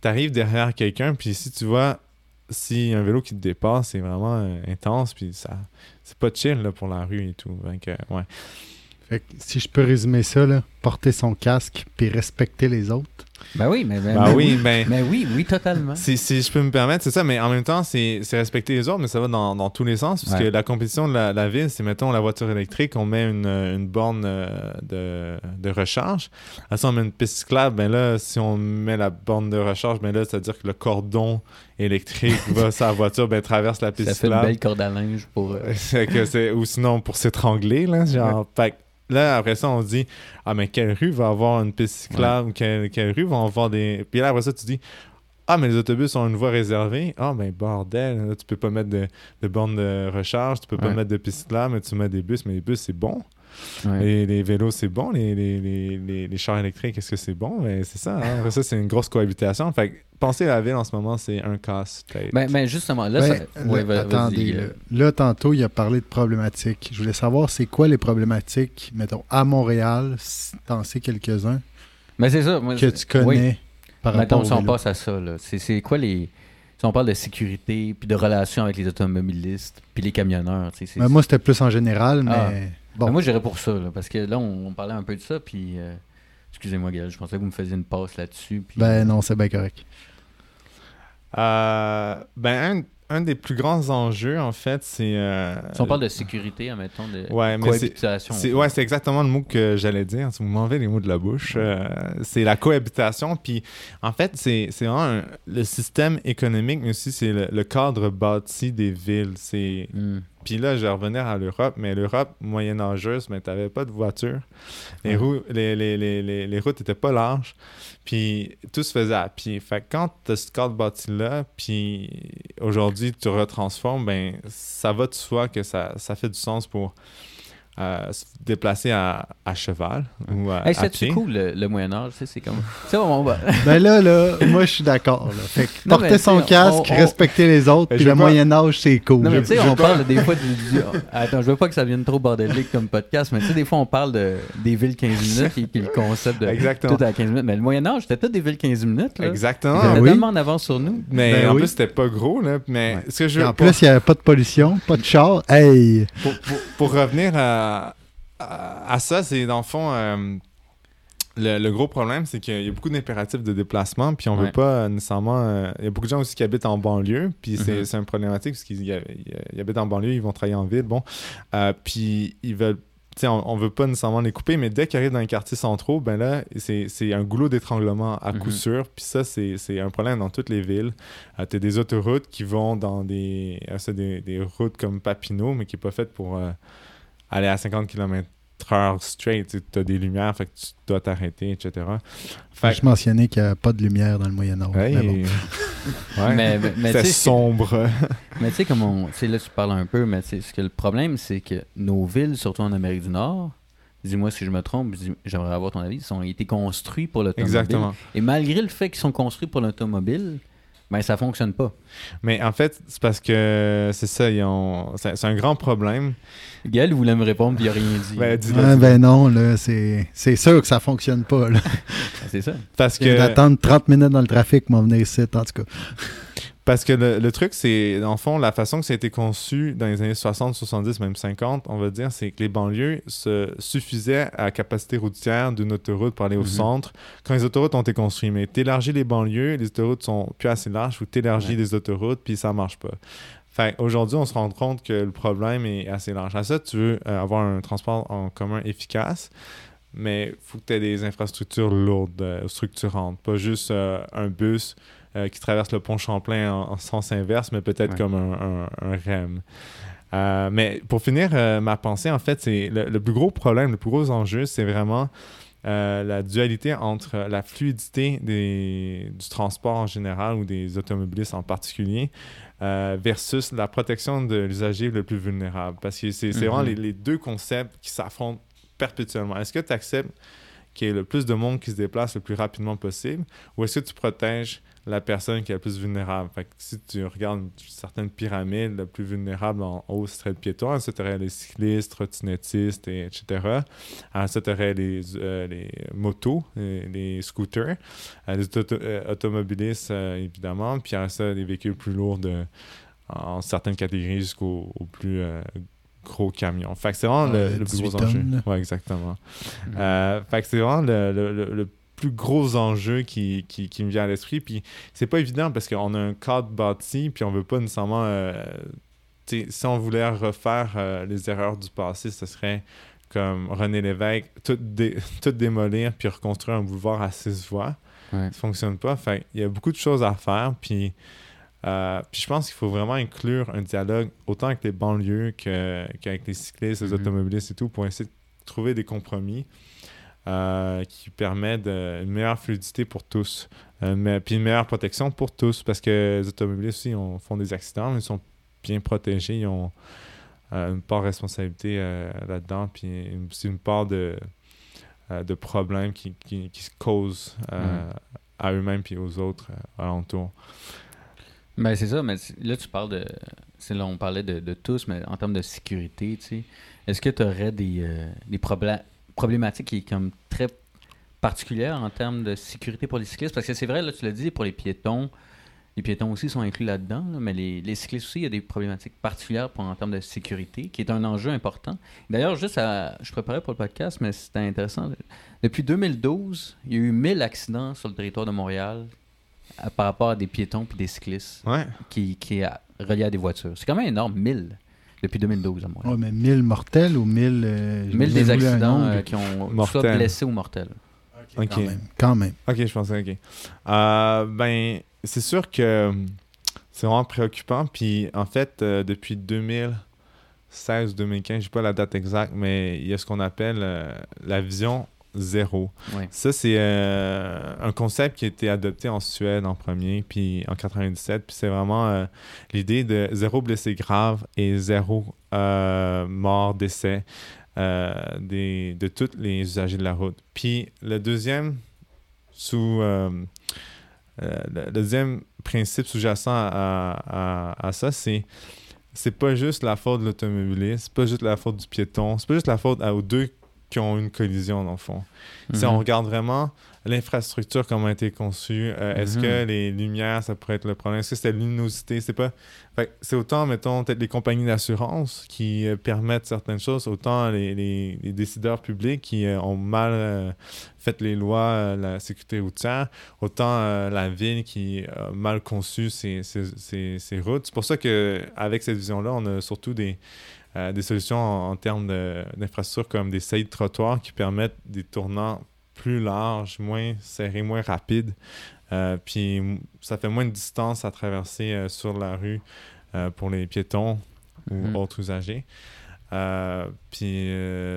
[0.00, 2.00] t'arrives derrière quelqu'un, puis si tu vois
[2.48, 5.56] si un vélo qui te dépasse, c'est vraiment euh, intense, puis ça
[6.02, 7.56] c'est pas chill là, pour la rue et tout.
[7.70, 8.22] Fait que, ouais.
[9.08, 13.26] Fait que si je peux résumer ça, là, porter son casque puis respecter les autres.
[13.54, 14.86] Ben oui, mais, Ben mais oui, ben...
[14.88, 15.94] Mais oui, oui, totalement.
[15.96, 18.88] Si, si je peux me permettre, c'est ça, mais en même temps, c'est respecter les
[18.88, 20.46] autres, mais ça va dans, dans tous les sens, parce Ouais.
[20.48, 23.46] que la compétition de la, la ville, c'est, mettons, la voiture électrique, on met une,
[23.46, 24.46] une borne euh,
[24.82, 26.30] de, de recharge.
[26.70, 29.58] À ça, on met une piste cyclable, ben là, si on met la borne de
[29.58, 31.40] recharge, ben là, c'est-à-dire que le cordon
[31.78, 34.46] électrique va la voiture, ben traverse la piste Ça fait une cyclable.
[34.48, 35.52] belle corde à linge pour...
[35.54, 35.72] euh,
[36.06, 38.76] que ou sinon pour s'étrangler, là, genre, fait que
[39.10, 40.06] là, après ça, on se dit,
[40.44, 44.06] ah, mais quelle rue va avoir une piste cyclable, quelle, quelle rue va avoir des...
[44.10, 44.80] Puis là, après ça, tu dis,
[45.46, 47.14] ah, mais les autobus ont une voie réservée?
[47.18, 49.08] Ah, ben bordel, là, tu peux pas mettre de,
[49.42, 52.22] de borne de recharge, tu peux pas mettre de piste cyclable, mais tu mets des
[52.22, 53.20] bus, mais les bus, c'est bon.
[53.84, 53.98] Ouais.
[54.00, 55.10] Les, les vélos, c'est bon.
[55.10, 57.60] Les, les, les, les, les chars électriques, est-ce que c'est bon?
[57.62, 58.16] Mais c'est ça.
[58.16, 58.38] hein.
[58.38, 59.72] Après ça, c'est une grosse cohabitation.
[59.72, 62.30] Fait que penser à la ville en ce moment, c'est un casse-tête.
[62.32, 63.62] Ben, ben, justement, là, Ben, ça...
[63.66, 64.62] ouais, attendez, là.
[64.62, 66.90] euh, Là, tantôt, il a parlé de problématiques.
[66.92, 71.60] Je voulais savoir, c'est quoi les problématiques, mettons, à Montréal, si t'en sais quelques-uns,
[72.18, 72.60] Ben, c'est ça.
[72.60, 73.58] moi, que tu connais
[74.02, 76.28] par Mettons, rapport si on passe à ça, c'est, quoi les.
[76.78, 80.78] Si on parle de sécurité, puis de relations avec les automobilistes, puis les camionneurs, tu
[80.78, 81.00] sais, c'est.
[81.00, 82.50] Ben, moi, c'était plus en général, mais Ah.
[82.96, 83.06] Bon.
[83.06, 85.20] Ben, moi, j'irais pour ça, là, parce que là, on, on parlait un peu de
[85.20, 85.78] ça, puis.
[85.78, 85.94] euh,
[86.52, 88.64] Excusez-moi, Gaël, je pensais que vous me faisiez une passe là-dessus.
[88.66, 89.84] Puis, ben non, c'est bien correct.
[91.38, 95.14] Euh, ben, un, un des plus grands enjeux, en fait, c'est.
[95.16, 98.34] euh, Si on parle de sécurité, admettons, de Ouais, mais c'est- cohabitation.
[98.34, 100.28] C'est, ouais, c'est exactement le mot que j'allais dire.
[100.40, 101.54] Vous m'enlevez les mots de la bouche.
[101.56, 101.86] Euh,
[102.22, 103.36] c'est la cohabitation.
[103.36, 103.62] Puis,
[104.02, 108.10] en fait, c'est, c'est vraiment un- le système économique, mais aussi c'est le, le cadre
[108.10, 109.34] bâti des villes.
[109.36, 109.88] C'est...
[109.94, 110.18] Hmm.
[110.44, 113.90] Puis là, je vais revenir à l'Europe, mais l'Europe moyenâgeuse, mais tu n'avais pas de
[113.90, 114.40] voiture.
[115.04, 117.54] Les, roues, les, les, les, les, les routes n'étaient pas larges.
[118.04, 119.60] Puis tout se faisait à pied.
[119.60, 122.10] Fait que quand tu as ce cadre bâti-là, puis
[122.60, 126.94] aujourd'hui tu retransformes, ben ça va de soi que ça, ça fait du sens pour
[127.78, 131.08] euh, se déplacer à, à cheval ou à, Hey, à c'est pied.
[131.08, 132.56] cool, le, tu sais, c'est comme.
[132.88, 133.38] C'est bon, on va.
[133.64, 135.28] Ben là, là, moi, je suis d'accord.
[135.28, 135.42] là.
[135.46, 138.22] Fait que Non, porter son casque, on- on- respecter les autres, puis le veux pas-
[138.24, 139.20] Moyen-Âge, c'est cool.
[139.22, 140.40] Non, mais tu sais, je on pas- parle des fois du,
[140.72, 140.80] du-
[141.12, 143.64] Attends, je veux pas que ça vienne trop bordélique comme podcast, mais tu sais, des
[143.64, 146.96] fois, on parle de, des villes 15 minutes et puis le concept de Exactement.
[146.96, 147.44] tout à 15 minutes.
[147.44, 149.18] Mais le Moyen-Âge, c'était tout des villes 15 minutes.
[149.18, 149.28] Là.
[149.28, 149.76] Exactement.
[149.76, 150.08] Ils étaient Ben oui.
[150.10, 151.02] tellement en avance sur nous.
[151.10, 151.60] Mais Ben en oui.
[151.60, 152.40] plus, c'était pas gros.
[152.42, 153.04] Là, mais Ouais.
[153.08, 155.42] ce que je veux en plus, il n'y avait pas de pollution, pas de char.
[155.48, 156.06] Hey!
[156.22, 157.59] pour, pour- pour revenir à,
[158.38, 159.92] à, à ça, c'est dans le fond.
[159.92, 160.36] euh,
[161.36, 164.46] le, le gros problème, c'est qu'il y a beaucoup d'impératifs de déplacement, puis on Ouais.
[164.46, 165.38] veut pas nécessairement.
[165.38, 167.84] euh, il y a beaucoup de gens aussi qui habitent en banlieue, puis c'est Mhm.
[167.84, 168.92] c'est un problématique parce qu'ils
[169.58, 171.02] habitent en banlieue, ils vont travailler en ville, bon.
[171.54, 172.78] Euh, puis ils veulent.
[173.22, 176.00] on, on veut pas nécessairement les couper, mais dès qu'ils arrivent dans les quartiers centraux,
[176.00, 178.50] ben là, c'est un goulot d'étranglement à coup Mhm.
[178.52, 178.88] sûr.
[178.88, 180.92] Puis ça, c'est un problème dans toutes les villes.
[181.48, 185.64] tu as des autoroutes qui vont dans des, euh, des, des routes comme Papineau, mais
[185.66, 186.50] qui n'est pas faite pour euh,
[187.30, 188.28] aller à 50 km
[188.72, 189.56] heure straight.
[189.72, 191.86] Tu as des lumières, fait que tu dois t'arrêter, etc.
[192.52, 194.34] Fait Je mentionnais qu'il n'y avait pas de lumière dans le.
[194.34, 195.12] Ouais, mais bon.
[196.22, 196.34] ouais.
[196.34, 197.88] Mais, mais, mais tu c'est sais, sombre.
[198.40, 199.06] Mais tu sais, comme on.
[199.06, 202.06] Tu sais, là, tu parles un peu, mais ce que le problème, c'est que nos
[202.06, 203.50] villes, surtout en Amérique du Nord,
[204.02, 204.94] dis-moi si je me trompe,
[205.26, 207.54] j'aimerais avoir ton avis, ils ont été construits pour l'automobile.
[207.56, 207.94] Exactement.
[208.14, 210.38] Et malgré le fait qu'ils sont construits pour l'automobile,
[210.90, 211.72] ben ça fonctionne pas.
[212.22, 214.92] Mais en fait, c'est parce que c'est ça, ils ont...
[214.96, 216.14] c'est c'est un grand problème.
[216.66, 218.16] Gaël voulait me répondre, puis il a rien dit.
[218.18, 218.76] Ben, dis-le, Ah, dis-le.
[218.76, 221.48] ben non, là, c'est c'est sûr que ça fonctionne pas.
[221.48, 221.60] Là.
[222.28, 222.52] c'est ça.
[222.76, 223.16] Parce Que...
[223.16, 225.70] D'attendre 30 minutes dans le trafic pour m'en venir ici, en tout cas.
[226.70, 229.10] Parce que le, le truc, c'est, dans le fond, la façon que ça a été
[229.10, 233.00] conçu dans les années 60, 70, même 50, on va dire, c'est que les banlieues
[233.08, 236.46] se suffisaient à la capacité routière d'une autoroute pour aller au Mhm.
[236.46, 236.92] centre
[237.24, 238.32] quand les autoroutes ont été construites.
[238.32, 241.56] Mais t'élargis les banlieues, les autoroutes sont plus assez larges, ou t'élargis Ouais.
[241.56, 242.92] les autoroutes, puis ça marche pas.
[243.50, 246.36] Fait aujourd'hui, on se rend compte que le problème est assez large.
[246.36, 249.30] À ça, tu veux euh, avoir un transport en commun efficace,
[249.92, 254.28] mais il faut que tu aies des infrastructures lourdes, euh, structurantes, pas juste euh, un
[254.28, 254.76] bus
[255.16, 257.96] euh, qui traverse le pont Champlain en, en sens inverse, mais peut-être Ouais.
[257.98, 259.42] comme un, un- un REM.
[260.12, 263.70] Euh, mais pour finir euh, ma pensée, en fait, c'est le, le plus gros problème,
[263.70, 265.08] le plus gros enjeu, c'est vraiment
[265.66, 271.42] euh, la dualité entre la fluidité des, du transport en général ou des automobilistes en
[271.42, 272.10] particulier
[272.60, 275.78] versus la protection de l'usager le plus vulnérable.
[275.80, 278.42] Parce que c'est vraiment les, les deux concepts qui s'affrontent
[278.78, 279.36] perpétuellement.
[279.36, 280.10] Est-ce que tu acceptes
[280.74, 283.24] qu'il y ait le plus de monde qui se déplace le plus rapidement possible
[283.56, 286.30] ou est-ce que tu protèges la personne qui est la plus vulnérable?
[286.34, 290.36] Fait que si tu regardes certaines pyramides, la plus vulnérable en haut, ce serait le
[290.36, 290.72] piéton.
[290.72, 293.60] Ensuite, tu aurais les cyclistes, trottinettistes, et, etc.
[294.14, 297.76] Ensuite, tu aurais les, euh, les motos, les, les scooters,
[298.28, 300.78] euh, les auto- euh, automobilistes, euh, évidemment.
[300.80, 302.44] Puis après ça, les véhicules plus lourds de,
[303.08, 305.42] en certaines catégories jusqu'aux aux plus euh,
[306.04, 306.74] gros camions.
[306.74, 308.22] Fait que c'est vraiment Ouais, le, le plus 18 gros enjeu.
[308.46, 309.16] Ouais, exactement.
[309.76, 311.68] Euh, fait que c'est vraiment le
[312.00, 314.40] plus gros enjeu qui, qui, qui me vient à l'esprit.
[314.40, 314.62] Puis
[314.94, 318.04] c'est pas évident parce qu'on a un cadre bâti, puis on veut pas nécessairement.
[318.04, 318.44] euh,
[319.26, 322.64] si on voulait refaire euh, les erreurs du passé, ce serait
[323.10, 327.76] comme René Lévesque, tout, dé- tout démolir puis reconstruire un boulevard à six voies.
[328.12, 328.28] Ouais.
[328.32, 328.96] Ça fonctionne pas.
[328.96, 330.54] Fait il y a beaucoup de choses à faire.
[330.60, 330.92] Puis,
[331.66, 336.26] euh, puis je pense qu'il faut vraiment inclure un dialogue autant avec les banlieues qu'avec
[336.26, 336.94] les cyclistes, les Mhm.
[336.94, 338.14] automobilistes et tout pour essayer de
[338.46, 339.46] trouver des compromis
[340.26, 343.48] euh, qui permettent de- une meilleure fluidité pour tous.
[343.82, 347.36] Euh, mais, puis une meilleure protection pour tous parce que les automobilistes aussi on- font
[347.36, 348.20] des accidents, mais ils sont
[348.62, 349.38] bien protégés.
[349.40, 349.72] Ils ont,
[350.52, 351.76] euh, une part de responsabilité
[352.28, 354.16] là-dedans, puis c'est une part de,
[355.10, 357.90] de problèmes qui, qui, qui se causent Mm.
[358.38, 359.48] à eux-mêmes puis aux autres
[359.78, 360.32] alentours.
[361.58, 363.04] Ben, c'est ça, mais là, tu parles de.
[363.70, 366.44] Là, on parlait de, de tous, mais en termes de sécurité, tu sais,
[366.86, 368.38] est-ce que tu aurais des, euh, des
[369.20, 370.46] problématiques qui est comme très
[371.20, 373.34] particulières en termes de sécurité pour les cyclistes?
[373.34, 375.10] Parce que c'est vrai, là, tu l'as dit, pour les piétons,
[375.76, 378.30] les piétons aussi sont inclus là-dedans, là, mais les, les cyclistes aussi, il y a
[378.30, 381.78] des problématiques particulières pour, en termes de sécurité, qui est un enjeu important.
[382.08, 382.96] D'ailleurs, juste à.
[383.02, 384.90] Je préparais pour le podcast, mais c'était intéressant.
[385.42, 388.86] Depuis 2012, il y a eu 1000 accidents sur le territoire de Montréal
[389.58, 391.66] à- par rapport à des piétons puis des cyclistes Ouais.
[391.88, 392.48] qui, qui est
[392.80, 393.52] relié à des voitures.
[393.56, 394.58] C'est quand même énorme, 1000
[395.02, 395.94] depuis 2012 à Montréal.
[395.94, 397.42] Ouais, mais 1000 mortels ou 1000.
[397.44, 399.96] euh, 1000 des accidents euh, qui ont soit Mortels.
[399.96, 400.68] blessés ou mortels.
[401.36, 401.48] Ok.
[401.50, 401.80] Quand même.
[401.98, 402.32] Quand même.
[402.48, 403.16] Ok, je pensais, ok.
[403.68, 405.92] Euh, ben, c'est sûr que euh,
[406.72, 407.66] c'est vraiment préoccupant.
[407.66, 412.78] Puis, en fait, euh, depuis 2016 ou 2015, je sais pas la date exacte, mais
[412.78, 413.92] il y a ce qu'on appelle euh,
[414.26, 415.70] la vision zéro.
[415.94, 416.08] Ouais.
[416.10, 420.54] Ça, c'est euh, un concept qui a été adopté en Suède en premier, puis en
[420.54, 421.26] 97.
[421.26, 422.06] Puis c'est vraiment euh,
[422.52, 425.04] l'idée de zéro blessé grave et zéro
[425.34, 427.04] euh, mort, décès
[427.56, 430.16] des, de tous les usagers de la route.
[430.32, 431.56] Puis le deuxième
[432.32, 438.24] sous le deuxième principe sous-jacent à, à- à ça, c'est
[438.92, 442.26] c'est pas juste la faute de l'automobiliste, c'est pas juste la faute du piéton, c'est
[442.26, 443.30] pas juste la faute aux deux
[443.70, 445.02] qui ont une collision dans le fond.
[445.54, 445.78] Si on Mhm.
[445.78, 446.50] regarde vraiment
[446.84, 449.22] l'infrastructure, comment a été conçue, euh, est-ce Mhm.
[449.22, 451.00] que les lumières, ça pourrait être le problème?
[451.00, 452.00] Est-ce que c'était la luminosité?
[452.00, 452.32] C'est pas.
[452.76, 457.30] Fait que c'est autant, mettons, peut-être les compagnies d'assurance qui euh, permettent certaines choses, autant
[457.30, 460.34] les, les- les décideurs publics qui euh, ont mal
[460.78, 462.88] fait les lois, la sécurité routière,
[463.20, 463.58] autant
[463.90, 467.46] la ville qui a mal conçu ses, ses- ses- ses routes.
[467.46, 469.98] C'est pour ça qu'avec cette vision-là, on a surtout des,
[470.56, 474.56] euh, des solutions en, en termes de- d'infrastructures comme des saillies de trottoir qui permettent
[474.66, 475.42] des tournants
[475.74, 478.14] plus larges, moins serrés, moins rapides.
[478.72, 479.40] Euh, puis
[479.80, 482.40] ça fait moins de distance à traverser euh, sur la rue
[483.16, 483.98] pour les piétons
[484.50, 484.76] ou Mhm.
[484.76, 485.44] autres usagers.
[486.90, 487.26] Puis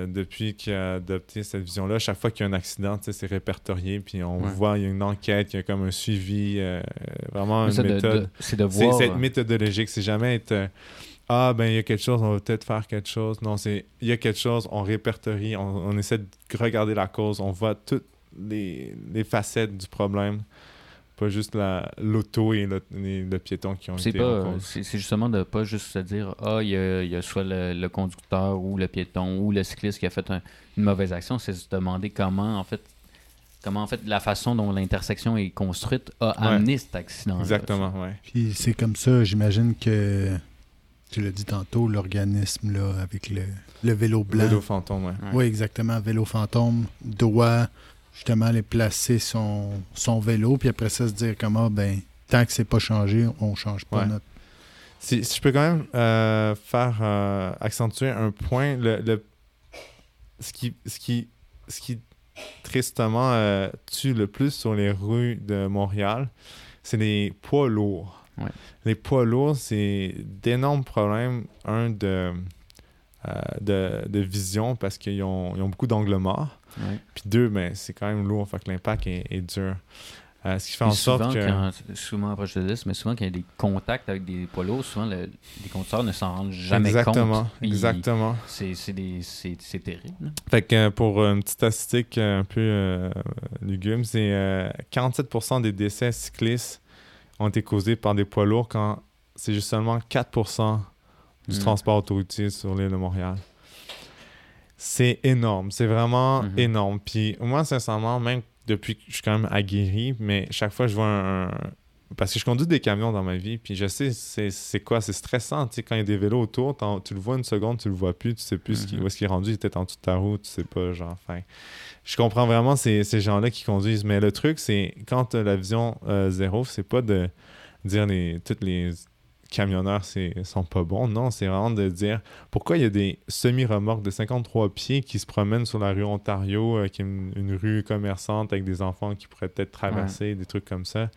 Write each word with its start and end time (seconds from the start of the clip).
depuis 0.08 0.54
qu'il 0.54 0.72
a 0.72 0.94
adopté 0.94 1.42
cette 1.44 1.62
vision-là, 1.62 1.98
chaque 2.00 2.18
fois 2.18 2.30
qu'il 2.32 2.44
y 2.44 2.48
a 2.48 2.50
un 2.50 2.52
accident, 2.52 2.98
c'est 3.00 3.26
répertorié, 3.26 4.00
puis 4.00 4.22
on 4.24 4.42
Ouais. 4.42 4.50
voit, 4.50 4.76
il 4.78 4.82
y 4.84 4.86
a 4.86 4.90
une 4.90 5.02
enquête, 5.02 5.52
il 5.52 5.56
y 5.56 5.58
a 5.60 5.62
comme 5.62 5.84
un 5.84 5.90
suivi, 5.92 6.60
vraiment 7.32 7.66
Mais 7.66 7.74
une 7.76 7.82
de- 7.84 7.94
méthode. 7.94 8.22
de- 8.24 8.28
C'est 8.40 8.56
de 8.56 8.68
C'est 8.68 8.84
voir. 8.84 8.98
c'est 8.98 9.06
être 9.06 9.16
méthodologique, 9.16 9.88
c'est 9.88 10.02
jamais 10.02 10.34
être 10.36 10.68
ah 11.28 11.54
ben 11.56 11.66
il 11.66 11.74
y 11.74 11.78
a 11.78 11.82
quelque 11.82 12.02
chose, 12.02 12.22
on 12.22 12.32
va 12.34 12.40
peut-être 12.40 12.64
faire 12.64 12.86
quelque 12.86 13.08
chose. 13.08 13.40
Non, 13.42 13.56
c'est 13.56 13.86
il 14.00 14.08
y 14.08 14.12
a 14.12 14.16
quelque 14.16 14.38
chose, 14.38 14.68
on 14.70 14.82
répertorie, 14.82 15.56
on, 15.56 15.62
on 15.88 15.96
essaie 15.98 16.18
de 16.18 16.26
regarder 16.58 16.94
la 16.94 17.06
cause, 17.06 17.40
on 17.40 17.50
voit 17.50 17.74
toutes 17.74 18.04
les, 18.38 18.94
les 19.12 19.24
facettes 19.24 19.76
du 19.76 19.86
problème, 19.86 20.42
pas 21.16 21.28
juste 21.28 21.54
la 21.54 21.90
l'auto 21.98 22.52
et 22.52 22.66
le, 22.66 22.82
les- 22.92 23.22
le 23.22 23.38
piéton 23.38 23.76
qui 23.76 23.90
ont 23.90 23.96
été 23.96 24.18
pas, 24.18 24.44
c'est 24.58 24.82
justement 24.98 25.28
de 25.28 25.44
pas 25.44 25.62
juste 25.64 25.86
se 25.86 26.00
dire 26.00 26.34
ah 26.42 26.58
il 26.60 26.68
y 26.70 26.76
a, 26.76 27.02
il 27.04 27.10
y 27.10 27.16
a 27.16 27.22
soit 27.22 27.44
le, 27.44 27.72
le 27.72 27.88
conducteur 27.88 28.60
ou 28.60 28.76
le 28.76 28.88
piéton 28.88 29.38
ou 29.38 29.52
le 29.52 29.62
cycliste 29.62 30.00
qui 30.00 30.06
a 30.06 30.10
fait 30.10 30.28
un- 30.30 30.42
une 30.76 30.82
mauvaise 30.84 31.12
action, 31.12 31.38
c'est 31.38 31.52
se 31.54 31.68
demander 31.70 32.10
comment 32.10 32.58
en 32.58 32.64
fait 32.64 32.80
comment 33.62 33.82
en 33.82 33.86
fait 33.86 34.00
la 34.04 34.20
façon 34.20 34.54
dont 34.56 34.72
l'intersection 34.72 35.36
est 35.38 35.50
construite 35.50 36.10
a 36.20 36.26
Ouais. 36.40 36.46
amené 36.56 36.76
cet 36.76 36.94
accident. 36.96 37.38
Exactement, 37.40 37.92
ouais. 38.02 38.12
Puis 38.24 38.52
c'est 38.54 38.74
comme 38.74 38.94
ça, 38.96 39.24
j'imagine 39.24 39.74
que, 39.74 40.36
tu 41.14 41.20
l'as 41.20 41.30
dit 41.30 41.44
tantôt, 41.44 41.86
l'organisme 41.88 42.72
là, 42.72 42.92
avec 43.00 43.30
le, 43.30 43.42
le 43.84 43.92
vélo 43.92 44.24
blanc. 44.24 44.44
Vélo 44.44 44.60
fantôme, 44.60 45.04
ouais. 45.06 45.12
Oui, 45.32 45.44
exactement. 45.44 46.00
Vélo 46.00 46.24
fantôme 46.24 46.86
doit 47.04 47.68
justement 48.14 48.46
aller 48.46 48.62
placer 48.62 49.18
son, 49.18 49.70
son 49.94 50.18
vélo, 50.20 50.56
puis 50.56 50.68
après 50.68 50.88
ça 50.88 51.06
se 51.08 51.12
dire 51.12 51.34
comment, 51.38 51.70
ben, 51.70 52.00
tant 52.28 52.44
que 52.44 52.52
c'est 52.52 52.64
pas 52.64 52.78
changé, 52.78 53.26
on 53.40 53.54
change 53.54 53.84
pas 53.84 54.00
Ouais. 54.00 54.06
notre. 54.06 54.24
Si, 55.00 55.22
si 55.24 55.36
je 55.36 55.40
peux 55.42 55.52
quand 55.52 55.60
même 55.60 55.84
euh, 55.94 56.54
faire 56.54 56.98
euh, 57.02 57.52
accentuer 57.60 58.08
un 58.08 58.30
point, 58.30 58.76
le, 58.76 58.96
le- 59.02 59.24
ce, 60.40 60.52
qui, 60.52 60.74
ce, 60.86 60.98
qui, 60.98 61.28
ce 61.68 61.80
qui 61.80 61.98
tristement 62.62 63.32
euh, 63.32 63.68
tue 63.86 64.14
le 64.14 64.26
plus 64.26 64.50
sur 64.52 64.74
les 64.74 64.90
rues 64.90 65.36
de 65.36 65.66
Montréal, 65.66 66.28
c'est 66.82 66.96
les 66.96 67.32
poids 67.42 67.68
lourds. 67.68 68.23
Ouais. 68.38 68.50
Les 68.84 68.94
poids 68.94 69.24
lourds, 69.24 69.56
c'est 69.56 70.14
d'énormes 70.18 70.84
problèmes. 70.84 71.44
Un, 71.64 71.90
de, 71.90 72.32
euh, 73.28 73.32
de, 73.60 74.02
de 74.08 74.20
vision 74.20 74.76
parce 74.76 74.98
qu'ils 74.98 75.22
ont, 75.22 75.54
ils 75.56 75.62
ont 75.62 75.68
beaucoup 75.68 75.86
d'angles 75.86 76.16
morts. 76.16 76.58
Ouais. 76.78 76.98
Puis 77.14 77.24
deux, 77.26 77.48
ben, 77.48 77.74
c'est 77.74 77.92
quand 77.92 78.06
même 78.06 78.26
lourd, 78.26 78.48
fait 78.48 78.62
que 78.62 78.70
l'impact 78.70 79.06
est, 79.06 79.24
est 79.30 79.40
dur. 79.40 79.76
Euh, 80.46 80.58
ce 80.58 80.70
qui 80.70 80.76
fait 80.76 80.84
en 80.84 80.90
sorte 80.90 81.32
que... 81.32 81.46
quand, 81.46 81.70
souvent, 81.94 82.28
après, 82.32 82.46
je 82.46 82.52
te 82.54 82.58
dis, 82.58 82.82
mais 82.84 82.92
souvent, 82.92 83.14
quand 83.14 83.22
il 83.22 83.28
y 83.28 83.28
a 83.28 83.30
des 83.30 83.44
contacts 83.56 84.10
avec 84.10 84.26
des 84.26 84.44
poids 84.46 84.62
lourds, 84.62 84.84
souvent, 84.84 85.06
le- 85.06 85.30
les 85.62 85.70
conducteurs 85.70 86.02
ne 86.04 86.12
s'en 86.12 86.34
rendent 86.36 86.52
jamais 86.52 86.90
exactement, 86.90 87.44
compte. 87.44 87.52
Puis 87.60 87.68
exactement. 87.68 88.36
C'est 88.46 88.74
terrible. 89.82 90.32
Fait 90.50 90.60
que 90.60 90.74
euh, 90.76 90.90
pour 90.90 91.24
une 91.24 91.40
petite 91.42 91.52
statistique 91.54 92.18
un 92.18 92.44
peu 92.44 92.60
euh, 92.60 93.10
lugubre, 93.62 94.04
c'est 94.04 94.32
euh, 94.34 94.68
47% 94.92 95.62
des 95.62 95.72
décès 95.72 96.12
cyclistes 96.12 96.82
ont 97.44 97.48
été 97.48 97.62
causés 97.62 97.96
par 97.96 98.14
des 98.14 98.24
poids 98.24 98.44
lourds 98.44 98.68
quand 98.68 99.02
c'est 99.36 99.52
juste 99.54 99.68
seulement 99.68 99.98
4% 100.08 100.80
du 101.48 101.56
Mm. 101.56 101.60
transport 101.60 101.96
autoroutier 101.98 102.50
sur 102.50 102.74
l'île 102.74 102.90
de 102.90 102.96
Montréal. 102.96 103.36
C'est 104.76 105.20
énorme, 105.22 105.70
c'est 105.70 105.86
vraiment 105.86 106.42
Mhm. 106.42 106.58
énorme. 106.58 107.00
Puis 107.00 107.36
moi, 107.40 107.64
sincèrement, 107.64 108.18
même 108.20 108.42
depuis 108.66 108.96
que 108.96 109.02
je 109.08 109.14
suis 109.14 109.22
quand 109.22 109.38
même 109.38 109.48
aguerri, 109.50 110.14
mais 110.18 110.46
chaque 110.50 110.72
fois 110.72 110.86
que 110.86 110.90
je 110.90 110.96
vois 110.96 111.06
un... 111.06 111.50
Parce 112.16 112.32
que 112.32 112.38
je 112.38 112.44
conduis 112.44 112.66
des 112.66 112.80
camions 112.80 113.10
dans 113.12 113.22
ma 113.22 113.36
vie, 113.36 113.58
puis 113.58 113.74
je 113.74 113.86
sais 113.86 114.12
c'est 114.12 114.80
quoi, 114.80 115.00
c'est 115.00 115.12
stressant, 115.12 115.66
tu 115.66 115.76
sais, 115.76 115.82
quand 115.82 115.94
il 115.94 115.98
y 115.98 116.00
a 116.02 116.04
des 116.04 116.16
vélos 116.16 116.40
autour, 116.42 116.76
tu 117.04 117.14
le 117.14 117.20
vois 117.20 117.36
une 117.36 117.44
seconde, 117.44 117.78
tu 117.78 117.88
le 117.88 117.94
vois 117.94 118.12
plus, 118.16 118.34
tu 118.34 118.42
sais 118.42 118.58
plus 118.58 118.76
ce 118.82 118.86
qui- 118.86 118.96
Mhm. 118.96 119.02
où 119.02 119.06
est-ce 119.06 119.16
qu'il 119.16 119.24
est 119.24 119.28
rendu, 119.28 119.50
il 119.50 119.54
était 119.54 119.76
en 119.76 119.84
dessous 119.84 119.96
de 119.96 120.02
ta 120.02 120.16
route, 120.16 120.42
tu 120.42 120.50
sais 120.50 120.64
pas, 120.64 120.92
genre, 120.92 121.12
enfin... 121.12 121.40
Je 122.04 122.16
comprends 122.16 122.46
vraiment 122.46 122.76
ces, 122.76 123.02
ces 123.02 123.20
gens-là 123.22 123.50
qui 123.50 123.64
conduisent, 123.64 124.04
mais 124.04 124.20
le 124.20 124.30
truc, 124.30 124.58
c'est 124.58 124.94
quand 125.08 125.34
la 125.34 125.56
vision 125.56 125.96
euh, 126.06 126.30
zéro, 126.30 126.64
c'est 126.64 126.82
pas 126.82 127.00
de 127.02 127.28
dire 127.84 128.04
les, 128.06 128.38
tous 128.44 128.56
les 128.60 128.90
camionneurs 129.50 130.04
c'est, 130.04 130.34
sont 130.44 130.64
pas 130.64 130.82
bons. 130.82 131.06
Non, 131.08 131.30
c'est 131.30 131.46
vraiment 131.46 131.70
de 131.70 131.88
dire 131.88 132.20
pourquoi 132.50 132.76
il 132.76 132.82
y 132.82 132.86
a 132.86 132.90
des 132.90 133.20
semi-remorques 133.28 134.02
de 134.02 134.10
53 134.10 134.74
pieds 134.74 135.00
qui 135.02 135.18
se 135.18 135.26
promènent 135.26 135.64
sur 135.64 135.78
la 135.78 135.92
rue 135.92 136.02
Ontario, 136.04 136.76
euh, 136.78 136.88
qui 136.88 137.02
est 137.02 137.04
une, 137.04 137.32
une 137.36 137.54
rue 137.54 137.82
commerçante 137.82 138.52
avec 138.52 138.64
des 138.64 138.82
enfants 138.82 139.14
qui 139.14 139.26
pourraient 139.26 139.48
peut-être 139.48 139.70
traverser, 139.72 140.34
des 140.34 140.46
trucs 140.46 140.64
comme 140.66 140.84
ça. 140.84 141.10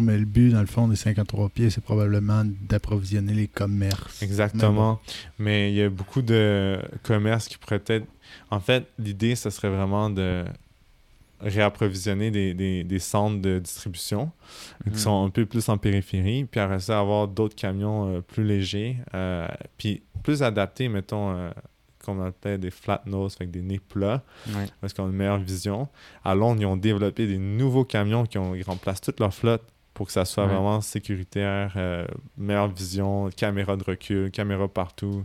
Mais 0.00 0.18
le 0.18 0.24
but, 0.24 0.50
dans 0.50 0.60
le 0.60 0.66
fond, 0.66 0.88
des 0.88 0.96
53 0.96 1.48
pieds, 1.50 1.70
c'est 1.70 1.80
probablement 1.82 2.44
d'approvisionner 2.68 3.32
les 3.34 3.48
commerces. 3.48 4.22
Exactement. 4.22 5.00
Mais 5.38 5.70
il 5.72 5.76
y 5.76 5.82
a 5.82 5.88
beaucoup 5.90 6.22
de 6.22 6.78
commerces 7.02 7.48
qui 7.48 7.58
pourraient 7.58 7.82
être. 7.86 8.06
En 8.50 8.60
fait, 8.60 8.86
l'idée, 8.98 9.34
ce 9.36 9.50
serait 9.50 9.68
vraiment 9.70 10.10
de 10.10 10.44
réapprovisionner 11.40 12.30
des, 12.30 12.54
des, 12.54 12.84
des 12.84 12.98
centres 12.98 13.40
de 13.40 13.58
distribution 13.58 14.30
qui 14.84 14.90
Mhm. 14.90 14.96
sont 14.96 15.24
un 15.24 15.30
peu 15.30 15.44
plus 15.46 15.68
en 15.68 15.76
périphérie, 15.78 16.44
puis 16.44 16.60
après 16.60 16.80
ça, 16.80 16.98
avoir 17.00 17.28
d'autres 17.28 17.56
camions 17.56 18.08
euh, 18.16 18.20
plus 18.20 18.44
légers, 18.44 18.96
euh, 19.14 19.46
puis 19.76 20.02
plus 20.22 20.42
adaptés, 20.42 20.88
mettons, 20.88 21.34
euh, 21.36 21.50
qu'on 22.04 22.22
appelle 22.24 22.60
des 22.60 22.70
flat 22.70 23.02
nose, 23.06 23.36
avec 23.40 23.50
des 23.50 23.62
nez 23.62 23.78
plats, 23.80 24.22
Ouais. 24.48 24.66
parce 24.80 24.92
qu'on 24.92 25.04
a 25.06 25.08
une 25.08 25.16
meilleure 25.16 25.38
vision. 25.38 25.88
À 26.24 26.34
Londres, 26.34 26.60
ils 26.60 26.66
ont 26.66 26.76
développé 26.76 27.26
des 27.26 27.38
nouveaux 27.38 27.84
camions 27.84 28.24
qui 28.24 28.38
ont, 28.38 28.54
ils 28.54 28.62
remplacent 28.62 29.00
toute 29.00 29.20
leur 29.20 29.34
flotte 29.34 29.62
pour 29.94 30.06
que 30.06 30.12
ça 30.12 30.24
soit 30.24 30.44
Ouais. 30.44 30.52
vraiment 30.52 30.80
sécuritaire, 30.80 31.72
euh, 31.76 32.04
meilleure 32.36 32.68
vision, 32.68 33.30
caméra 33.30 33.76
de 33.76 33.84
recul, 33.84 34.30
caméra 34.30 34.66
partout. 34.68 35.24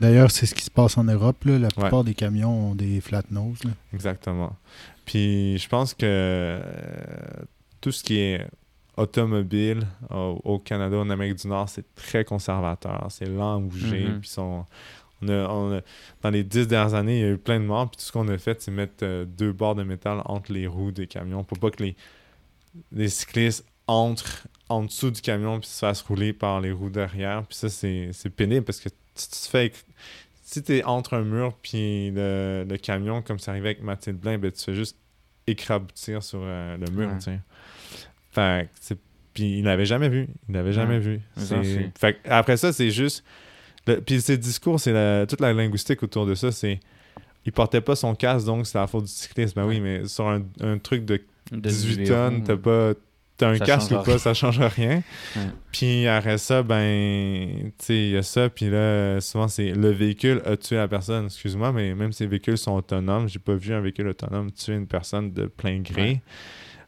D'ailleurs, 0.00 0.30
c'est 0.30 0.46
ce 0.46 0.54
qui 0.54 0.64
se 0.64 0.70
passe 0.70 0.96
en 0.98 1.04
Europe. 1.04 1.44
Là. 1.44 1.58
La 1.58 1.68
plupart 1.68 2.02
des 2.04 2.14
camions 2.14 2.70
ont 2.70 2.74
des 2.74 3.00
flat 3.00 3.22
nose. 3.30 3.62
là. 3.64 3.70
Exactement. 3.92 4.56
Puis 5.04 5.58
je 5.58 5.68
pense 5.68 5.94
que 5.94 6.06
euh, 6.06 6.62
tout 7.80 7.92
ce 7.92 8.02
qui 8.02 8.18
est 8.18 8.46
automobile 8.96 9.86
au, 10.10 10.40
au 10.44 10.58
Canada, 10.58 10.96
en 10.98 11.10
Amérique 11.10 11.36
du 11.40 11.48
Nord, 11.48 11.68
c'est 11.68 11.94
très 11.94 12.24
conservateur. 12.24 13.06
C'est 13.10 13.26
lent 13.26 13.56
à 13.56 13.60
bouger. 13.60 14.06
Mhm. 14.06 14.20
Puis 14.20 14.28
sont- 14.30 14.64
on 15.22 15.28
a- 15.28 15.48
on 15.48 15.76
a- 15.76 15.80
dans 16.22 16.30
les 16.30 16.42
dix 16.44 16.66
dernières 16.66 16.94
années, 16.94 17.18
il 17.20 17.22
y 17.22 17.28
a 17.28 17.30
eu 17.30 17.38
plein 17.38 17.60
de 17.60 17.64
morts. 17.64 17.88
Puis 17.90 17.98
tout 17.98 18.04
ce 18.04 18.12
qu'on 18.12 18.28
a 18.28 18.38
fait, 18.38 18.60
c'est 18.60 18.70
mettre 18.70 19.02
euh, 19.04 19.24
deux 19.24 19.52
barres 19.52 19.74
de 19.76 19.82
métal 19.84 20.20
entre 20.24 20.52
les 20.52 20.66
roues 20.66 20.90
des 20.92 21.06
camions 21.06 21.44
pour 21.44 21.58
pas 21.58 21.70
que 21.70 21.82
les, 21.82 21.96
les 22.90 23.08
cyclistes 23.08 23.64
entrent 23.86 24.46
en 24.68 24.84
dessous 24.84 25.10
du 25.10 25.20
camion 25.20 25.58
puis 25.60 25.68
se 25.68 25.78
fassent 25.80 26.02
rouler 26.02 26.32
par 26.32 26.60
les 26.60 26.72
roues 26.72 26.90
derrière. 26.90 27.42
Puis 27.46 27.56
ça, 27.58 27.68
c'est 27.68 28.10
pénible 28.34 28.64
parce 28.64 28.80
que 28.80 28.88
tu 28.88 28.94
tu 29.14 29.26
te 29.28 29.48
fais 29.50 29.70
si 30.42 30.62
tu 30.62 30.76
es 30.78 30.84
entre 30.84 31.12
un 31.14 31.22
mur 31.22 31.52
puis 31.60 32.10
le, 32.10 32.64
le 32.68 32.76
camion, 32.78 33.20
comme 33.20 33.38
ça 33.38 33.50
arrivait 33.50 33.70
avec 33.70 33.82
Mathilde 33.82 34.16
Blain, 34.18 34.38
ben, 34.38 34.50
tu 34.50 34.62
fais 34.64 34.74
juste 34.74 34.96
écraboutir 35.46 36.22
sur 36.22 36.40
euh, 36.42 36.76
le 36.78 36.90
mur. 36.90 37.08
Ouais. 37.08 37.14
tu 37.16 37.24
sais. 37.24 37.40
Fait 38.30 38.68
que 38.88 38.94
Puis 39.34 39.58
il 39.58 39.64
l'avait 39.64 39.84
jamais 39.84 40.08
vu. 40.08 40.28
Il 40.48 40.54
l'avait 40.54 40.72
jamais 40.72 40.94
Ouais. 40.94 41.00
vu. 41.00 41.20
Fait 41.98 42.14
que 42.14 42.18
après 42.28 42.56
ça, 42.56 42.72
c'est 42.72 42.90
juste. 42.90 43.22
le- 43.86 44.00
Puis 44.00 44.20
ses 44.22 44.38
discours, 44.38 44.80
c'est 44.80 44.92
la- 44.92 45.26
toute 45.26 45.40
la 45.40 45.52
linguistique 45.52 46.02
autour 46.02 46.24
de 46.26 46.34
ça. 46.34 46.50
C'est. 46.52 46.80
Il 47.44 47.52
portait 47.52 47.80
pas 47.80 47.96
son 47.96 48.14
casque, 48.14 48.46
donc 48.46 48.66
c'est 48.66 48.78
la 48.78 48.86
faute 48.86 49.04
du 49.04 49.10
cycliste. 49.10 49.54
Ben 49.56 49.66
oui, 49.66 49.80
mais 49.80 50.06
sur 50.06 50.28
un, 50.28 50.42
un 50.60 50.78
truc 50.78 51.04
de 51.04 51.20
De 51.50 51.58
18 51.68 51.96
vélo, 51.96 52.08
tonnes, 52.14 52.44
t'as 52.44 52.56
pas. 52.56 52.92
T'as 53.36 53.48
un 53.48 53.56
Ça 53.56 53.64
casque 53.64 53.90
ou 53.92 54.02
pas, 54.02 54.18
ça 54.18 54.34
change 54.34 54.60
rien. 54.60 55.02
Puis 55.72 56.06
après 56.06 56.38
ça, 56.38 56.62
ben, 56.62 57.72
tu 57.78 57.84
sais, 57.84 57.96
il 57.96 58.10
y 58.10 58.16
a 58.16 58.22
ça. 58.22 58.48
Puis 58.48 58.70
là, 58.70 59.20
souvent, 59.20 59.48
c'est 59.48 59.72
le 59.72 59.90
véhicule 59.90 60.42
a 60.44 60.56
tué 60.56 60.76
la 60.76 60.88
personne. 60.88 61.26
Excuse-moi, 61.26 61.72
mais 61.72 61.94
même 61.94 62.12
si 62.12 62.22
les 62.24 62.28
véhicules 62.28 62.58
sont 62.58 62.72
autonomes, 62.72 63.28
j'ai 63.28 63.38
pas 63.38 63.54
vu 63.54 63.72
un 63.72 63.80
véhicule 63.80 64.08
autonome 64.08 64.52
tuer 64.52 64.74
une 64.74 64.86
personne 64.86 65.32
de 65.32 65.46
plein 65.46 65.80
gré. 65.80 66.02
Ouais. 66.02 66.22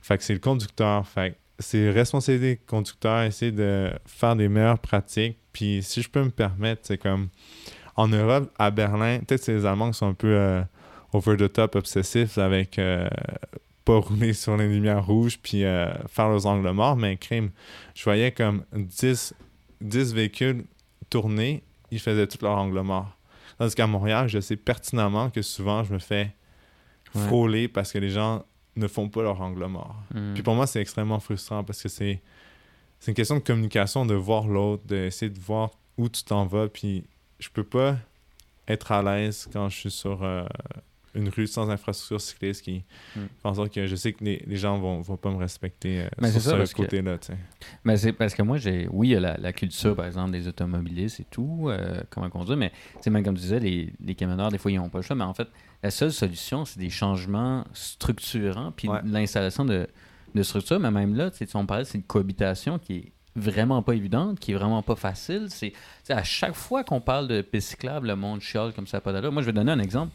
Fait 0.01 0.19
que 0.19 0.25
c'est 0.25 0.35
le 0.35 0.39
conducteur. 0.39 1.07
Fait 1.09 1.31
que 1.31 1.37
c'est 1.59 1.91
responsabilité 1.91 2.57
du 2.57 2.67
conducteur, 2.67 3.23
essayer 3.23 3.53
de 3.53 3.91
faire 4.07 4.37
des 4.37 4.49
meilleures 4.49 4.79
pratiques. 4.79 5.39
Puis 5.53 5.83
si 5.83 6.03
je 6.03 6.11
peux 6.11 6.23
me 6.23 6.31
permettre, 6.31 6.83
c'est 6.85 6.99
comme 6.99 7.29
en 7.97 8.09
Europe, 8.09 8.53
à 8.59 8.71
Berlin, 8.71 9.21
peut-être 9.21 9.43
c'est 9.43 9.55
les 9.55 9.67
Allemands 9.67 9.91
qui 9.91 9.99
sont 9.99 10.09
un 10.09 10.15
peu 10.15 10.35
euh, 10.37 10.63
over 11.13 11.37
the 11.37 11.53
top 11.53 11.77
obsessifs 11.77 12.39
avec 12.39 12.79
euh, 12.79 13.09
pas 13.85 13.99
rouler 13.99 14.33
sur 14.33 14.57
les 14.57 14.69
lumières 14.69 15.05
rouges 15.05 15.39
puis 15.43 15.65
euh, 15.65 15.93
faire 16.09 16.29
leurs 16.29 16.47
angles 16.47 16.71
morts, 16.71 16.97
mais 16.97 17.17
crime, 17.17 17.51
je 17.95 18.05
voyais 18.05 18.33
comme 18.33 18.65
10, 18.73 19.35
10 19.81 20.15
véhicules 20.15 20.65
tourner, 21.11 21.63
ils 21.91 22.01
faisaient 22.01 22.27
tout 22.27 22.39
leur 22.43 22.57
angle 22.59 22.81
mort. 22.81 23.17
Tandis 23.59 23.75
qu'à 23.75 23.87
Montréal, 23.87 24.29
je 24.29 24.41
sais 24.41 24.57
pertinemment 24.57 25.31
que 25.31 25.43
souvent 25.43 25.85
je 25.85 25.93
me 25.93 25.99
fais 25.99 26.35
Ouais. 27.15 27.27
frôler 27.29 27.69
parce 27.69 27.93
que 27.93 27.99
les 27.99 28.11
gens 28.11 28.45
ne 28.75 28.89
font 28.89 29.09
pas 29.09 29.23
leur 29.23 29.41
angle 29.41 29.67
mort. 29.67 29.95
Mhm. 30.13 30.35
Puis 30.35 30.43
pour 30.43 30.55
moi, 30.57 30.67
c'est 30.67 30.81
extrêmement 30.81 31.21
frustrant 31.21 31.63
parce 31.63 31.81
que 31.81 31.89
c'est 31.89 32.21
c'est 32.99 33.11
une 33.13 33.15
question 33.15 33.37
de 33.37 33.41
communication, 33.43 34.05
de 34.07 34.15
voir 34.15 34.49
l'autre, 34.49 34.83
d'essayer 34.87 35.31
de 35.31 35.39
voir 35.39 35.71
où 35.97 36.09
tu 36.09 36.25
t'en 36.25 36.45
vas. 36.47 36.67
Puis 36.69 37.05
je 37.39 37.51
peux 37.51 37.63
pas 37.63 37.97
être 38.67 38.91
à 38.91 39.01
l'aise 39.03 39.49
quand 39.53 39.69
je 39.69 39.77
suis 39.79 39.91
sur 39.93 40.25
euh, 40.25 40.45
une 41.15 41.29
rue 41.29 41.47
sans 41.47 41.71
infrastructure 41.71 42.21
cycliste 42.21 42.63
qui 42.63 42.85
Mm. 43.17 43.21
fait 43.21 43.49
en 43.49 43.55
sorte 43.55 43.73
que 43.73 43.87
je 43.87 43.95
sais 43.97 44.13
que 44.13 44.25
les, 44.25 44.43
les 44.47 44.57
gens 44.57 44.79
vont, 44.79 45.01
vont 45.01 45.17
pas 45.17 45.31
me 45.31 45.37
respecter 45.37 46.03
euh, 46.03 46.09
Mais 46.21 46.31
sur 46.31 46.41
ce 46.67 46.73
que- 46.75 46.83
côté-là. 46.83 47.17
Mais 47.85 47.97
c'est 47.97 48.13
parce 48.13 48.35
que 48.35 48.43
moi, 48.43 48.59
j'ai. 48.59 48.89
Oui, 48.93 49.09
il 49.09 49.13
y 49.13 49.17
a 49.17 49.21
la, 49.21 49.37
la 49.37 49.53
culture, 49.53 49.95
par 49.95 50.07
exemple, 50.07 50.33
des 50.33 50.49
automobilistes 50.49 51.21
et 51.21 51.27
tout, 51.31 51.67
euh, 51.69 52.01
comment 52.11 52.29
conduire, 52.31 52.57
mais 52.57 52.73
c'est 53.01 53.11
même 53.11 53.23
comme 53.25 53.35
tu 53.37 53.43
disais, 53.43 53.61
les, 53.61 53.93
les 54.01 54.15
camionneurs, 54.15 54.51
des 54.51 54.59
fois, 54.59 54.71
ils 54.71 54.77
n'ont 54.77 54.89
pas 54.89 54.99
le 54.99 55.03
choix. 55.03 55.17
Mais 55.17 55.25
en 55.25 55.35
fait, 55.35 55.49
la 55.83 55.91
seule 55.91 56.13
solution, 56.13 56.65
c'est 56.65 56.79
des 56.81 56.91
changements 56.91 57.65
structurants, 57.73 58.73
puis 58.77 58.89
Ouais. 58.89 59.01
l'installation 59.05 59.65
de, 59.65 59.87
de 60.35 60.43
structures. 60.43 60.81
Mais 60.81 60.91
même 60.91 61.15
là, 61.15 61.31
tu 61.31 61.47
on 61.55 61.67
parlait, 61.67 61.85
c'est 61.85 61.99
une 61.99 62.05
cohabitation 62.05 62.79
qui 62.79 62.95
est 62.97 63.13
vraiment 63.37 63.83
pas 63.83 63.95
évidente, 63.95 64.39
qui 64.39 64.53
est 64.53 64.55
vraiment 64.55 64.83
pas 64.83 64.95
facile. 64.97 65.47
C'est 65.49 65.73
à 66.09 66.23
chaque 66.23 66.55
fois 66.55 66.85
qu'on 66.85 67.01
parle 67.01 67.29
de 67.29 67.41
piste 67.43 67.71
cyclable, 67.71 68.07
le 68.09 68.17
monde 68.17 68.41
chiale 68.41 68.73
comme 68.73 68.87
ça, 68.87 69.01
pas 69.01 69.13
d'allure. 69.13 69.33
Moi, 69.33 69.43
je 69.43 69.47
vais 69.47 69.53
donner 69.53 69.73
un 69.73 69.79
exemple. 69.81 70.13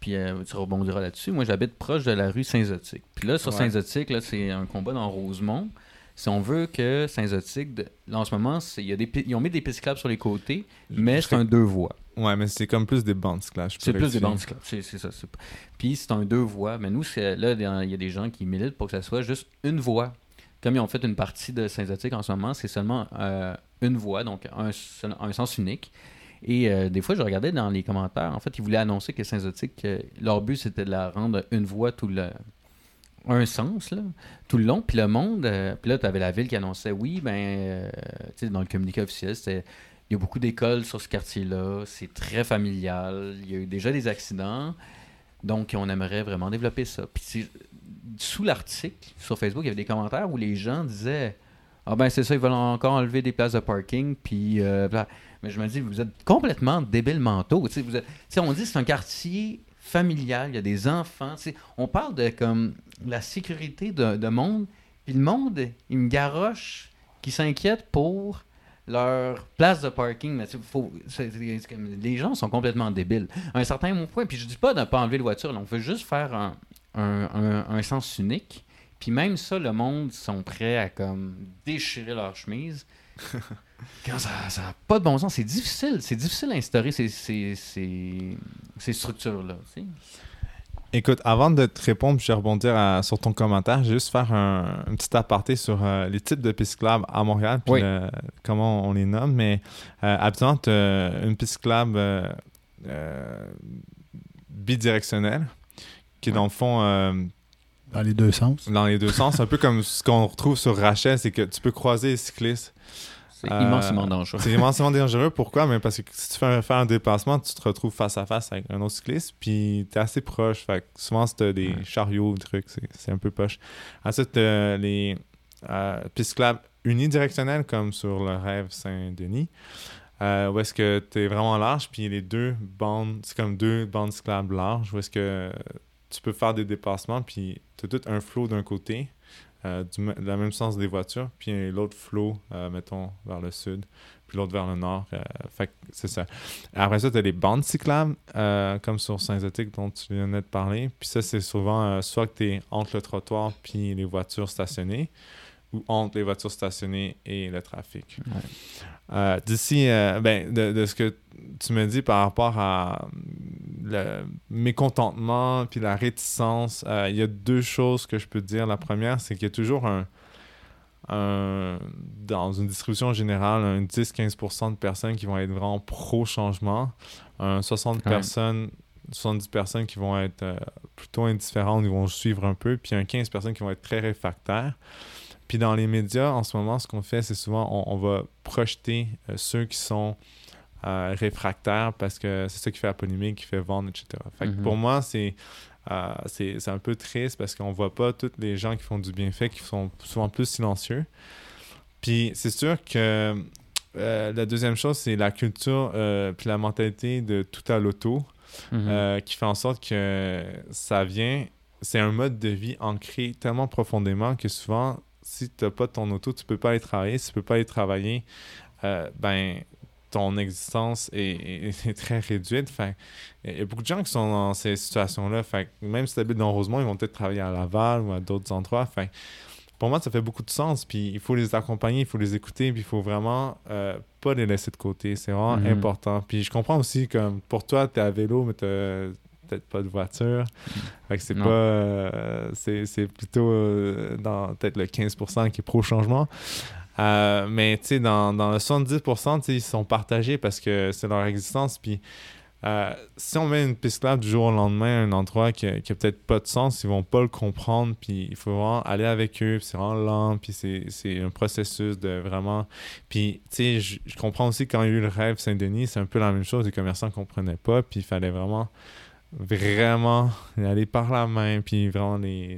Puis 0.00 0.14
euh, 0.16 0.42
tu 0.44 0.56
rebondiras 0.56 1.00
là-dessus. 1.00 1.30
Moi, 1.30 1.44
j'habite 1.44 1.74
proche 1.74 2.04
de 2.04 2.12
la 2.12 2.30
rue 2.30 2.42
Saint-Zotique. 2.44 3.02
Puis 3.14 3.28
là, 3.28 3.36
sur 3.38 3.52
Ouais. 3.52 3.58
Saint-Zotique, 3.58 4.10
c'est 4.22 4.50
un 4.50 4.64
combat 4.66 4.92
dans 4.92 5.08
Rosemont. 5.10 5.68
Si 6.16 6.28
on 6.28 6.40
veut 6.40 6.66
que 6.66 7.06
Saint-Zotique, 7.08 7.74
de- 7.74 7.86
en 8.12 8.24
ce 8.24 8.34
moment, 8.34 8.58
y 8.84 8.92
a 8.92 8.96
des, 8.96 9.06
pi- 9.06 9.24
ils 9.26 9.34
ont 9.34 9.40
mis 9.40 9.48
des 9.50 9.60
pistes 9.60 9.78
sur 9.98 10.08
les 10.08 10.16
côtés, 10.18 10.66
mais 10.90 11.20
c'est 11.22 11.34
un 11.34 11.44
deux 11.44 11.62
voies. 11.62 11.94
Ouais, 12.16 12.36
mais 12.36 12.46
c'est 12.46 12.66
comme 12.66 12.84
plus 12.86 13.04
des 13.04 13.14
bandes 13.14 13.42
peux 13.78 13.84
C'est 13.84 13.92
plus 13.92 14.12
des 14.12 14.20
bandes 14.20 14.38
cyclables. 14.38 14.60
C'est 14.64 14.82
ça. 14.82 15.08
Puis 15.78 15.96
c'est 15.96 16.12
un 16.12 16.24
deux 16.24 16.36
voies. 16.40 16.76
Mais 16.78 16.90
nous, 16.90 17.02
là, 17.36 17.52
il 17.52 17.90
y 17.90 17.94
a 17.94 17.96
des 17.96 18.10
gens 18.10 18.28
qui 18.28 18.44
militent 18.44 18.76
pour 18.76 18.88
que 18.88 18.90
ça 18.92 19.02
soit 19.02 19.22
juste 19.22 19.46
une 19.64 19.80
voie. 19.80 20.12
Comme 20.62 20.76
ils 20.76 20.80
ont 20.80 20.88
fait 20.88 21.02
une 21.04 21.14
partie 21.14 21.52
de 21.54 21.68
Saint-Zotique 21.68 22.12
en 22.12 22.22
ce 22.22 22.32
moment, 22.32 22.52
c'est 22.52 22.68
seulement 22.68 23.06
euh, 23.18 23.54
une 23.80 23.96
voie, 23.96 24.24
donc 24.24 24.46
un 25.22 25.32
sens 25.32 25.56
unique. 25.56 25.90
Et 26.42 26.70
euh, 26.70 26.88
des 26.88 27.02
fois, 27.02 27.14
je 27.14 27.22
regardais 27.22 27.52
dans 27.52 27.68
les 27.68 27.82
commentaires, 27.82 28.34
en 28.34 28.40
fait, 28.40 28.56
ils 28.56 28.62
voulaient 28.62 28.78
annoncer 28.78 29.12
que 29.12 29.24
Saint-Zotique, 29.24 29.84
euh, 29.84 29.98
leur 30.20 30.40
but, 30.40 30.56
c'était 30.56 30.84
de 30.84 30.90
la 30.90 31.10
rendre 31.10 31.44
une 31.50 31.64
voie 31.64 31.92
tout 31.92 32.08
le 32.08 32.30
un 33.28 33.44
sens, 33.44 33.90
là, 33.90 34.00
tout 34.48 34.56
le 34.56 34.64
long. 34.64 34.80
Puis 34.80 34.96
le 34.96 35.06
monde, 35.06 35.44
euh, 35.44 35.76
puis 35.80 35.90
là, 35.90 35.98
tu 35.98 36.06
avais 36.06 36.18
la 36.18 36.30
ville 36.30 36.48
qui 36.48 36.56
annonçait, 36.56 36.90
oui, 36.90 37.20
ben, 37.20 37.90
dans 38.50 38.60
le 38.60 38.66
communiqué 38.66 39.02
officiel, 39.02 39.36
c'était, 39.36 39.62
il 40.08 40.14
y 40.14 40.16
a 40.16 40.18
beaucoup 40.18 40.38
d'écoles 40.38 40.86
sur 40.86 41.00
ce 41.00 41.08
quartier-là, 41.08 41.82
c'est 41.84 42.12
très 42.14 42.44
familial, 42.44 43.36
il 43.42 43.50
y 43.50 43.54
a 43.54 43.58
eu 43.58 43.66
déjà 43.66 43.92
des 43.92 44.08
accidents, 44.08 44.74
donc 45.44 45.74
on 45.76 45.88
aimerait 45.90 46.22
vraiment 46.22 46.50
développer 46.50 46.86
ça. 46.86 47.06
Puis 47.12 47.46
sous 48.16 48.42
l'article, 48.42 49.10
sur 49.18 49.38
Facebook, 49.38 49.64
il 49.64 49.66
y 49.66 49.68
avait 49.68 49.76
des 49.76 49.84
commentaires 49.84 50.32
où 50.32 50.38
les 50.38 50.56
gens 50.56 50.82
disaient, 50.82 51.36
ah 51.84 51.96
ben 51.96 52.08
c'est 52.08 52.24
ça, 52.24 52.34
ils 52.34 52.40
veulent 52.40 52.52
encore 52.52 52.94
enlever 52.94 53.20
des 53.20 53.32
places 53.32 53.52
de 53.52 53.60
parking, 53.60 54.16
puis... 54.16 54.62
mais 55.42 55.50
je 55.50 55.60
me 55.60 55.66
dis, 55.66 55.80
vous 55.80 56.00
êtes 56.00 56.24
complètement 56.24 56.82
débiles 56.82 57.20
mentaux. 57.20 57.66
Tu 57.68 57.74
sais, 57.74 57.82
vous 57.82 57.96
êtes- 57.96 58.04
tu 58.06 58.12
sais, 58.28 58.40
on 58.40 58.52
dit 58.52 58.62
que 58.62 58.66
c'est 58.68 58.78
un 58.78 58.84
quartier 58.84 59.60
familial, 59.78 60.50
il 60.50 60.54
y 60.54 60.58
a 60.58 60.62
des 60.62 60.86
enfants. 60.88 61.34
tu 61.36 61.42
sais, 61.44 61.54
on 61.78 61.88
parle 61.88 62.14
de 62.14 62.28
comme 62.28 62.74
la 63.06 63.20
sécurité 63.20 63.92
de, 63.92 64.16
de 64.16 64.28
monde, 64.28 64.66
puis 65.04 65.14
le 65.14 65.20
monde, 65.20 65.68
il 65.88 65.98
me 65.98 66.08
garoche 66.08 66.90
qui 67.22 67.30
s'inquiète 67.30 67.86
pour 67.90 68.44
leur 68.86 69.46
place 69.56 69.80
de 69.82 69.88
parking. 69.88 70.32
Mais 70.34 70.46
faut, 70.70 70.92
les 72.02 72.16
gens 72.16 72.34
sont 72.34 72.48
complètement 72.50 72.90
débiles. 72.90 73.28
À 73.54 73.60
un 73.60 73.64
certain 73.64 74.06
point, 74.06 74.26
puis 74.26 74.36
je 74.36 74.46
dis 74.46 74.56
pas 74.56 74.74
de 74.74 74.80
ne 74.80 74.84
pas 74.84 75.00
enlever 75.00 75.16
les 75.18 75.22
voitures, 75.22 75.54
on 75.56 75.62
veut 75.62 75.78
juste 75.78 76.06
faire 76.06 76.34
un, 76.34 76.56
un- 76.94 77.64
un 77.68 77.82
sens 77.82 78.18
unique. 78.18 78.64
Puis 79.00 79.10
même 79.10 79.36
ça, 79.36 79.58
le 79.58 79.72
monde 79.72 80.12
sont 80.12 80.42
prêts 80.42 80.76
à 80.78 80.88
comme 80.90 81.34
déchirer 81.66 82.14
leur 82.14 82.36
chemise. 82.36 82.86
Quand 84.06 84.18
ça 84.18 84.28
n'a 84.60 84.74
pas 84.86 84.98
de 84.98 85.04
bon 85.04 85.16
sens, 85.18 85.34
c'est 85.34 85.44
difficile. 85.44 85.98
C'est 86.02 86.16
difficile 86.16 86.52
à 86.52 86.56
instaurer 86.56 86.92
ces, 86.92 87.08
ces, 87.08 87.54
ces, 87.56 88.36
ces 88.78 88.92
structures-là. 88.92 89.56
tu 89.74 89.80
sais. 89.82 89.86
Écoute, 90.92 91.20
avant 91.24 91.50
de 91.50 91.66
te 91.66 91.80
répondre, 91.82 92.20
je 92.20 92.26
vais 92.26 92.32
rebondir 92.34 92.76
à- 92.76 93.02
sur 93.02 93.18
ton 93.18 93.32
commentaire. 93.32 93.78
Je 93.84 93.88
vais 93.88 93.94
juste 93.94 94.10
faire 94.10 94.32
un, 94.32 94.84
un 94.86 94.94
petit 94.96 95.16
aparté 95.16 95.54
sur 95.56 95.82
euh, 95.84 96.08
les 96.08 96.20
types 96.20 96.40
de 96.40 96.50
pistes 96.52 96.72
cyclables 96.72 97.04
à 97.08 97.22
Montréal, 97.24 97.60
puis 97.64 97.74
Oui. 97.74 97.80
le- 97.80 98.10
comment 98.42 98.86
on 98.86 98.92
les 98.92 99.06
nomme. 99.06 99.32
Mais 99.32 99.62
euh, 100.02 100.16
habituellement, 100.18 100.56
tu 100.56 100.68
as 100.68 101.22
une 101.24 101.36
piste 101.36 101.52
cyclable 101.54 101.96
euh, 101.96 102.28
euh, 102.86 103.46
bidirectionnelle, 104.48 105.46
qui 106.20 106.30
est 106.30 106.32
dans 106.32 106.44
le 106.44 106.50
fond 106.50 106.80
Dans 107.92 108.02
les 108.02 108.14
deux 108.14 108.32
sens. 108.32 108.68
dans 108.68 108.86
les 108.86 108.98
deux 108.98 109.10
sens. 109.12 109.40
un 109.40 109.46
peu 109.46 109.56
comme 109.58 109.82
ce 109.82 110.02
qu'on 110.02 110.26
retrouve 110.26 110.56
sur 110.56 110.76
Rachel, 110.76 111.18
c'est 111.18 111.30
que 111.32 111.42
tu 111.42 111.60
peux 111.60 111.72
croiser 111.72 112.10
les 112.10 112.16
cyclistes 112.16 112.74
C'est 113.30 113.50
Euh, 113.50 113.62
immensément 113.62 114.06
dangereux. 114.06 114.38
c'est 114.42 114.52
immensément 114.52 114.90
dangereux. 114.90 115.30
Pourquoi? 115.30 115.66
Mais 115.66 115.80
parce 115.80 115.96
que 115.96 116.10
si 116.12 116.32
tu 116.32 116.38
fais 116.38 116.60
faire 116.62 116.76
un 116.76 116.86
déplacement, 116.86 117.38
tu 117.38 117.54
te 117.54 117.62
retrouves 117.62 117.92
face 117.94 118.18
à 118.18 118.26
face 118.26 118.52
avec 118.52 118.66
un 118.70 118.80
autre 118.82 118.94
cycliste, 118.94 119.34
puis 119.40 119.88
tu 119.90 119.98
es 119.98 120.00
assez 120.00 120.20
proche. 120.20 120.58
Fait 120.66 120.82
que 120.82 120.86
souvent, 121.00 121.26
si 121.26 121.34
tu 121.36 121.52
des 121.54 121.68
Ouais. 121.68 121.84
chariots 121.84 122.30
ou 122.32 122.34
des 122.34 122.44
trucs, 122.44 122.68
c'est 122.68 122.82
c'est 122.98 123.12
un 123.12 123.18
peu 123.18 123.30
poche. 123.30 123.58
Ensuite, 124.04 124.32
t'as 124.32 124.76
les 124.76 125.16
euh, 125.70 126.02
pistes 126.14 126.30
cyclables 126.30 126.60
unidirectionnelles, 126.84 127.64
comme 127.64 127.92
sur 127.94 128.22
le 128.24 128.36
rêve 128.36 128.66
Saint-Denis, 128.70 129.48
euh, 130.22 130.50
où 130.50 130.60
est-ce 130.60 130.74
que 130.74 131.02
tu 131.10 131.20
es 131.20 131.26
vraiment 131.26 131.56
large, 131.58 131.88
puis 131.90 132.08
les 132.10 132.20
deux 132.22 132.54
bandes, 132.60 133.20
c'est 133.24 133.36
comme 133.36 133.56
deux 133.56 133.86
bandes 133.86 134.12
cyclables 134.12 134.54
larges, 134.54 134.92
où 134.92 134.98
est-ce 134.98 135.10
que 135.10 135.50
tu 136.10 136.20
peux 136.20 136.32
faire 136.32 136.54
des 136.54 136.64
dépassements, 136.64 137.22
puis 137.22 137.60
tu 137.76 137.86
as 137.86 137.88
tout 137.88 138.00
un 138.06 138.20
flow 138.20 138.48
d'un 138.48 138.62
côté, 138.62 139.08
euh, 139.64 139.84
du 139.84 140.04
dans 140.04 140.14
le 140.16 140.36
même 140.36 140.52
sens 140.52 140.76
des 140.76 140.86
voitures, 140.86 141.30
puis 141.38 141.70
l'autre 141.70 141.96
flow, 141.96 142.36
euh, 142.52 142.70
mettons, 142.70 143.10
vers 143.26 143.40
le 143.40 143.50
sud, 143.50 143.84
puis 144.26 144.36
l'autre 144.38 144.52
vers 144.52 144.66
le 144.66 144.74
nord. 144.74 145.06
euh, 145.12 145.18
fait 145.54 145.70
c'est 145.92 146.08
ça. 146.08 146.26
Après 146.74 146.98
ça, 146.98 147.10
tu 147.10 147.18
as 147.18 147.22
les 147.22 147.32
bandes 147.32 147.64
cyclables, 147.64 148.16
euh, 148.36 148.78
comme 148.78 148.98
sur 148.98 149.20
Saint-Zotique 149.20 149.72
dont 149.74 149.90
tu 149.90 150.14
venais 150.14 150.40
de 150.40 150.46
parler. 150.46 150.90
Puis 150.98 151.08
ça, 151.08 151.22
c'est 151.22 151.40
souvent 151.40 152.00
soit 152.02 152.26
que 152.26 152.36
tu 152.36 152.44
es 152.50 152.62
entre 152.70 152.96
le 152.96 153.02
trottoir 153.02 153.52
puis 153.62 153.94
les 153.94 154.04
voitures 154.04 154.48
stationnées, 154.48 155.10
ou 155.72 155.84
entre 155.86 156.18
les 156.18 156.24
voitures 156.24 156.50
stationnées 156.50 157.16
et 157.24 157.48
le 157.48 157.62
trafic. 157.62 158.18
Euh, 159.12 159.40
D'ici, 159.44 159.88
euh, 159.88 160.20
ben, 160.20 160.52
de, 160.52 160.72
de 160.72 160.86
ce 160.86 160.94
que 160.94 161.16
tu 161.58 161.72
me 161.72 161.86
dis 161.86 162.02
par 162.02 162.24
rapport 162.24 162.58
à 162.58 163.08
le 163.82 164.22
mécontentement 164.50 165.66
puis 165.66 165.80
la 165.80 165.96
réticence, 165.96 166.84
euh, 166.86 167.08
il 167.10 167.16
y 167.16 167.22
a 167.22 167.26
deux 167.26 167.60
choses 167.62 168.06
que 168.06 168.18
je 168.18 168.28
peux 168.28 168.40
te 168.40 168.46
dire. 168.46 168.66
La 168.66 168.76
première, 168.76 169.20
c'est 169.20 169.34
qu'il 169.34 169.44
y 169.44 169.46
a 169.46 169.50
toujours 169.50 169.86
un, 169.86 170.06
un- 171.08 171.78
dans 172.26 172.52
une 172.52 172.68
distribution 172.68 173.12
générale, 173.12 173.62
un 173.64 173.82
10-15% 173.82 174.70
de 174.70 174.76
personnes 174.76 175.16
qui 175.16 175.26
vont 175.26 175.38
être 175.38 175.50
vraiment 175.50 175.80
pro-changement, 175.80 176.92
un 177.38 177.62
60 177.62 177.96
Ouais. 177.96 178.02
personnes, 178.02 178.70
70 179.10 179.48
personnes 179.48 179.86
qui 179.86 179.98
vont 179.98 180.18
être 180.20 180.42
euh, 180.42 180.56
plutôt 180.94 181.24
indifférentes, 181.24 181.82
ils 181.84 181.90
vont 181.90 182.06
suivre 182.06 182.44
un 182.44 182.54
peu, 182.54 182.76
puis 182.76 182.94
un 182.94 183.04
15 183.04 183.28
personnes 183.28 183.54
qui 183.54 183.62
vont 183.62 183.70
être 183.70 183.82
très 183.82 183.98
réfractaires. 184.00 184.74
Puis 185.50 185.58
dans 185.58 185.74
les 185.74 185.88
médias, 185.88 186.30
en 186.30 186.44
ce 186.44 186.56
moment, 186.56 186.78
ce 186.78 186.86
qu'on 186.86 187.02
fait, 187.02 187.22
c'est 187.22 187.34
souvent 187.34 187.68
on, 187.84 187.92
on 187.92 187.96
va 187.96 188.22
projeter 188.44 189.08
euh, 189.28 189.32
ceux 189.36 189.64
qui 189.64 189.76
sont 189.78 190.16
euh, 190.86 191.12
réfractaires 191.18 191.92
parce 191.94 192.20
que 192.20 192.46
c'est 192.48 192.60
ça 192.60 192.70
qui 192.70 192.78
fait 192.78 192.86
la 192.86 192.94
polémique, 192.94 193.38
qui 193.38 193.46
fait 193.46 193.58
vendre, 193.58 193.88
etc. 193.88 194.06
Fait 194.38 194.46
que 194.46 194.52
Mhm. 194.52 194.62
pour 194.62 194.76
moi, 194.76 195.02
c'est 195.02 195.34
euh, 195.90 196.14
un 196.68 196.78
peu 196.78 196.94
triste 196.94 197.36
parce 197.36 197.56
qu'on 197.56 197.72
voit 197.72 197.92
pas 197.92 198.12
tous 198.12 198.30
les 198.38 198.56
gens 198.56 198.76
qui 198.76 198.84
font 198.84 199.00
du 199.00 199.10
bienfait 199.10 199.48
qui 199.48 199.58
sont 199.58 199.90
souvent 200.04 200.28
plus 200.28 200.48
silencieux. 200.48 201.04
Puis 202.00 202.30
c'est 202.34 202.50
sûr 202.50 202.76
que 202.84 203.34
euh, 203.96 204.32
la 204.32 204.46
deuxième 204.46 204.76
chose, 204.76 204.98
c'est 204.98 205.16
la 205.16 205.32
culture 205.32 205.90
puis 206.38 206.48
la 206.48 206.58
mentalité 206.58 207.22
de 207.22 207.42
tout 207.42 207.72
à 207.72 207.78
l'auto 207.80 208.22
Mhm. 208.72 208.86
euh, 208.88 209.20
qui 209.20 209.36
fait 209.36 209.46
en 209.46 209.54
sorte 209.56 209.84
que 209.86 210.44
ça 210.70 211.02
vient. 211.04 211.44
C'est 211.82 211.98
un 211.98 212.12
mode 212.12 212.38
de 212.38 212.48
vie 212.50 212.76
ancré 212.78 213.32
tellement 213.38 213.66
profondément 213.68 214.36
que 214.36 214.48
souvent, 214.48 215.00
si 215.22 215.50
tu 215.50 215.64
n'as 215.64 215.70
pas 215.70 215.86
ton 215.88 216.10
auto, 216.10 216.32
tu 216.32 216.44
peux 216.44 216.56
pas 216.58 216.70
aller 216.70 216.80
travailler. 216.80 217.18
Si 217.18 217.28
tu 217.28 217.32
peux 217.34 217.42
pas 217.42 217.54
aller 217.56 217.64
travailler, 217.64 218.24
euh, 218.84 219.10
ben 219.18 219.62
ton 220.10 220.36
existence 220.38 221.08
est, 221.12 221.68
est- 221.68 221.86
est 221.86 221.94
très 221.94 222.18
réduite. 222.18 222.68
Fait, 222.68 222.96
il 223.44 223.58
y 223.58 223.60
a 223.60 223.64
beaucoup 223.64 223.82
de 223.82 223.86
gens 223.86 224.02
qui 224.02 224.10
sont 224.10 224.28
dans 224.30 224.54
ces 224.54 224.74
situations-là. 224.76 225.42
Fait, 225.42 225.68
même 225.82 226.06
si 226.06 226.14
tu 226.14 226.20
habites 226.20 226.38
dans 226.38 226.52
Rosemont, 226.52 226.80
ils 226.80 226.86
vont 226.86 226.96
peut-être 226.96 227.12
travailler 227.12 227.40
à 227.40 227.50
Laval 227.52 228.02
ou 228.02 228.12
à 228.12 228.20
d'autres 228.20 228.50
endroits. 228.52 228.86
Fait, 228.86 229.10
pour 229.78 229.88
moi, 229.88 230.00
ça 230.00 230.10
fait 230.10 230.20
beaucoup 230.20 230.42
de 230.42 230.50
sens. 230.50 230.84
Puis 230.84 231.10
il 231.10 231.20
faut 231.20 231.34
les 231.36 231.54
accompagner, 231.54 232.00
il 232.00 232.06
faut 232.06 232.18
les 232.18 232.34
écouter, 232.34 232.72
puis 232.72 232.80
il 232.80 232.84
faut 232.84 233.02
vraiment 233.02 233.56
euh, 233.70 233.98
pas 234.20 234.34
les 234.34 234.46
laisser 234.46 234.70
de 234.72 234.76
côté. 234.76 235.14
C'est 235.16 235.30
vraiment 235.32 235.58
Mhm. 235.58 235.66
important. 235.66 236.22
Puis 236.26 236.42
je 236.42 236.50
comprends 236.50 236.76
aussi 236.78 237.06
comme 237.06 237.40
pour 237.42 237.64
toi, 237.64 237.86
tu 237.86 238.00
es 238.00 238.02
à 238.02 238.10
vélo, 238.10 238.42
mais 238.44 238.54
tu 238.54 238.64
peut-être 239.50 239.68
pas 239.68 239.82
de 239.82 239.88
voiture. 239.88 240.44
Fait 241.08 241.16
que 241.16 241.22
c'est 241.22 241.34
pas. 241.34 241.48
euh, 241.48 242.50
c'est, 242.54 242.86
c'est 242.86 243.06
plutôt 243.06 243.50
euh, 243.50 244.16
dans 244.16 244.54
peut-être 244.54 244.76
le 244.76 244.86
15% 244.86 245.50
qui 245.50 245.60
est 245.60 245.62
pro-changement. 245.62 246.28
Euh, 246.98 247.46
mais 247.48 247.78
tu 247.78 247.86
sais, 247.86 248.00
dans, 248.00 248.32
dans 248.32 248.52
le 248.52 248.58
70%, 248.58 249.38
tu 249.40 249.44
sais, 249.44 249.54
ils 249.54 249.60
sont 249.60 249.84
partagés 249.84 250.38
parce 250.38 250.60
que 250.60 250.90
c'est 250.92 251.08
leur 251.08 251.24
existence. 251.24 251.78
Puis 251.78 252.00
si 253.16 253.38
on 253.38 253.48
met 253.48 253.64
une 253.64 253.74
piste 253.74 253.94
cyclable 253.94 254.22
du 254.22 254.28
jour 254.28 254.46
au 254.46 254.50
lendemain 254.52 255.00
à 255.00 255.04
un 255.04 255.12
endroit 255.12 255.50
qui 255.50 255.66
a, 255.66 255.80
qui 255.80 255.92
a 255.92 255.94
peut-être 255.94 256.22
pas 256.22 256.40
de 256.40 256.46
sens, 256.46 256.84
ils 256.84 256.88
vont 256.88 257.02
pas 257.02 257.22
le 257.22 257.28
comprendre. 257.28 257.94
Puis 257.98 258.28
il 258.30 258.36
faut 258.36 258.50
vraiment 258.50 258.82
aller 258.82 259.06
avec 259.06 259.42
eux. 259.42 259.58
C'est 259.60 259.78
vraiment 259.78 259.94
lent. 259.94 260.38
Puis 260.38 260.52
c'est, 260.52 260.84
c'est 260.88 261.20
un 261.20 261.30
processus 261.30 261.98
de 261.98 262.20
vraiment. 262.20 262.66
Puis 263.08 263.40
tu 263.50 263.80
sais, 263.80 263.80
je, 263.80 264.16
comprends 264.16 264.48
aussi 264.48 264.66
quand 264.66 264.82
il 264.82 264.90
y 264.90 264.92
a 264.92 264.96
eu 264.96 265.00
le 265.00 265.08
rêve 265.08 265.38
Saint-Denis, 265.38 265.86
c'est 265.86 266.00
un 266.00 266.06
peu 266.06 266.18
la 266.18 266.32
même 266.32 266.44
chose. 266.44 266.66
Les 266.66 266.72
commerçants 266.72 267.10
comprenaient 267.10 267.56
pas. 267.56 267.82
Puis 267.82 268.00
il 268.00 268.04
fallait 268.04 268.30
vraiment 268.30 268.68
vraiment 269.32 270.30
aller 270.56 270.86
par 270.86 271.10
la 271.10 271.26
main, 271.26 271.60
puis 271.60 271.88
vraiment 271.88 272.18
les, 272.18 272.56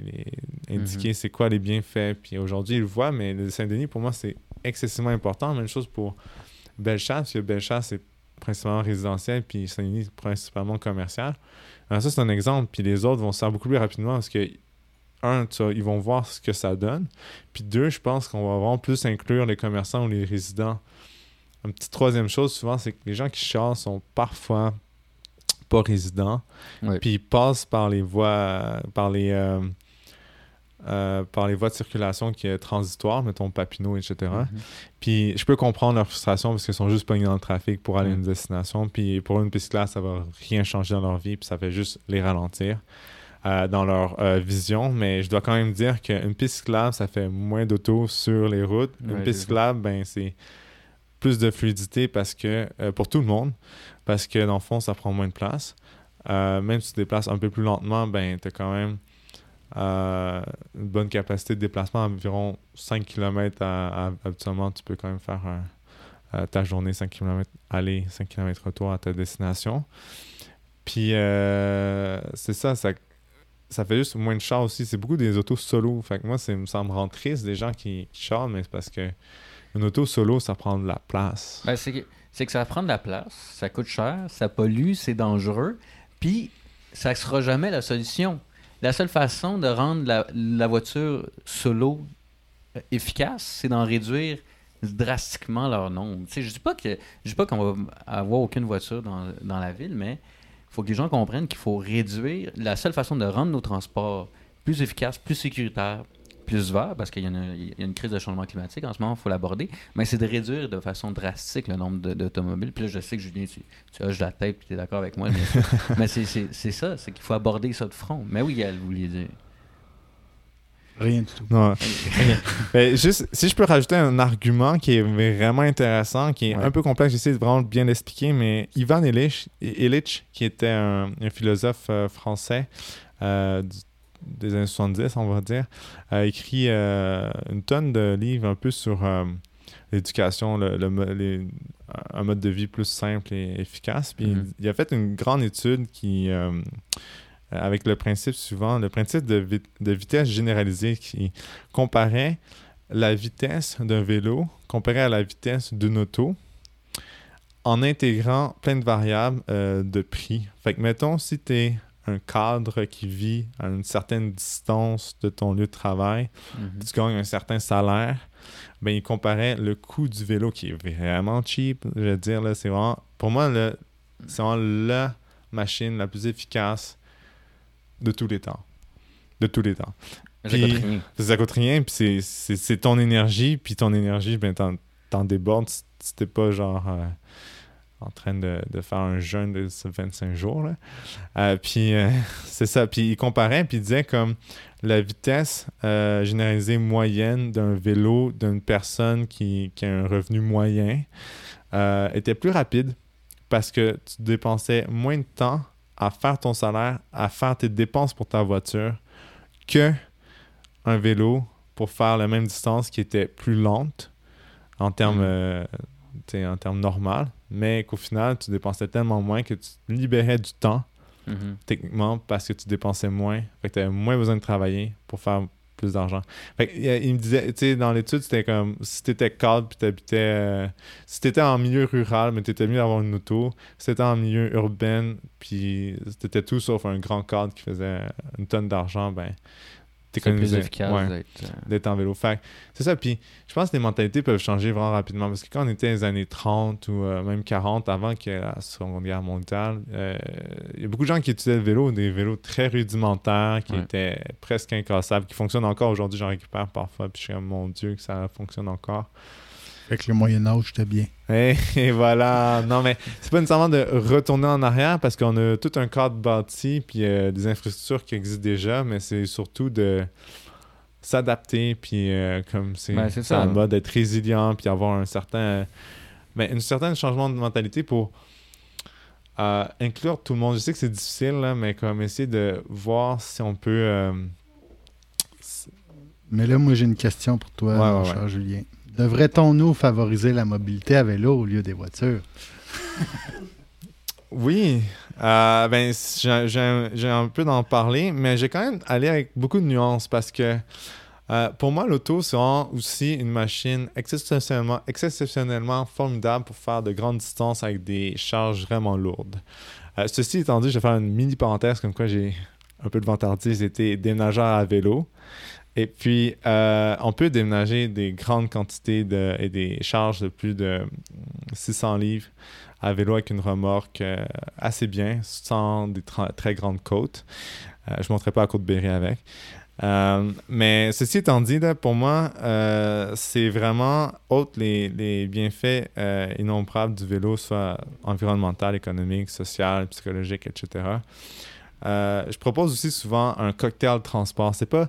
les 0.68 0.76
indiquer 0.76 1.12
c'est 1.12 1.30
quoi 1.30 1.48
les 1.48 1.58
bienfaits. 1.58 2.14
Puis 2.22 2.38
aujourd'hui, 2.38 2.76
ils 2.76 2.80
le 2.80 2.86
voient, 2.86 3.12
mais 3.12 3.34
le 3.34 3.50
Saint-Denis, 3.50 3.86
pour 3.86 4.00
moi, 4.00 4.12
c'est 4.12 4.36
excessivement 4.64 5.10
important. 5.10 5.54
Même 5.54 5.68
chose 5.68 5.86
pour 5.86 6.16
Bellechasse, 6.78 7.18
parce 7.18 7.32
que 7.32 7.38
Bellechasse, 7.40 7.88
c'est 7.88 8.00
principalement 8.40 8.82
résidentiel, 8.82 9.42
puis 9.42 9.68
Saint-Denis, 9.68 10.08
principalement 10.16 10.78
commercial. 10.78 11.34
Alors 11.88 12.02
ça, 12.02 12.10
c'est 12.10 12.20
un 12.20 12.28
exemple, 12.28 12.68
puis 12.72 12.82
les 12.82 13.04
autres 13.04 13.20
vont 13.20 13.32
se 13.32 13.38
faire 13.38 13.52
beaucoup 13.52 13.68
plus 13.68 13.78
rapidement 13.78 14.14
parce 14.14 14.28
que, 14.28 14.50
un, 15.22 15.46
tu 15.46 15.62
vois, 15.62 15.72
ils 15.72 15.84
vont 15.84 15.98
voir 15.98 16.26
ce 16.26 16.40
que 16.40 16.52
ça 16.52 16.74
donne, 16.74 17.06
puis 17.52 17.62
deux, 17.62 17.90
je 17.90 18.00
pense 18.00 18.26
qu'on 18.26 18.48
va 18.48 18.56
vraiment 18.56 18.78
plus 18.78 19.04
inclure 19.06 19.46
les 19.46 19.56
commerçants 19.56 20.06
ou 20.06 20.08
les 20.08 20.24
résidents. 20.24 20.80
Une 21.64 21.72
petite 21.72 21.92
troisième 21.92 22.28
chose, 22.28 22.52
souvent, 22.52 22.76
c'est 22.78 22.92
que 22.92 22.98
les 23.06 23.14
gens 23.14 23.28
qui 23.28 23.44
chassent 23.44 23.82
sont 23.82 24.02
parfois 24.16 24.74
pas 25.72 25.82
résidents, 25.82 26.42
puis 27.00 27.14
ils 27.14 27.18
passent 27.18 27.64
par 27.64 27.88
les 27.88 28.02
voies, 28.02 28.82
par 28.92 29.08
les, 29.08 29.30
euh, 29.30 29.58
euh, 30.86 31.24
par 31.24 31.46
les 31.46 31.54
voies 31.54 31.70
de 31.70 31.74
circulation 31.74 32.30
qui 32.32 32.46
est 32.46 32.58
transitoire, 32.58 33.22
mettons 33.22 33.50
Papineau, 33.50 33.96
etc. 33.96 34.14
Mhm. 34.20 34.46
Puis 35.00 35.38
je 35.38 35.44
peux 35.46 35.56
comprendre 35.56 35.94
leur 35.94 36.06
frustration 36.06 36.50
parce 36.50 36.66
qu'ils 36.66 36.74
sont 36.74 36.90
juste 36.90 37.06
pognés 37.06 37.24
dans 37.24 37.32
le 37.32 37.40
trafic 37.40 37.82
pour 37.82 37.98
aller 37.98 38.10
à 38.10 38.14
une 38.14 38.22
destination. 38.22 38.86
Puis 38.88 39.22
pour 39.22 39.40
une 39.40 39.50
piste 39.50 39.70
classe, 39.70 39.92
ça 39.92 40.00
va 40.02 40.26
rien 40.48 40.62
changer 40.62 40.94
dans 40.94 41.00
leur 41.00 41.18
vie, 41.18 41.38
puis 41.38 41.46
ça 41.46 41.56
fait 41.56 41.70
juste 41.70 41.98
les 42.06 42.20
ralentir 42.20 42.78
euh, 43.46 43.66
dans 43.66 43.86
leur 43.86 44.20
euh, 44.20 44.40
vision. 44.40 44.92
Mais 44.92 45.22
je 45.22 45.30
dois 45.30 45.40
quand 45.40 45.54
même 45.54 45.72
dire 45.72 46.02
qu'une 46.02 46.34
piste 46.34 46.56
cyclable, 46.56 46.92
ça 46.92 47.06
fait 47.06 47.28
moins 47.28 47.64
d'auto 47.64 48.08
sur 48.08 48.46
les 48.48 48.62
routes. 48.62 48.92
Une 49.02 49.12
Ouais, 49.12 49.22
piste 49.22 49.40
cyclable, 49.40 49.80
ben 49.80 50.04
c'est 50.04 50.34
plus 51.22 51.38
de 51.38 51.52
fluidité 51.52 52.08
parce 52.08 52.34
que 52.34 52.68
euh, 52.80 52.90
pour 52.90 53.06
tout 53.08 53.20
le 53.20 53.26
monde, 53.26 53.52
parce 54.04 54.26
que 54.26 54.44
dans 54.44 54.54
le 54.54 54.60
fond, 54.60 54.80
ça 54.80 54.94
prend 54.94 55.12
moins 55.12 55.28
de 55.28 55.32
place. 55.32 55.76
Euh, 56.28 56.60
même 56.60 56.80
si 56.80 56.88
tu 56.88 56.94
te 56.94 57.00
déplaces 57.00 57.28
un 57.28 57.38
peu 57.38 57.50
plus 57.50 57.62
lentement, 57.62 58.06
ben 58.06 58.38
tu 58.38 58.48
as 58.48 58.50
quand 58.50 58.72
même 58.72 58.98
euh, 59.76 60.42
une 60.74 60.88
bonne 60.88 61.08
capacité 61.08 61.54
de 61.54 61.60
déplacement, 61.60 62.04
environ 62.04 62.56
5 62.74 63.04
km 63.04 63.56
à, 63.60 64.12
habituellement, 64.24 64.70
tu 64.70 64.82
peux 64.82 64.96
quand 64.96 65.08
même 65.08 65.18
faire 65.18 65.40
euh, 66.34 66.46
ta 66.46 66.62
journée 66.64 66.92
5 66.92 67.10
km 67.10 67.50
aller, 67.70 68.04
5 68.08 68.28
km 68.28 68.62
retour 68.64 68.92
à 68.92 68.98
ta 68.98 69.12
destination. 69.12 69.84
Puis 70.84 71.10
c'est 71.10 72.52
ça, 72.52 72.74
ça, 72.74 72.92
ça 73.68 73.84
fait 73.84 73.96
juste 73.96 74.16
moins 74.16 74.34
de 74.34 74.40
chars 74.40 74.62
aussi. 74.62 74.84
C'est 74.84 74.96
beaucoup 74.96 75.16
des 75.16 75.36
autos 75.36 75.56
solo. 75.56 76.02
Fait 76.02 76.18
que 76.18 76.26
moi, 76.26 76.38
ça 76.38 76.54
me 76.54 76.92
rend 76.92 77.08
triste 77.08 77.44
des 77.44 77.54
gens 77.54 77.72
qui, 77.72 78.08
qui 78.12 78.22
chargent, 78.22 78.50
mais 78.50 78.62
c'est 78.62 78.70
parce 78.70 78.90
que 78.90 79.10
une 79.74 79.84
auto 79.84 80.06
solo, 80.06 80.38
ça 80.40 80.54
prend 80.54 80.78
de 80.78 80.86
la 80.86 81.00
place. 81.08 81.62
Ben, 81.64 81.76
c'est 81.76 82.04
c'est 82.32 82.46
que 82.46 82.52
ça 82.52 82.64
prend 82.64 82.82
de 82.82 82.88
la 82.88 82.98
place, 82.98 83.32
ça 83.54 83.68
coûte 83.68 83.86
cher, 83.86 84.24
ça 84.28 84.48
pollue, 84.48 84.94
c'est 84.94 85.14
dangereux, 85.14 85.78
puis 86.18 86.50
ça 86.92 87.10
ne 87.10 87.14
sera 87.14 87.40
jamais 87.40 87.70
la 87.70 87.82
solution. 87.82 88.40
La 88.80 88.92
seule 88.92 89.08
façon 89.08 89.58
de 89.58 89.68
rendre 89.68 90.24
la, 90.34 90.66
voiture 90.66 91.28
solo 91.44 92.00
euh, 92.76 92.80
efficace, 92.90 93.42
c'est 93.42 93.68
d'en 93.68 93.84
réduire 93.84 94.38
drastiquement 94.82 95.68
leur 95.68 95.90
nombre. 95.90 96.26
Tu 96.26 96.32
sais, 96.32 96.42
je 96.42 96.52
dis 96.52 96.58
pas 96.58 96.74
que 96.74 96.98
je 97.24 97.30
dis 97.30 97.36
pas 97.36 97.46
qu'on 97.46 97.72
va 97.72 97.76
avoir 98.06 98.40
aucune 98.40 98.64
voiture 98.64 99.02
dans, 99.02 99.32
dans 99.42 99.60
la 99.60 99.70
ville, 99.70 99.94
mais 99.94 100.14
il 100.14 100.74
faut 100.74 100.82
que 100.82 100.88
les 100.88 100.94
gens 100.94 101.08
comprennent 101.08 101.46
qu'il 101.46 101.58
faut 101.58 101.76
réduire. 101.76 102.50
La 102.56 102.74
seule 102.74 102.92
façon 102.92 103.14
de 103.14 103.24
rendre 103.24 103.52
nos 103.52 103.60
transports 103.60 104.28
plus 104.64 104.82
efficaces, 104.82 105.18
plus 105.18 105.34
sécuritaires, 105.34 106.04
plus 106.44 106.72
verts, 106.72 106.94
parce 106.96 107.10
qu'il 107.10 107.22
y, 107.22 107.26
a- 107.26 107.30
il 107.30 107.74
y 107.78 107.82
a 107.82 107.84
une 107.84 107.94
crise 107.94 108.10
de 108.10 108.18
changement 108.18 108.44
climatique 108.44 108.84
en 108.84 108.92
ce 108.92 109.00
moment, 109.02 109.14
il 109.18 109.20
faut 109.22 109.28
l'aborder, 109.28 109.68
mais 109.94 110.04
c'est 110.04 110.18
de 110.18 110.26
réduire 110.26 110.68
de 110.68 110.80
façon 110.80 111.10
drastique 111.10 111.68
le 111.68 111.76
nombre 111.76 111.98
d'automobiles. 112.14 112.72
Puis 112.72 112.84
là, 112.84 112.90
je 112.90 113.00
sais 113.00 113.16
que 113.16 113.22
Julien, 113.22 113.44
tu, 113.46 113.60
tu 113.92 114.02
hoches 114.02 114.18
la 114.18 114.32
tête 114.32 114.56
et 114.62 114.66
tu 114.66 114.72
es 114.74 114.76
d'accord 114.76 114.98
avec 114.98 115.16
moi, 115.16 115.28
mais 115.98 116.06
c'est- 116.08 116.70
ça, 116.72 116.96
c'est 116.96 117.12
qu'il 117.12 117.22
faut 117.24 117.34
aborder 117.34 117.72
ça 117.72 117.86
de 117.86 117.94
front. 117.94 118.24
Mais 118.28 118.42
oui, 118.42 118.60
elle 118.60 118.78
voulait 118.78 119.08
dire. 119.08 119.28
Rien 121.00 121.20
du 121.20 121.26
tout. 121.26 121.44
Non. 121.50 121.74
Juste, 122.74 123.26
si 123.32 123.48
je 123.48 123.56
peux 123.56 123.64
rajouter 123.64 123.96
un 123.96 124.18
argument 124.18 124.78
qui 124.78 124.96
est 124.98 125.02
vraiment 125.02 125.62
intéressant, 125.62 126.32
qui 126.32 126.50
est 126.50 126.56
Ouais. 126.56 126.62
un 126.64 126.70
peu 126.70 126.82
complexe, 126.82 127.12
j'essaie 127.12 127.32
de 127.32 127.38
vraiment 127.38 127.62
bien 127.62 127.84
l'expliquer, 127.84 128.32
mais 128.32 128.68
Ivan 128.76 129.02
Illich, 129.02 129.48
Illich 129.62 130.26
qui 130.32 130.44
était 130.44 130.68
un, 130.68 131.10
un 131.20 131.30
philosophe 131.30 131.86
euh, 131.88 132.08
français 132.10 132.68
euh, 133.22 133.62
du- 133.62 133.78
des 134.26 134.54
années 134.54 134.66
70, 134.66 135.16
on 135.16 135.28
va 135.28 135.40
dire, 135.40 135.66
a 136.10 136.24
écrit 136.24 136.66
euh, 136.68 137.30
une 137.50 137.62
tonne 137.62 137.92
de 137.92 138.16
livres 138.20 138.48
un 138.48 138.54
peu 138.54 138.70
sur 138.70 139.04
euh, 139.04 139.24
l'éducation, 139.92 140.56
le, 140.58 140.76
le 140.76 140.90
mo- 140.90 141.04
les- 141.04 141.46
un 142.14 142.22
mode 142.24 142.40
de 142.40 142.48
vie 142.48 142.66
plus 142.66 142.84
simple 142.86 143.32
et 143.34 143.60
efficace. 143.60 144.12
Puis 144.14 144.26
Mhm. 144.26 144.52
il 144.58 144.68
a 144.68 144.74
fait 144.74 144.92
une 144.92 145.14
grande 145.14 145.42
étude 145.42 145.86
qui, 145.92 146.30
euh, 146.30 146.50
avec 147.50 147.86
le 147.86 147.96
principe 147.96 148.34
suivant, 148.34 148.78
le 148.78 148.88
principe 148.88 149.26
de, 149.26 149.36
vi- 149.36 149.62
de 149.80 149.92
vitesse 149.92 150.28
généralisée 150.28 150.96
qui 150.96 151.32
comparait 151.72 152.38
la 152.88 153.14
vitesse 153.14 153.76
d'un 153.80 154.02
vélo 154.02 154.46
comparé 154.68 155.00
à 155.00 155.08
la 155.08 155.22
vitesse 155.22 155.72
d'une 155.74 155.98
auto 155.98 156.34
en 157.64 157.82
intégrant 157.82 158.56
plein 158.62 158.76
de 158.76 158.84
variables 158.84 159.42
euh, 159.50 159.82
de 159.82 160.02
prix. 160.02 160.48
Fait 160.62 160.74
que 160.74 160.80
mettons, 160.80 161.18
si 161.18 161.38
tu 161.38 161.52
es 161.54 161.78
un 162.06 162.18
cadre 162.18 162.84
qui 162.84 163.06
vit 163.06 163.46
à 163.58 163.68
une 163.68 163.84
certaine 163.84 164.32
distance 164.32 165.16
de 165.22 165.28
ton 165.28 165.52
lieu 165.54 165.66
de 165.66 165.70
travail, 165.70 166.30
Mhm. 166.58 166.72
tu 166.84 166.92
gagnes 166.94 167.14
un 167.16 167.24
certain 167.24 167.58
salaire, 167.58 168.28
ben, 168.80 168.90
il 168.90 169.02
comparait 169.02 169.54
le 169.56 169.74
coût 169.74 170.08
du 170.08 170.24
vélo 170.24 170.50
qui 170.50 170.70
est 170.70 170.82
vraiment 170.82 171.40
cheap. 171.42 171.84
Je 171.94 172.00
veux 172.00 172.16
dire, 172.16 172.40
là, 172.42 172.54
c'est 172.54 172.68
vraiment, 172.68 172.98
pour 173.18 173.30
moi, 173.30 173.48
le- 173.48 173.76
c'est 174.26 174.42
vraiment 174.42 174.56
la 174.88 175.14
machine 175.52 175.96
la 175.98 176.06
plus 176.08 176.26
efficace 176.26 176.98
de 178.00 178.10
tous 178.10 178.26
les 178.26 178.40
temps. 178.40 178.64
De 179.40 179.46
tous 179.46 179.62
les 179.62 179.74
temps. 179.76 179.94
Ça 180.44 180.48
Puis- 180.50 180.72
coûte 180.74 180.82
rien. 180.82 181.00
Ça 181.20 181.36
coûte 181.36 181.50
rien, 181.52 181.82
puis 181.82 182.20
c'est- 182.22 182.76
ton 182.80 182.98
énergie, 182.98 183.56
puis 183.58 183.76
ton 183.76 183.94
énergie, 183.94 184.38
ben, 184.38 184.54
t'en 185.10 185.24
débordes 185.24 185.68
si 185.68 185.82
si 186.00 186.16
t'es 186.16 186.26
pas 186.26 186.50
genre 186.50 186.84
euh, 186.88 187.06
en 188.06 188.10
train 188.10 188.34
de, 188.34 188.60
de 188.70 188.80
faire 188.80 188.98
un 188.98 189.18
jeûne 189.18 189.52
de 189.52 189.68
ce 189.68 189.88
25 189.88 190.34
jours. 190.34 190.62
Là. 190.62 190.74
Euh, 191.38 191.56
puis 191.56 191.94
euh, 191.94 192.10
c'est 192.44 192.66
ça. 192.66 192.86
Puis 192.86 193.12
il 193.12 193.16
comparait, 193.16 193.64
puis 193.64 193.78
il 193.78 193.80
disait 193.80 194.04
comme 194.04 194.34
la 194.82 195.00
vitesse 195.00 195.66
euh, 195.84 196.24
généralisée 196.24 196.78
moyenne 196.78 197.52
d'un 197.52 197.74
vélo 197.74 198.32
d'une 198.32 198.60
personne 198.60 199.26
qui, 199.26 199.72
qui 199.74 199.84
a 199.84 199.90
un 199.90 200.06
revenu 200.06 200.40
moyen 200.40 201.02
était 202.12 202.34
plus 202.34 202.50
rapide 202.50 202.94
parce 203.48 203.70
que 203.70 203.98
tu 204.04 204.20
dépensais 204.20 204.84
moins 204.90 205.16
de 205.16 205.22
temps 205.22 205.62
à 205.96 206.10
faire 206.10 206.38
ton 206.38 206.52
salaire, 206.52 206.98
à 207.12 207.30
faire 207.30 207.56
tes 207.56 207.70
dépenses 207.70 208.12
pour 208.12 208.26
ta 208.26 208.42
voiture 208.42 208.94
que 209.66 209.90
un 210.84 210.98
vélo 210.98 211.44
pour 211.74 211.88
faire 211.88 212.18
la 212.18 212.28
même 212.28 212.46
distance 212.46 212.90
qui 212.90 213.00
était 213.00 213.26
plus 213.26 213.54
lente 213.54 214.12
en 214.78 214.90
termes 214.90 215.24
sais, 216.26 216.46
en 216.46 216.56
termes 216.56 216.80
normal, 216.80 217.28
mais 217.52 217.84
qu'au 217.84 217.96
final, 217.96 218.38
tu 218.38 218.50
dépensais 218.50 218.88
tellement 218.88 219.20
moins 219.22 219.42
que 219.42 219.54
tu 219.54 219.70
libérais 219.88 220.38
du 220.38 220.52
temps, 220.54 220.84
Mhm. 221.26 221.56
techniquement, 221.66 222.18
parce 222.18 222.48
que 222.48 222.52
tu 222.54 222.68
dépensais 222.68 223.08
moins. 223.08 223.42
Fait 223.60 223.68
que 223.68 223.74
tu 223.74 223.78
avais 223.80 223.90
moins 223.90 224.16
besoin 224.16 224.34
de 224.36 224.40
travailler 224.40 224.94
pour 225.06 225.20
faire 225.20 225.46
plus 225.76 225.92
d'argent. 225.94 226.22
Fait 226.56 226.66
que, 226.68 226.76
il, 226.76 227.04
il 227.06 227.14
me 227.14 227.18
disait, 227.18 227.46
tu 227.52 227.58
sais, 227.58 227.76
dans 227.76 227.92
l'étude, 227.92 228.20
c'était 228.20 228.44
comme 228.44 228.76
si 228.82 229.02
tu 229.02 229.10
étais 229.12 229.30
cadre 229.30 229.68
puis 229.68 229.76
tu 229.78 229.84
habitais. 229.86 230.70
si 231.06 231.20
tu 231.20 231.28
étais 231.28 231.40
en 231.42 231.58
milieu 231.58 231.84
rural, 231.84 232.32
mais 232.32 232.42
tu 232.42 232.50
étais 232.52 232.66
mieux 232.66 232.76
d'avoir 232.76 233.00
une 233.02 233.14
auto. 233.14 233.50
Si 233.78 233.86
tu 233.86 233.90
étais 233.92 234.02
en 234.02 234.16
milieu 234.16 234.52
urbain, 234.54 235.14
puis 235.40 235.96
tu 236.20 236.26
étais 236.26 236.42
tout 236.42 236.60
sauf 236.60 236.86
un 236.86 236.98
grand 236.98 237.22
cadre 237.22 237.52
qui 237.54 237.62
faisait 237.62 238.00
une 238.38 238.46
tonne 238.46 238.68
d'argent, 238.68 239.12
ben. 239.12 239.34
C'est 240.20 240.32
plus 240.36 240.54
efficace 240.54 240.92
Ouais 240.92 241.08
d'être. 241.08 241.44
euh, 241.44 241.68
d'être 241.68 241.86
en 241.86 241.96
vélo. 241.96 242.14
C'est 242.14 242.82
ça. 242.82 242.96
Puis 242.96 243.18
je 243.46 243.54
pense 243.54 243.70
que 243.70 243.76
les 243.76 243.82
mentalités 243.82 244.22
peuvent 244.22 244.38
changer 244.40 244.72
vraiment 244.72 244.92
rapidement. 244.92 245.28
Parce 245.28 245.42
que 245.42 245.48
quand 245.50 245.64
on 245.64 245.68
était 245.68 245.86
dans 245.88 245.92
les 245.94 246.04
années 246.04 246.26
30 246.26 246.88
ou 246.88 247.04
euh, 247.04 247.22
même 247.22 247.42
40, 247.44 247.88
avant 247.88 248.14
qu'il 248.14 248.32
y 248.32 248.36
ait 248.36 248.40
la 248.40 248.60
Seconde 248.60 249.04
Guerre 249.04 249.22
mondiale, 249.22 249.80
euh, 249.92 250.16
il 250.76 250.82
y 250.82 250.84
a 250.84 250.88
beaucoup 250.88 251.04
de 251.04 251.08
gens 251.08 251.20
qui 251.20 251.30
utilisaient 251.30 251.56
le 251.58 251.64
vélo, 251.64 251.92
des 251.92 252.10
vélos 252.10 252.36
très 252.36 252.66
rudimentaires, 252.68 253.60
qui 253.64 253.72
Ouais. 253.72 253.80
étaient 253.82 254.20
presque 254.40 254.72
incassables, 254.72 255.26
qui 255.26 255.34
fonctionnent 255.34 255.64
encore 255.64 255.90
aujourd'hui. 255.90 256.18
J'en 256.18 256.28
récupère 256.28 256.66
parfois. 256.68 257.08
Puis 257.08 257.20
je 257.20 257.24
suis 257.26 257.32
comme, 257.34 257.46
mon 257.46 257.68
Dieu, 257.68 257.94
que 257.94 258.02
ça 258.02 258.28
fonctionne 258.36 258.68
encore. 258.68 259.10
Fait 259.92 259.98
que 259.98 260.04
le 260.08 260.14
Moyen-Âge, 260.14 260.68
c'était 260.68 260.86
bien. 260.86 261.04
Et, 261.28 261.54
et 261.76 261.90
voilà. 261.90 262.62
Non, 262.66 262.80
mais 262.82 262.96
c'est 263.20 263.30
pas 263.30 263.40
nécessairement 263.40 263.68
de 263.68 263.86
retourner 263.92 264.46
en 264.46 264.62
arrière 264.62 264.98
parce 264.98 265.16
qu'on 265.16 265.36
a 265.36 265.58
tout 265.58 265.72
un 265.76 265.86
cadre 265.86 266.14
bâti 266.16 266.82
puis 266.86 267.04
euh, 267.04 267.30
des 267.30 267.46
infrastructures 267.46 268.02
qui 268.02 268.14
existent 268.14 268.42
déjà, 268.42 268.84
mais 268.84 269.00
c'est 269.00 269.26
surtout 269.26 269.68
de 269.68 270.02
s'adapter 271.02 271.74
puis 271.74 272.10
euh, 272.10 272.40
comme 272.50 272.74
c'est 272.74 272.94
Ben, 272.94 273.10
ça. 273.10 273.42
en 273.42 273.48
mode 273.48 273.68
d'être 273.68 273.88
résilient 273.88 274.54
puis 274.54 274.66
avoir 274.70 274.98
un 274.98 275.04
certain 275.04 275.66
ben, 276.36 276.50
une 276.50 276.60
certaine 276.60 276.96
changement 276.96 277.28
de 277.28 277.34
mentalité 277.34 277.82
pour 277.82 278.12
euh, 279.40 279.66
inclure 279.78 280.22
tout 280.22 280.32
le 280.32 280.38
monde. 280.38 280.54
Je 280.54 280.60
sais 280.60 280.72
que 280.72 280.78
c'est 280.78 280.88
difficile 280.92 281.32
là, 281.34 281.54
mais 281.54 281.74
comme 281.74 282.00
essayer 282.00 282.26
de 282.26 282.62
voir 282.66 283.20
si 283.20 283.42
on 283.42 283.54
peut 283.54 283.70
euh, 283.70 284.12
Mais 286.30 286.46
là, 286.46 286.56
moi, 286.56 286.72
j'ai 286.72 286.86
une 286.86 286.96
question 286.96 287.36
pour 287.36 287.50
toi, 287.50 287.72
Ouais, 287.74 287.78
mon 287.78 288.02
ouais, 288.04 288.10
cher 288.14 288.28
Julien. 288.28 288.62
Devrait-on, 288.96 289.54
nous, 289.54 289.74
favoriser 289.74 290.32
la 290.32 290.44
mobilité 290.44 290.96
à 290.96 291.02
vélo 291.02 291.34
au 291.38 291.44
lieu 291.44 291.62
des 291.62 291.72
voitures? 291.72 292.20
Oui, 294.34 294.82
euh, 295.22 295.68
ben, 295.68 295.92
j'ai 295.92 297.08
un 297.08 297.28
peu 297.28 297.44
d'en 297.44 297.62
parler, 297.62 298.12
mais 298.12 298.38
j'ai 298.38 298.48
quand 298.48 298.60
même 298.60 298.80
allé 298.86 299.06
avec 299.08 299.30
beaucoup 299.36 299.60
de 299.60 299.66
nuances 299.66 300.08
parce 300.08 300.32
que 300.32 300.56
euh, 301.30 301.50
pour 301.50 301.70
moi, 301.70 301.86
l'auto, 301.86 302.22
c'est 302.22 302.36
aussi 302.36 303.14
une 303.14 303.30
machine 303.30 303.88
exceptionnellement, 303.94 305.84
formidable 305.86 306.44
pour 306.44 306.56
faire 306.56 306.82
de 306.82 306.92
grandes 306.92 307.18
distances 307.18 307.62
avec 307.62 307.84
des 307.84 308.14
charges 308.16 308.64
vraiment 308.64 308.96
lourdes. 308.96 309.36
Euh, 309.98 310.06
ceci 310.08 310.38
étant 310.38 310.60
dit, 310.60 310.70
je 310.70 310.74
vais 310.74 310.80
faire 310.80 310.96
une 310.96 311.12
mini 311.12 311.36
parenthèse 311.36 311.80
comme 311.80 311.94
quoi 311.94 312.06
j'ai 312.06 312.34
un 312.84 312.88
peu 312.88 313.00
de 313.00 313.06
vantardise, 313.06 313.60
j'étais 313.60 313.96
déménageur 313.96 314.46
à 314.46 314.64
vélo. 314.64 315.06
Et 315.74 315.86
puis, 315.86 316.36
euh, 316.44 316.96
on 317.00 317.12
peut 317.12 317.30
déménager 317.30 317.88
des 317.88 318.12
grandes 318.12 318.50
quantités 318.50 319.04
de, 319.04 319.36
et 319.38 319.48
des 319.48 319.78
charges 319.80 320.20
de 320.20 320.28
plus 320.28 320.54
de 320.54 320.80
hum, 320.82 320.90
600 321.54 321.96
livres 321.96 322.26
à 322.82 322.92
vélo 322.92 323.14
avec 323.14 323.30
une 323.30 323.40
remorque 323.40 324.00
euh, 324.00 324.24
assez 324.58 324.86
bien, 324.86 325.20
sans 325.22 325.88
des 325.88 326.02
très 326.36 326.54
grandes 326.54 326.82
côtes. 326.82 327.24
Euh, 327.88 327.94
je 327.98 328.12
ne 328.12 328.14
monterai 328.14 328.32
pas 328.32 328.42
à 328.42 328.46
Côte-Berry 328.46 328.88
avec. 328.88 329.18
Mais 330.48 330.92
ceci 330.92 331.18
étant 331.18 331.40
dit, 331.40 331.58
pour 331.80 331.94
moi, 331.94 332.30
c'est 333.16 333.48
vraiment 333.48 334.12
autre 334.28 334.52
les, 334.56 334.88
les 334.88 335.26
bienfaits 335.26 335.88
innombrables 336.38 336.94
du 336.94 337.04
vélo, 337.04 337.36
soit 337.36 337.78
environnemental, 338.04 338.76
économique, 338.76 339.28
social, 339.28 339.88
psychologique, 339.88 340.46
etc. 340.46 340.84
Je 341.84 342.38
propose 342.38 342.72
aussi 342.72 342.92
souvent 342.92 343.34
un 343.38 343.52
cocktail 343.52 343.98
de 343.98 344.02
transport. 344.04 344.54
C'est 344.54 344.66
pas 344.66 344.88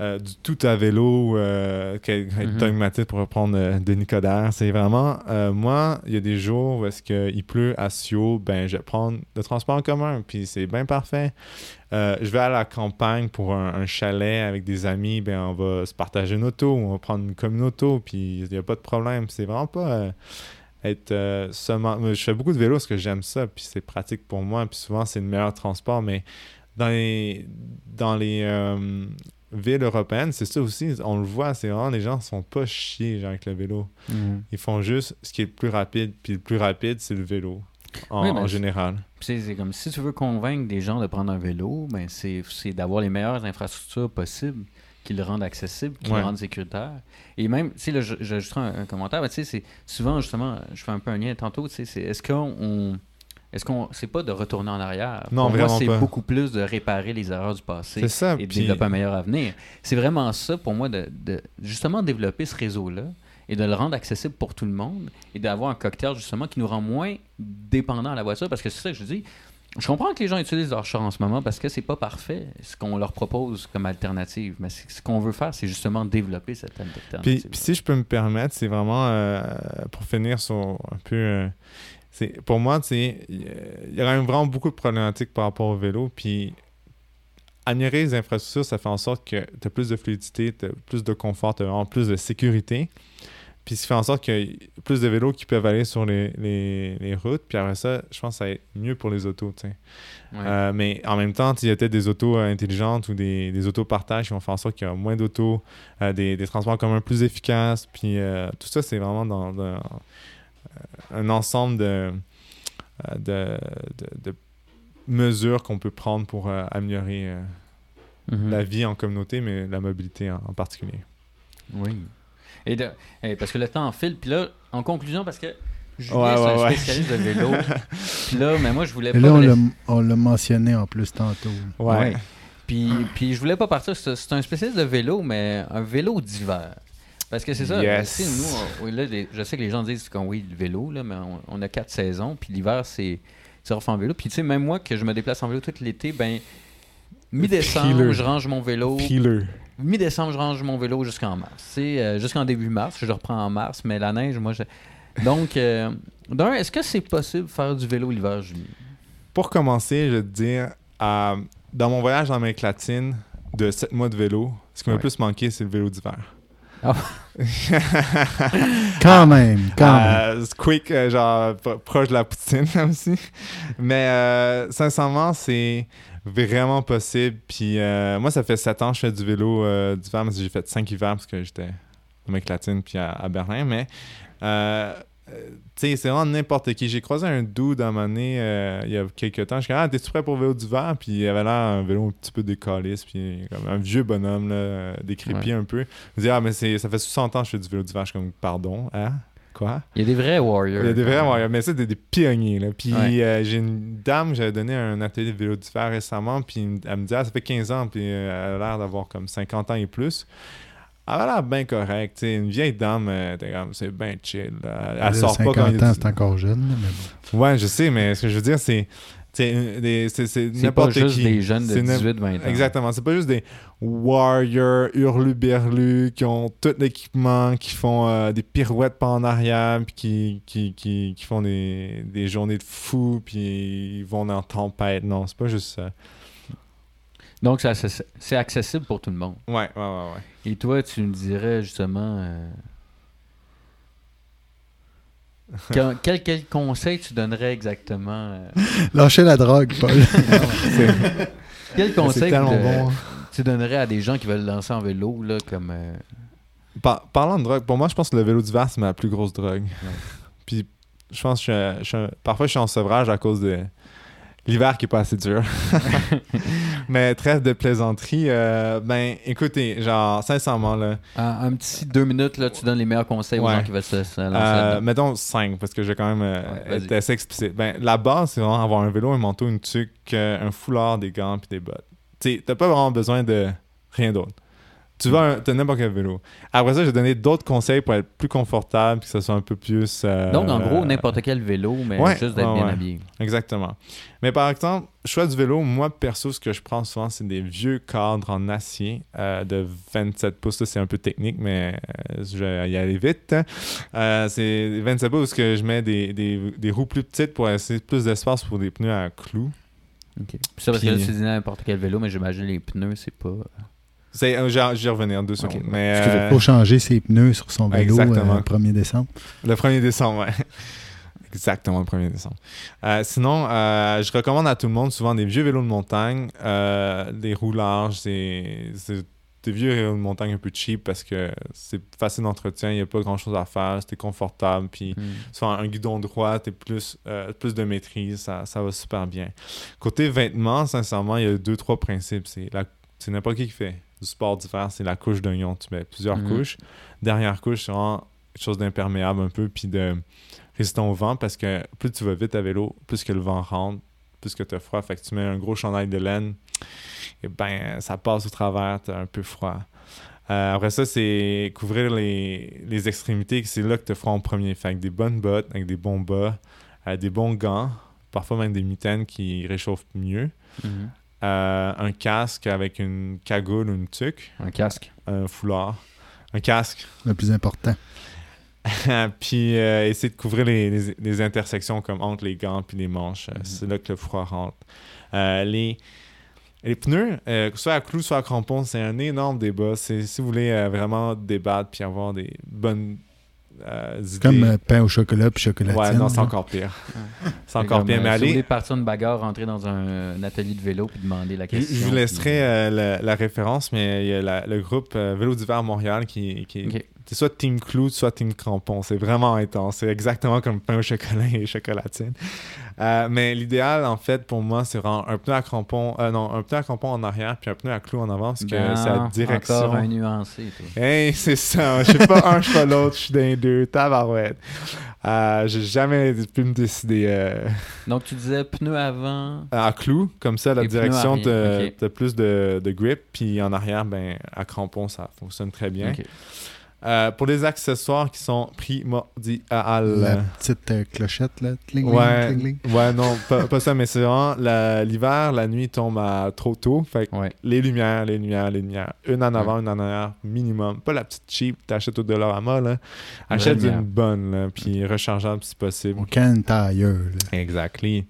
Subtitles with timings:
[0.00, 2.58] euh, du tout à vélo, euh, Mhm.
[2.58, 4.52] dogmatique pour reprendre euh, Denis Coderre.
[4.52, 8.38] C'est vraiment, euh, moi, il y a des jours où est-ce qu'il pleut à Sio,
[8.38, 11.32] ben je vais prendre le transport en commun, puis c'est bien parfait.
[11.92, 15.54] Euh, je vais à la campagne pour un, un chalet avec des amis, ben on
[15.54, 18.62] va se partager une auto, on va prendre une commune auto, puis il n'y a
[18.62, 19.26] pas de problème.
[19.28, 20.12] C'est vraiment pas
[20.84, 21.98] être seulement...
[22.12, 24.78] Je fais beaucoup de vélo parce que j'aime ça, puis c'est pratique pour moi, puis
[24.78, 26.22] souvent c'est le meilleur transport, mais
[26.76, 27.46] dans les,
[27.86, 29.06] dans les euh,
[29.52, 33.20] villes européennes, c'est ça aussi, on le voit, c'est vraiment, les gens sont pas chiés
[33.20, 33.88] genre, avec le vélo.
[34.08, 34.42] Mhm.
[34.52, 37.22] Ils font juste ce qui est le plus rapide, puis le plus rapide, c'est le
[37.24, 37.62] vélo,
[38.10, 38.96] en, Oui, ben, en général.
[39.20, 42.42] C'est comme si tu veux convaincre des gens de prendre un vélo, ben c'est
[42.72, 44.64] d'avoir les meilleures infrastructures possibles
[45.04, 46.18] qui le rendent accessible, qui Ouais.
[46.18, 46.90] le rendent sécuritaire.
[47.38, 50.58] Et même, tu sais, là, j'ajouterai un, un commentaire, mais tu sais, c'est souvent, justement,
[50.74, 52.98] je fais un peu un lien tantôt, tu sais, c'est est-ce qu'on.
[53.52, 53.88] Est-ce qu'on.
[53.92, 55.26] C'est pas de retourner en arrière?
[55.32, 58.42] Non, Pour moi, c'est beaucoup plus de réparer les erreurs du passé C'est ça, et
[58.42, 59.54] de puis- développer un meilleur avenir.
[59.82, 63.04] C'est vraiment ça pour moi de, de justement développer ce réseau-là
[63.48, 66.58] et de le rendre accessible pour tout le monde et d'avoir un cocktail justement qui
[66.58, 69.24] nous rend moins dépendants à la voiture parce que c'est ça que je dis.
[69.78, 71.96] Je comprends que les gens utilisent leur char en ce moment parce que c'est pas
[71.96, 76.54] parfait ce qu'on leur propose comme alternative, mais ce qu'on veut faire, c'est justement développer
[76.54, 77.46] cette alternative.
[77.50, 79.42] puis si je peux me permettre, c'est vraiment euh,
[79.92, 81.14] pour finir sur un peu.
[81.16, 81.48] euh,
[82.44, 82.96] pour moi, il
[83.28, 83.44] y
[84.00, 86.10] a- quand même vraiment beaucoup de problématiques par rapport au vélo.
[86.14, 86.54] Puis
[87.64, 90.68] améliorer les infrastructures, ça fait en sorte que tu as plus de fluidité, tu as
[90.86, 92.88] plus de confort, tu as vraiment plus de sécurité.
[93.64, 96.06] Puis ça fait en sorte qu'il y a plus de vélos qui peuvent aller sur
[96.06, 97.42] les, les- les routes.
[97.48, 99.52] Puis après ça, je pense que ça va être mieux pour les autos.
[99.64, 99.72] Ouais.
[100.36, 103.50] Euh, mais en même temps, il y a peut-être des autos euh, intelligentes ou des,
[103.50, 105.64] des autos partage qui vont faire en sorte qu'il y a moins d'autos,
[106.00, 107.86] euh, des, des transports en commun plus efficaces.
[107.92, 108.16] Puis
[108.60, 109.80] tout ça, c'est vraiment dans, dans,
[111.14, 113.58] un ensemble de, euh, de,
[113.98, 114.34] de, de
[115.08, 117.42] mesures qu'on peut prendre pour euh, améliorer euh,
[118.32, 118.50] Mhm.
[118.50, 120.98] la vie en communauté, mais la mobilité en, en particulier.
[121.74, 121.96] Oui.
[122.66, 122.90] Et, de-
[123.22, 125.54] et parce que le temps file, puis là, en conclusion, parce que
[125.96, 126.74] Julien, Ouais, c'est ouais, un ouais.
[126.74, 127.50] spécialiste de vélo.
[128.26, 129.18] puis là, mais moi, je voulais Et pas.
[129.20, 129.54] là, on l'a-
[129.86, 131.50] on l'a mentionné en plus tantôt.
[131.78, 132.14] Ouais.
[132.66, 133.94] Puis, puis je voulais pas partir.
[133.96, 136.74] C'est c'est un spécialiste de vélo, mais un vélo d'hiver.
[137.30, 137.82] Parce que c'est ça.
[137.82, 138.20] Yes.
[138.20, 141.02] nous, on- là, les- je sais que les gens disent qu'on oui, le vélo, là,
[141.02, 142.36] mais on, on a quatre saisons.
[142.40, 143.18] Puis l'hiver, c'est
[143.64, 144.14] surf en vélo.
[144.14, 146.38] Puis tu sais, même moi, que je me déplace en vélo tout l'été, ben.
[147.32, 148.96] Mi-décembre, je range mon vélo.
[149.78, 151.74] Mi-décembre, je range mon vélo jusqu'en mars.
[151.78, 154.62] Euh, jusqu'en début mars, je le reprends en mars, mais la neige, moi, je...
[155.24, 155.90] Donc, euh,
[156.30, 158.62] d'un, est-ce que c'est possible de faire du vélo l'hiver, Julien?
[159.34, 160.70] Pour commencer, je vais te dire,
[161.02, 161.36] euh,
[161.74, 163.16] dans mon voyage en Amérique latine
[163.54, 164.98] de 7 mois de vélo, ce qui m'a Ouais.
[165.02, 166.35] le plus manqué, c'est le vélo d'hiver.
[166.88, 166.94] Ah.
[169.02, 170.06] Quand même, quand même.
[170.38, 173.14] Euh, c'est quick, genre pro- proche de la poutine aussi.
[173.78, 175.86] Mais euh, sincèrement, c'est
[176.24, 177.38] vraiment possible.
[177.46, 180.32] Puis euh, moi, ça fait 7 ans que je fais du vélo euh, d'hiver, mais
[180.32, 183.64] j'ai fait 5 hivers parce que j'étais en Amérique latine puis à, à Berlin.
[183.64, 183.86] Mais
[185.32, 186.88] euh, tu sais, c'est vraiment n'importe qui.
[186.88, 189.56] J'ai croisé un dude à un moment donné, euh, il y a quelques temps.
[189.56, 190.94] Je suis dit, ah, t'es-tu prêt pour le vélo d'hiver?
[191.00, 194.48] Puis il avait l'air un vélo un petit peu décaliste, puis comme un vieux bonhomme,
[194.48, 195.80] là, décrépit un peu.
[195.80, 195.86] Il
[196.18, 198.04] me dit, ah, mais ça fait 60 ans que je fais du vélo d'hiver.
[198.04, 199.12] Je suis comme, pardon, hein?
[199.52, 199.82] Quoi?
[199.94, 200.84] Il y a des vrais warriors.
[200.84, 202.58] Il y a des vrais warriors, mais c'est des, des pionniers.
[202.58, 202.68] Là.
[202.76, 203.22] Puis Ouais.
[203.24, 207.06] euh, j'ai une dame, j'avais donné un atelier de vélo d'hiver récemment, puis elle me
[207.06, 209.74] dit, ah, ça fait 15 ans, puis euh, elle a l'air d'avoir comme 50 ans
[209.74, 210.26] et plus.
[211.08, 212.22] Elle a l'air bien correcte.
[212.22, 214.52] Une vieille dame, euh, t'es comme, c'est bien chill.
[214.62, 214.94] là.
[215.08, 216.88] Elle, sort pas 50 quand ans, c'est encore jeune, mais
[217.32, 217.38] bon.
[217.38, 218.88] Ouais, je sais, mais ce que je veux dire, c'est.
[219.32, 221.22] C'est c'est C'est pas n'importe juste qui.
[221.24, 222.48] des jeunes de C'est n'im- 18-20 ans.
[222.48, 222.90] Exactement.
[222.90, 223.44] C'est pas juste des
[223.82, 229.94] warriors hurluberlus qui ont tout l'équipement, qui font euh, des pirouettes pas en arrière, puis
[229.94, 235.04] qui, qui, qui, qui font des, des journées de fou, puis ils vont en tempête.
[235.04, 235.90] Non, c'est pas juste ça.
[237.46, 237.60] Donc,
[238.18, 239.36] c'est accessible pour tout le monde.
[239.46, 239.82] Ouais, ouais, ouais,
[240.14, 240.50] ouais.
[240.50, 242.16] Et toi, tu me dirais justement.
[242.18, 242.48] euh,
[245.72, 248.48] que- quel, quel conseil tu donnerais exactement euh,
[248.94, 249.92] Lâchez la drogue, Paul.
[251.76, 252.90] Quel conseil de- bon.
[253.32, 255.70] tu donnerais à des gens qui veulent lancer en vélo, là, comme.
[255.70, 255.94] euh,
[256.82, 259.08] Par- parlant de drogue, pour moi, je pense que le vélo d'hiver, c'est ma plus
[259.10, 259.62] grosse drogue.
[260.46, 260.66] Puis,
[261.12, 263.40] je pense que je suis- je suis un- parfois, je suis en sevrage à cause
[263.40, 263.58] de
[264.46, 265.42] l'hiver qui est pas assez dur.
[266.88, 272.50] Mais trêve de plaisanterie, euh, ben, écoutez, genre, sincèrement, là, un petit deux minutes, là,
[272.50, 273.56] tu donnes les meilleurs conseils aux Ouais.
[273.56, 274.40] gens qui veulent se, se lancer euh,
[274.70, 274.80] là-dedans.
[274.82, 277.54] mettons 5, parce que je vais quand même euh, être assez explicite.
[277.54, 280.98] Ben, la base, c'est vraiment avoir un vélo, un manteau, une tuque, euh, un foulard,
[280.98, 281.84] des gants, puis des bottes.
[282.20, 283.48] Tu sais, t'as pas vraiment besoin de
[283.92, 284.34] rien d'autre.
[284.98, 286.22] Tu vas, un- n'importe quel vélo.
[286.52, 289.54] Après ça, j'ai donné d'autres conseils pour être plus confortable, que ça soit un peu
[289.54, 290.02] plus.
[290.06, 292.72] euh, Donc, en gros, n'importe quel vélo, mais ouais, juste d'être ouais, bien ouais.
[292.72, 293.00] habillé.
[293.20, 293.76] Exactement.
[294.22, 297.42] Mais par exemple, choix du vélo, moi perso, ce que je prends souvent, c'est des
[297.42, 300.64] vieux cadres en acier euh, de 27 pouces.
[300.64, 301.78] C'est un peu technique, mais
[302.18, 303.34] euh, je vais y aller vite.
[303.94, 307.46] Euh, c'est 27 pouces parce que je mets des, des- des roues plus petites pour
[307.48, 309.50] laisser plus d'espace pour des pneus à clous.
[310.18, 310.26] OK.
[310.30, 313.14] Puis ça, parce que là, tu dis n'importe quel vélo, mais j'imagine les pneus, c'est
[313.14, 313.28] pas.
[314.16, 315.62] C'est, j'y revenais en deux secondes.
[315.64, 318.34] Mais, Excusez, euh, faut changer ses pneus sur son vélo Exactement.
[318.34, 319.06] euh, le 1er décembre.
[319.44, 320.32] Le 1er décembre, ouais.
[321.32, 322.36] Exactement, le 1er décembre.
[322.84, 326.28] Euh, sinon, euh, je recommande à tout le monde souvent des vieux vélos de montagne,
[327.12, 329.04] des roues larges, c'est c'est
[329.42, 332.80] des vieux vélos de montagne un peu cheap parce que c'est facile d'entretien, il n'y
[332.80, 334.94] a pas grand chose à faire, c'était confortable, puis
[335.30, 336.96] souvent un guidon droit, t'es plus,
[337.38, 339.28] plus de maîtrise, ça, ça va super bien.
[339.78, 342.26] Côté vêtements, sincèrement, il y a deux, trois principes.
[342.26, 342.64] C'est la-
[342.98, 345.56] c'est n'importe qui qui fait du sport d'hiver, c'est la couche d'oignon.
[345.56, 346.28] Tu mets plusieurs Mhm.
[346.28, 346.56] couches.
[347.02, 349.96] Dernière couche, c'est vraiment quelque chose d'imperméable un peu, puis de
[350.56, 353.40] résistant au vent, parce que plus tu vas vite à vélo, plus que le vent
[353.42, 353.80] rentre,
[354.20, 354.82] plus que tu as froid.
[354.82, 356.34] Fait que tu mets un gros chandail de laine,
[357.22, 359.60] et ben ça passe au travers, tu as un peu froid.
[360.28, 364.20] Euh, après ça, c'est couvrir les, les extrémités, c'est là que tu as froid en
[364.20, 364.54] premier.
[364.56, 366.36] Fait que des bonnes bottes, avec des bons bas,
[366.88, 367.70] euh, des bons gants,
[368.10, 370.30] parfois même des mitaines qui réchauffent mieux.
[370.64, 370.90] Mhm.
[371.22, 374.92] Euh, un casque avec une cagoule ou une tuque, Un casque.
[375.06, 375.76] un foulard,
[376.34, 376.86] un casque.
[377.06, 377.74] Le plus important.
[379.20, 382.88] puis euh, essayer de couvrir les, les- les intersections comme entre les gants puis les
[382.88, 383.28] manches.
[383.30, 383.44] Euh, Mhm.
[383.44, 384.56] C'est là que le froid rentre.
[385.14, 385.78] Euh, les,
[386.64, 389.76] les pneus, euh, soit à clous, soit à crampons, c'est un énorme débat.
[389.76, 392.98] C'est- Si vous voulez euh, vraiment débattre puis avoir des bonnes
[393.66, 394.02] euh.
[394.20, 395.80] Comme euh, pain au chocolat puis chocolatine.
[395.80, 396.70] ouais, non, c'est encore pire.
[397.46, 397.98] C'est encore pire.
[397.98, 400.60] euh, Mais Si vous allez, voulez partir une bagarre, rentrer dans un, un atelier de
[400.60, 401.76] vélo puis demander la Je, question.
[401.76, 404.92] je vous laisserai puis- euh, la, la référence, mais il y a la- le groupe
[404.96, 406.84] euh, Vélo d'hiver Montréal qui, qui, Ok.
[407.06, 408.82] C'est soit team clou, soit team crampon.
[408.82, 409.76] C'est vraiment intense.
[409.76, 412.12] C'est exactement comme pain au chocolat et chocolatine.
[412.78, 416.30] Euh, mais l'idéal, en fait, pour moi, c'est vraiment un pneu à crampon, euh, non,
[416.34, 418.50] un pneu à crampon en arrière puis un pneu à clou en avant parce que
[418.50, 419.54] Ben, c'est la direction.
[419.56, 420.42] Encore un nuancé,
[420.74, 420.82] toi.
[420.82, 421.82] Hey, c'est ça.
[421.84, 422.94] Je suis pas un, je suis pas l'autre.
[422.96, 423.66] Je suis les deux.
[423.66, 424.36] Tabarouette.
[425.06, 427.04] Euh, J'ai jamais pu me décider.
[427.08, 427.48] euh,
[427.86, 429.46] Donc, tu disais pneu avant.
[429.52, 431.22] à clou, comme ça, la Et direction, ok.
[431.78, 435.92] t'as plus de, de grip, puis en arrière, ben, à crampon, ça fonctionne très bien.
[436.84, 441.52] Euh, pour les accessoires qui sont primordiaux, La petite euh, clochette, là.
[441.66, 442.72] Tling, ouais, tling, tling.
[442.74, 444.34] ouais, non, pas, pas ça, mais c'est vraiment
[444.84, 446.84] l'hiver, la nuit tombe à trop tôt.
[446.84, 447.32] Fait que Ouais.
[447.42, 448.92] les lumières, les lumières, les lumières.
[449.06, 450.80] Une en avant, une en arrière, minimum.
[450.80, 452.76] Pas la petite cheap, t'achètes au Dollarama, là.
[453.30, 453.78] Achète lumière.
[453.78, 455.98] une bonne, là, puis rechargeable si possible.
[455.98, 457.38] Au can tailleur, là.
[457.38, 458.04] Exactly.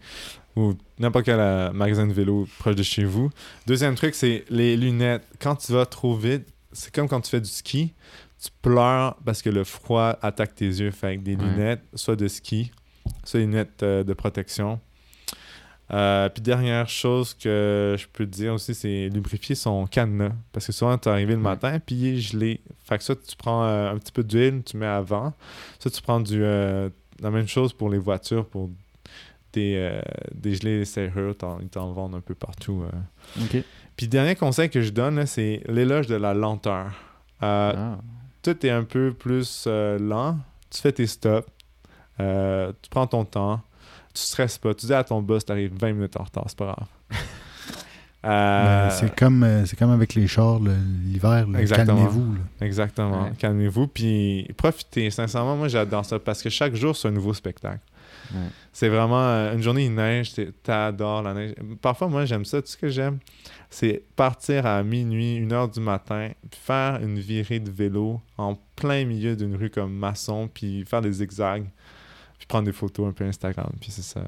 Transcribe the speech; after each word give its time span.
Ou 0.57 0.75
n'importe 0.99 1.27
quel 1.27 1.39
euh, 1.39 1.71
magasin 1.73 2.07
de 2.07 2.13
vélo 2.13 2.49
proche 2.59 2.75
de 2.75 2.83
chez 2.83 3.05
vous. 3.05 3.31
Deuxième 3.67 3.95
truc, 3.95 4.15
c'est 4.15 4.45
les 4.51 4.77
lunettes. 4.77 5.23
Quand 5.39 5.55
tu 5.55 5.73
vas 5.73 5.87
trop 5.87 6.17
vite, 6.17 6.47
c'est 6.73 6.93
comme 6.95 7.09
quand 7.09 7.21
tu 7.21 7.31
fais 7.31 7.41
du 7.41 7.49
ski. 7.49 7.93
Tu 8.43 8.51
pleures 8.63 9.17
parce 9.25 9.41
que 9.43 9.51
le 9.51 9.65
froid 9.65 10.17
attaque 10.23 10.55
tes 10.55 10.67
yeux. 10.67 10.91
Fait 10.91 11.17
que 11.17 11.23
des 11.23 11.37
Ouais. 11.37 11.43
lunettes, 11.45 11.83
soit 11.95 12.17
de 12.17 12.29
ski, 12.29 12.71
soit 13.25 13.41
des 13.41 13.47
lunettes 13.47 13.83
euh, 13.83 14.05
de 14.05 14.13
protection. 14.13 14.79
Euh, 15.93 16.29
puis 16.29 16.43
dernière 16.43 16.89
chose 16.89 17.33
que 17.33 17.95
je 17.99 18.07
peux 18.13 18.27
te 18.27 18.31
dire 18.33 18.53
aussi, 18.55 18.75
c'est 18.75 19.09
lubrifier 19.09 19.55
son 19.55 19.87
cadenas. 19.87 20.33
Parce 20.53 20.67
que 20.67 20.73
souvent, 20.73 20.99
tu 20.99 21.09
es 21.09 21.13
arrivé 21.13 21.33
le 21.33 21.39
Ouais. 21.39 21.45
matin, 21.45 21.79
puis 21.79 21.95
il 21.95 22.07
est 22.09 22.19
gelé. 22.19 22.61
Fait 22.85 22.99
que 22.99 23.05
soit 23.05 23.17
tu 23.25 23.37
prends 23.37 23.65
euh, 23.65 23.93
un 23.93 23.99
petit 23.99 24.13
peu 24.13 24.25
d'huile, 24.25 24.63
tu 24.67 24.77
mets 24.77 24.87
avant. 24.87 25.33
Soit 25.79 25.91
tu 25.93 26.03
prends 26.03 26.21
du, 26.21 26.41
la 26.43 27.31
même 27.31 27.47
chose 27.49 27.73
pour 27.73 27.89
les 27.89 27.99
voitures, 27.99 28.45
pour 28.47 28.69
des, 29.53 30.01
dégeler 30.35 30.79
les 30.81 30.85
serrures. 30.85 31.35
Ils 31.63 31.69
t'en 31.69 31.93
vendent 31.93 32.17
un 32.17 32.21
peu 32.21 32.35
partout. 32.35 32.85
Puis 33.97 34.09
dernier 34.09 34.35
conseil 34.35 34.69
que 34.69 34.83
je 34.83 34.91
donne, 34.91 35.25
c'est 35.25 35.63
l'éloge 35.69 36.07
de 36.09 36.17
la 36.17 36.35
lenteur. 36.35 36.93
Ah. 37.41 37.97
Tout 38.55 38.67
est 38.67 38.71
un 38.71 38.85
peu 38.85 39.13
plus 39.13 39.65
euh, 39.67 39.99
lent. 39.99 40.39
Tu 40.71 40.81
fais 40.81 40.93
tes 40.93 41.07
stops. 41.07 41.49
Euh, 42.21 42.73
tu 42.81 42.89
prends 42.91 43.07
ton 43.07 43.25
temps. 43.25 43.61
Tu 44.15 44.23
stresses 44.23 44.59
pas. 44.59 44.73
Tu 44.75 44.87
dis 44.87 44.95
à 44.95 45.03
ton 45.05 45.21
boss, 45.21 45.45
t'arrives 45.45 45.73
20 45.79 45.93
minutes 45.93 46.17
en 46.19 46.23
retard, 46.23 46.45
c'est 46.47 46.59
pas 46.59 46.67
grave. 46.77 46.89
Euh, 48.25 48.89
Ben, 48.89 48.91
c'est 48.91 49.15
comme, 49.15 49.45
euh, 49.45 49.65
c'est 49.67 49.79
comme 49.79 49.93
avec 49.93 50.15
les 50.15 50.27
chars, 50.27 50.59
l'hiver. 50.59 51.47
Calmez-vous. 51.69 52.35
Exactement. 52.61 53.23
Ouais. 53.25 53.33
Calmez-vous. 53.39 53.87
Puis 53.87 54.49
profitez. 54.57 55.11
Sincèrement, 55.11 55.55
moi, 55.57 55.69
j'adore 55.69 56.05
ça 56.05 56.19
parce 56.19 56.43
que 56.43 56.51
chaque 56.51 56.75
jour, 56.75 56.97
c'est 56.97 57.07
un 57.07 57.13
nouveau 57.13 57.35
spectacle. 57.35 57.79
Ouais. 58.35 58.41
C'est 58.73 58.89
vraiment 58.89 59.53
une 59.53 59.63
journée, 59.63 59.85
il 59.85 59.95
neige, 59.95 60.33
t'adores 60.65 61.23
la 61.23 61.35
neige. 61.35 61.55
Parfois, 61.81 62.09
moi, 62.09 62.25
j'aime 62.25 62.45
ça. 62.45 62.61
Tu 62.61 62.67
sais 62.67 62.73
ce 62.73 62.77
que 62.77 62.89
j'aime? 62.89 63.19
C'est 63.71 64.05
partir 64.15 64.65
à 64.67 64.83
minuit, 64.83 65.37
une 65.37 65.53
heure 65.53 65.69
du 65.69 65.81
matin, 65.81 66.31
puis 66.51 66.61
faire 66.63 67.03
une 67.03 67.19
virée 67.19 67.61
de 67.61 67.71
vélo 67.71 68.21
en 68.39 68.57
plein 68.77 69.05
milieu 69.05 69.37
d'une 69.37 69.57
rue 69.57 69.71
comme 69.71 69.93
Masson, 69.93 70.49
puis 70.53 70.85
faire 70.85 71.03
des 71.03 71.13
zigzags, 71.13 71.67
puis 72.39 72.47
prendre 72.47 72.65
des 72.67 72.73
photos 72.73 73.09
un 73.09 73.13
peu 73.13 73.25
Instagram. 73.25 73.71
Puis 73.81 73.91
c'est 73.91 74.03
ça, 74.03 74.23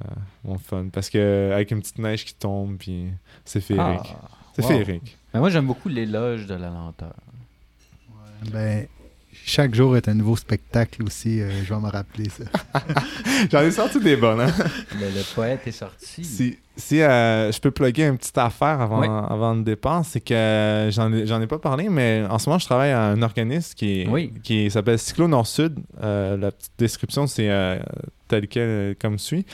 mon 0.44 0.58
fun. 0.58 0.88
Parce 0.92 1.08
que 1.08 1.52
avec 1.52 1.70
une 1.70 1.80
petite 1.80 1.98
neige 1.98 2.24
qui 2.24 2.34
tombe, 2.34 2.76
puis 2.78 3.06
c'est 3.44 3.60
féerique. 3.60 4.14
Ah. 4.22 4.28
C'est 4.54 4.62
Wow. 4.62 4.68
féerique. 4.70 5.16
Mais 5.32 5.38
moi, 5.38 5.50
j'aime 5.50 5.66
beaucoup 5.68 5.88
l'éloge 5.88 6.46
de 6.46 6.54
la 6.54 6.68
lenteur. 6.68 7.14
Ben, 8.52 8.86
chaque 9.48 9.74
jour 9.74 9.96
est 9.96 10.08
un 10.08 10.14
nouveau 10.14 10.36
spectacle 10.36 11.02
aussi. 11.02 11.40
euh, 11.40 11.50
je 11.64 11.72
vais 11.74 11.80
me 11.80 11.88
rappeler 11.88 12.28
ça. 12.28 12.44
J'en 13.50 13.60
ai 13.62 13.70
sorti 13.70 13.98
des 14.00 14.16
bonnes, 14.16 14.40
hein? 14.40 14.52
Le, 14.94 15.06
le 15.06 15.34
poète 15.34 15.60
est 15.66 15.72
sorti. 15.72 16.24
Si, 16.24 16.58
si 16.76 17.00
euh, 17.02 17.50
je 17.50 17.60
peux 17.60 17.70
plugger 17.70 18.06
une 18.06 18.18
petite 18.18 18.36
affaire 18.38 18.80
avant, 18.80 19.00
Oui. 19.00 19.06
avant 19.08 19.54
le 19.54 19.62
départ, 19.62 20.04
c'est 20.04 20.20
que 20.20 20.88
j'en 20.92 21.12
ai, 21.12 21.26
j'en 21.26 21.40
ai 21.40 21.46
pas 21.46 21.58
parlé, 21.58 21.88
mais 21.88 22.24
en 22.28 22.38
ce 22.38 22.48
moment, 22.48 22.58
je 22.58 22.66
travaille 22.66 22.90
à 22.92 23.02
un 23.02 23.22
organisme 23.22 23.74
qui, 23.74 24.06
Oui. 24.08 24.32
qui 24.42 24.70
s'appelle 24.70 24.98
Cyclo 24.98 25.26
Nord-Sud. 25.28 25.78
Euh, 26.02 26.36
la 26.36 26.52
petite 26.52 26.72
description, 26.78 27.26
c'est 27.26 27.48
euh, 27.50 27.78
tel 28.28 28.46
quel, 28.48 28.68
euh, 28.68 28.94
comme 28.98 29.18
suit. 29.18 29.44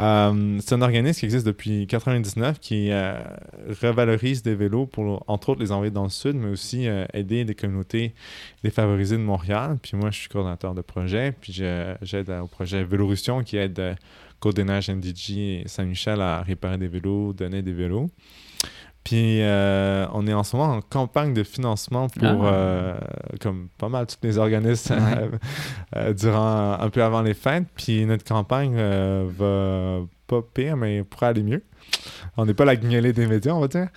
Euh, 0.00 0.58
c'est 0.60 0.74
un 0.74 0.82
organisme 0.82 1.18
qui 1.18 1.24
existe 1.24 1.46
depuis 1.46 1.86
99 1.86 2.60
qui 2.60 2.90
euh, 2.90 3.18
revalorise 3.82 4.42
des 4.42 4.54
vélos 4.54 4.86
pour, 4.86 5.24
entre 5.26 5.50
autres, 5.50 5.60
les 5.60 5.72
envoyer 5.72 5.90
dans 5.90 6.04
le 6.04 6.10
Sud, 6.10 6.36
mais 6.36 6.48
aussi 6.48 6.86
aider 7.12 7.44
les 7.44 7.54
communautés 7.54 8.14
défavorisées 8.62 9.16
de 9.16 9.22
Montréal. 9.22 9.78
Puis 9.82 9.96
moi, 9.96 10.10
je 10.10 10.20
suis 10.20 10.28
coordinateur 10.28 10.74
de 10.74 10.82
projet, 10.82 11.32
puis 11.32 11.52
j'aide 11.52 12.30
au 12.30 12.46
projet 12.46 12.84
Vélorussion 12.84 13.42
qui 13.42 13.56
aide 13.56 13.96
Côte 14.40 14.56
des 14.56 14.64
Neiges, 14.64 14.88
NDG 14.90 15.62
et 15.62 15.68
Saint-Michel 15.68 16.20
à 16.20 16.42
réparer 16.42 16.78
des 16.78 16.88
vélos, 16.88 17.32
donner 17.32 17.62
des 17.62 17.72
vélos. 17.72 18.10
Puis 19.08 19.40
euh, 19.40 20.06
on 20.12 20.26
est 20.26 20.34
en 20.34 20.42
ce 20.42 20.54
moment 20.54 20.74
en 20.74 20.80
campagne 20.82 21.32
de 21.32 21.42
financement 21.42 22.08
pour, 22.08 22.44
Ah. 22.44 22.52
euh, 22.52 22.94
comme 23.40 23.68
pas 23.78 23.88
mal 23.88 24.06
tous 24.06 24.18
les 24.22 24.36
organismes, 24.36 24.96
Ouais. 24.96 25.30
euh, 25.96 26.12
durant 26.12 26.72
un 26.78 26.90
peu 26.90 27.02
avant 27.02 27.22
les 27.22 27.32
fêtes. 27.32 27.64
Puis 27.74 28.04
notre 28.04 28.24
campagne 28.24 28.76
va 28.76 30.00
pas 30.26 30.42
pire, 30.52 30.76
mais 30.76 31.02
pourrait 31.04 31.28
aller 31.28 31.42
mieux. 31.42 31.64
On 32.36 32.44
n'est 32.44 32.52
pas 32.52 32.66
la 32.66 32.76
guignolée 32.76 33.14
des 33.14 33.26
médias, 33.26 33.54
on 33.54 33.60
va 33.60 33.68
dire. 33.68 33.88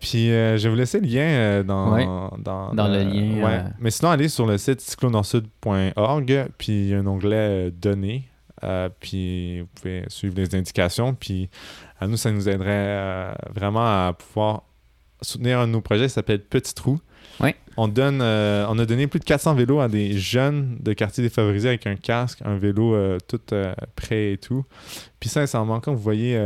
Puis 0.00 0.26
je 0.26 0.56
vais 0.60 0.68
vous 0.68 0.74
laisser 0.74 0.98
le 0.98 1.06
lien 1.06 1.62
dans, 1.62 1.92
Ouais. 1.94 2.04
dans, 2.04 2.74
Dans 2.74 2.88
le 2.88 3.04
lien, 3.04 3.44
ouais. 3.46 3.62
Mais 3.78 3.92
sinon, 3.92 4.10
allez 4.10 4.28
sur 4.28 4.44
le 4.44 4.58
site 4.58 4.80
cyclonorsud.org, 4.80 6.48
puis 6.58 6.72
il 6.72 6.88
y 6.88 6.94
a 6.94 6.98
un 6.98 7.06
onglet 7.06 7.70
Données. 7.70 8.24
Puis 8.98 9.60
vous 9.60 9.68
pouvez 9.80 10.04
suivre 10.08 10.34
les 10.36 10.52
indications. 10.56 11.14
Puis 11.14 11.48
à 12.00 12.06
nous, 12.06 12.16
ça 12.16 12.32
nous 12.32 12.48
aiderait 12.48 12.68
euh, 12.70 13.32
vraiment 13.54 13.84
à 14.08 14.12
pouvoir 14.14 14.62
soutenir 15.22 15.60
un 15.60 15.66
de 15.66 15.72
nos 15.72 15.80
projets 15.82 16.04
qui 16.04 16.10
s'appelle 16.10 16.40
Petit 16.42 16.74
Trou. 16.74 16.98
Ouais. 17.40 17.54
On, 17.76 17.88
donne, 17.88 18.20
euh, 18.22 18.64
on 18.68 18.78
a 18.78 18.86
donné 18.86 19.06
plus 19.06 19.20
de 19.20 19.24
400 19.24 19.54
vélos 19.54 19.80
à 19.80 19.88
des 19.88 20.16
jeunes 20.18 20.76
de 20.80 20.92
quartiers 20.94 21.22
défavorisés 21.22 21.68
avec 21.68 21.86
un 21.86 21.96
casque, 21.96 22.40
un 22.44 22.56
vélo 22.56 22.94
euh, 22.94 23.18
tout 23.28 23.40
prêt 23.96 24.32
et 24.32 24.38
tout. 24.38 24.64
Puis 25.20 25.28
sincèrement, 25.28 25.80
quand 25.80 25.92
vous 25.92 26.00
voyez 26.02 26.38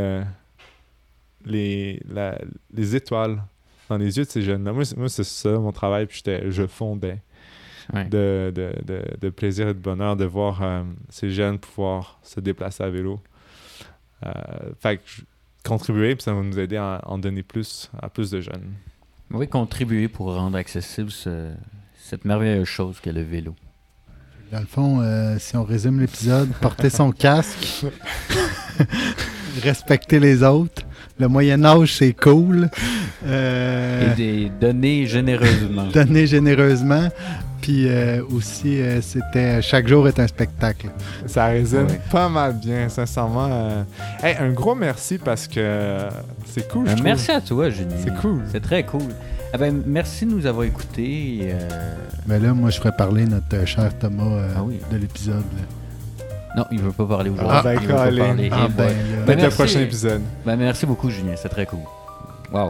les, 1.45 2.01
la- 2.09 2.37
les 2.73 2.95
étoiles 2.95 3.41
dans 3.89 3.97
les 3.97 4.17
yeux 4.17 4.25
de 4.25 4.29
ces 4.29 4.41
jeunes-là, 4.41 4.73
moi, 4.73 4.83
c'est- 4.85 4.97
moi, 4.97 5.09
c'est 5.09 5.23
ça 5.23 5.51
mon 5.51 5.71
travail, 5.71 6.05
puis 6.07 6.21
je 6.25 6.67
fondais 6.67 7.21
Ouais. 7.93 8.05
de, 8.05 8.51
de, 8.55 8.73
de, 8.83 9.03
de 9.21 9.29
plaisir 9.29 9.67
et 9.67 9.73
de 9.75 9.79
bonheur 9.79 10.15
de 10.15 10.25
voir 10.25 10.63
euh, 10.63 10.81
ces 11.09 11.29
jeunes 11.29 11.59
pouvoir 11.59 12.17
se 12.23 12.39
déplacer 12.39 12.83
à 12.83 12.89
vélo. 12.89 13.19
Euh, 14.25 14.31
fait 14.79 14.97
que 14.97 15.03
je- 15.05 15.21
contribuer, 15.65 16.15
puis 16.15 16.23
ça 16.23 16.33
va 16.33 16.41
nous 16.41 16.57
aider 16.59 16.77
à 16.77 17.01
en 17.05 17.17
donner 17.17 17.43
plus 17.43 17.89
à 18.01 18.09
plus 18.09 18.29
de 18.31 18.41
jeunes. 18.41 18.73
Oui, 19.31 19.47
contribuer 19.47 20.07
pour 20.07 20.33
rendre 20.35 20.57
accessible 20.57 21.11
ce- 21.11 21.51
cette 21.99 22.25
merveilleuse 22.25 22.67
chose 22.67 22.99
qu'est 23.01 23.11
le 23.11 23.23
vélo. 23.23 23.55
Dans 24.51 24.59
le 24.59 24.65
fond, 24.67 25.01
euh, 25.01 25.37
si 25.39 25.57
on 25.57 25.63
résume 25.63 25.99
l'épisode, 25.99 26.49
porter 26.61 26.89
son 26.91 27.11
casque, 27.25 27.85
respecter 29.63 30.19
les 30.19 30.43
autres. 30.43 30.83
Le 31.19 31.27
Moyen-Âge, 31.27 31.95
c'est 31.95 32.13
cool. 32.13 32.69
Euh, 33.25 34.11
Et 34.11 34.15
des 34.15 34.49
donner 34.49 35.05
généreusement. 35.07 35.87
donner 35.93 36.27
généreusement. 36.27 37.09
Puis 37.65 37.87
euh, 37.89 38.21
aussi, 38.31 38.79
euh, 38.79 39.01
c'était 39.01 39.59
chaque 39.59 39.87
jour 39.87 40.07
est 40.07 40.19
un 40.19 40.27
spectacle. 40.27 40.89
Ça 41.25 41.47
Ouais. 41.49 41.63
pas 42.11 42.29
mal 42.29 42.53
bien, 42.59 42.89
sincèrement. 42.89 43.47
euh. 43.49 43.81
Hey, 44.21 44.35
un 44.39 44.51
gros 44.51 44.75
merci 44.75 45.17
parce 45.17 45.47
que 45.47 45.53
euh, 45.57 46.09
c'est 46.45 46.69
cool. 46.71 46.85
je 46.85 46.91
Euh, 46.91 46.93
trouve. 46.93 47.05
merci 47.05 47.31
à 47.31 47.41
toi, 47.41 47.71
Julie. 47.71 47.95
C'est 48.03 48.15
cool. 48.21 48.43
C'est 48.51 48.59
très 48.61 48.83
cool. 48.83 49.01
Ah 49.51 49.57
ben, 49.57 49.81
merci 49.83 50.27
de 50.27 50.31
nous 50.31 50.45
avoir 50.45 50.63
écoutés. 50.65 51.39
euh, 51.41 51.67
Mais 52.27 52.37
là, 52.39 52.53
moi, 52.53 52.69
je 52.69 52.77
ferais 52.77 52.91
parler 52.95 53.25
notre 53.25 53.55
euh, 53.55 53.65
cher 53.65 53.97
Thomas 53.97 54.23
euh, 54.25 54.47
Ah 54.55 54.61
oui. 54.63 54.79
de 54.91 54.97
l'épisode. 54.97 55.41
Non, 56.55 56.65
il 56.71 56.79
veut 56.81 56.91
pas 56.91 57.05
parler 57.07 57.31
aujourd'hui. 57.31 57.51
Ah, 57.57 57.63
ben, 57.63 57.73
il 57.81 57.87
veut 57.87 57.93
pas 57.95 58.03
parler. 58.03 58.49
Ah, 58.53 58.67
ben. 58.69 58.87
Peut-être 59.25 59.37
Ben, 59.37 59.41
le 59.43 59.49
prochain 59.49 59.79
épisode. 59.79 60.21
Ben, 60.45 60.55
merci 60.55 60.85
beaucoup, 60.85 61.09
Julien. 61.09 61.33
C'est 61.35 61.49
très 61.49 61.65
cool. 61.65 61.79
Wow. 62.53 62.69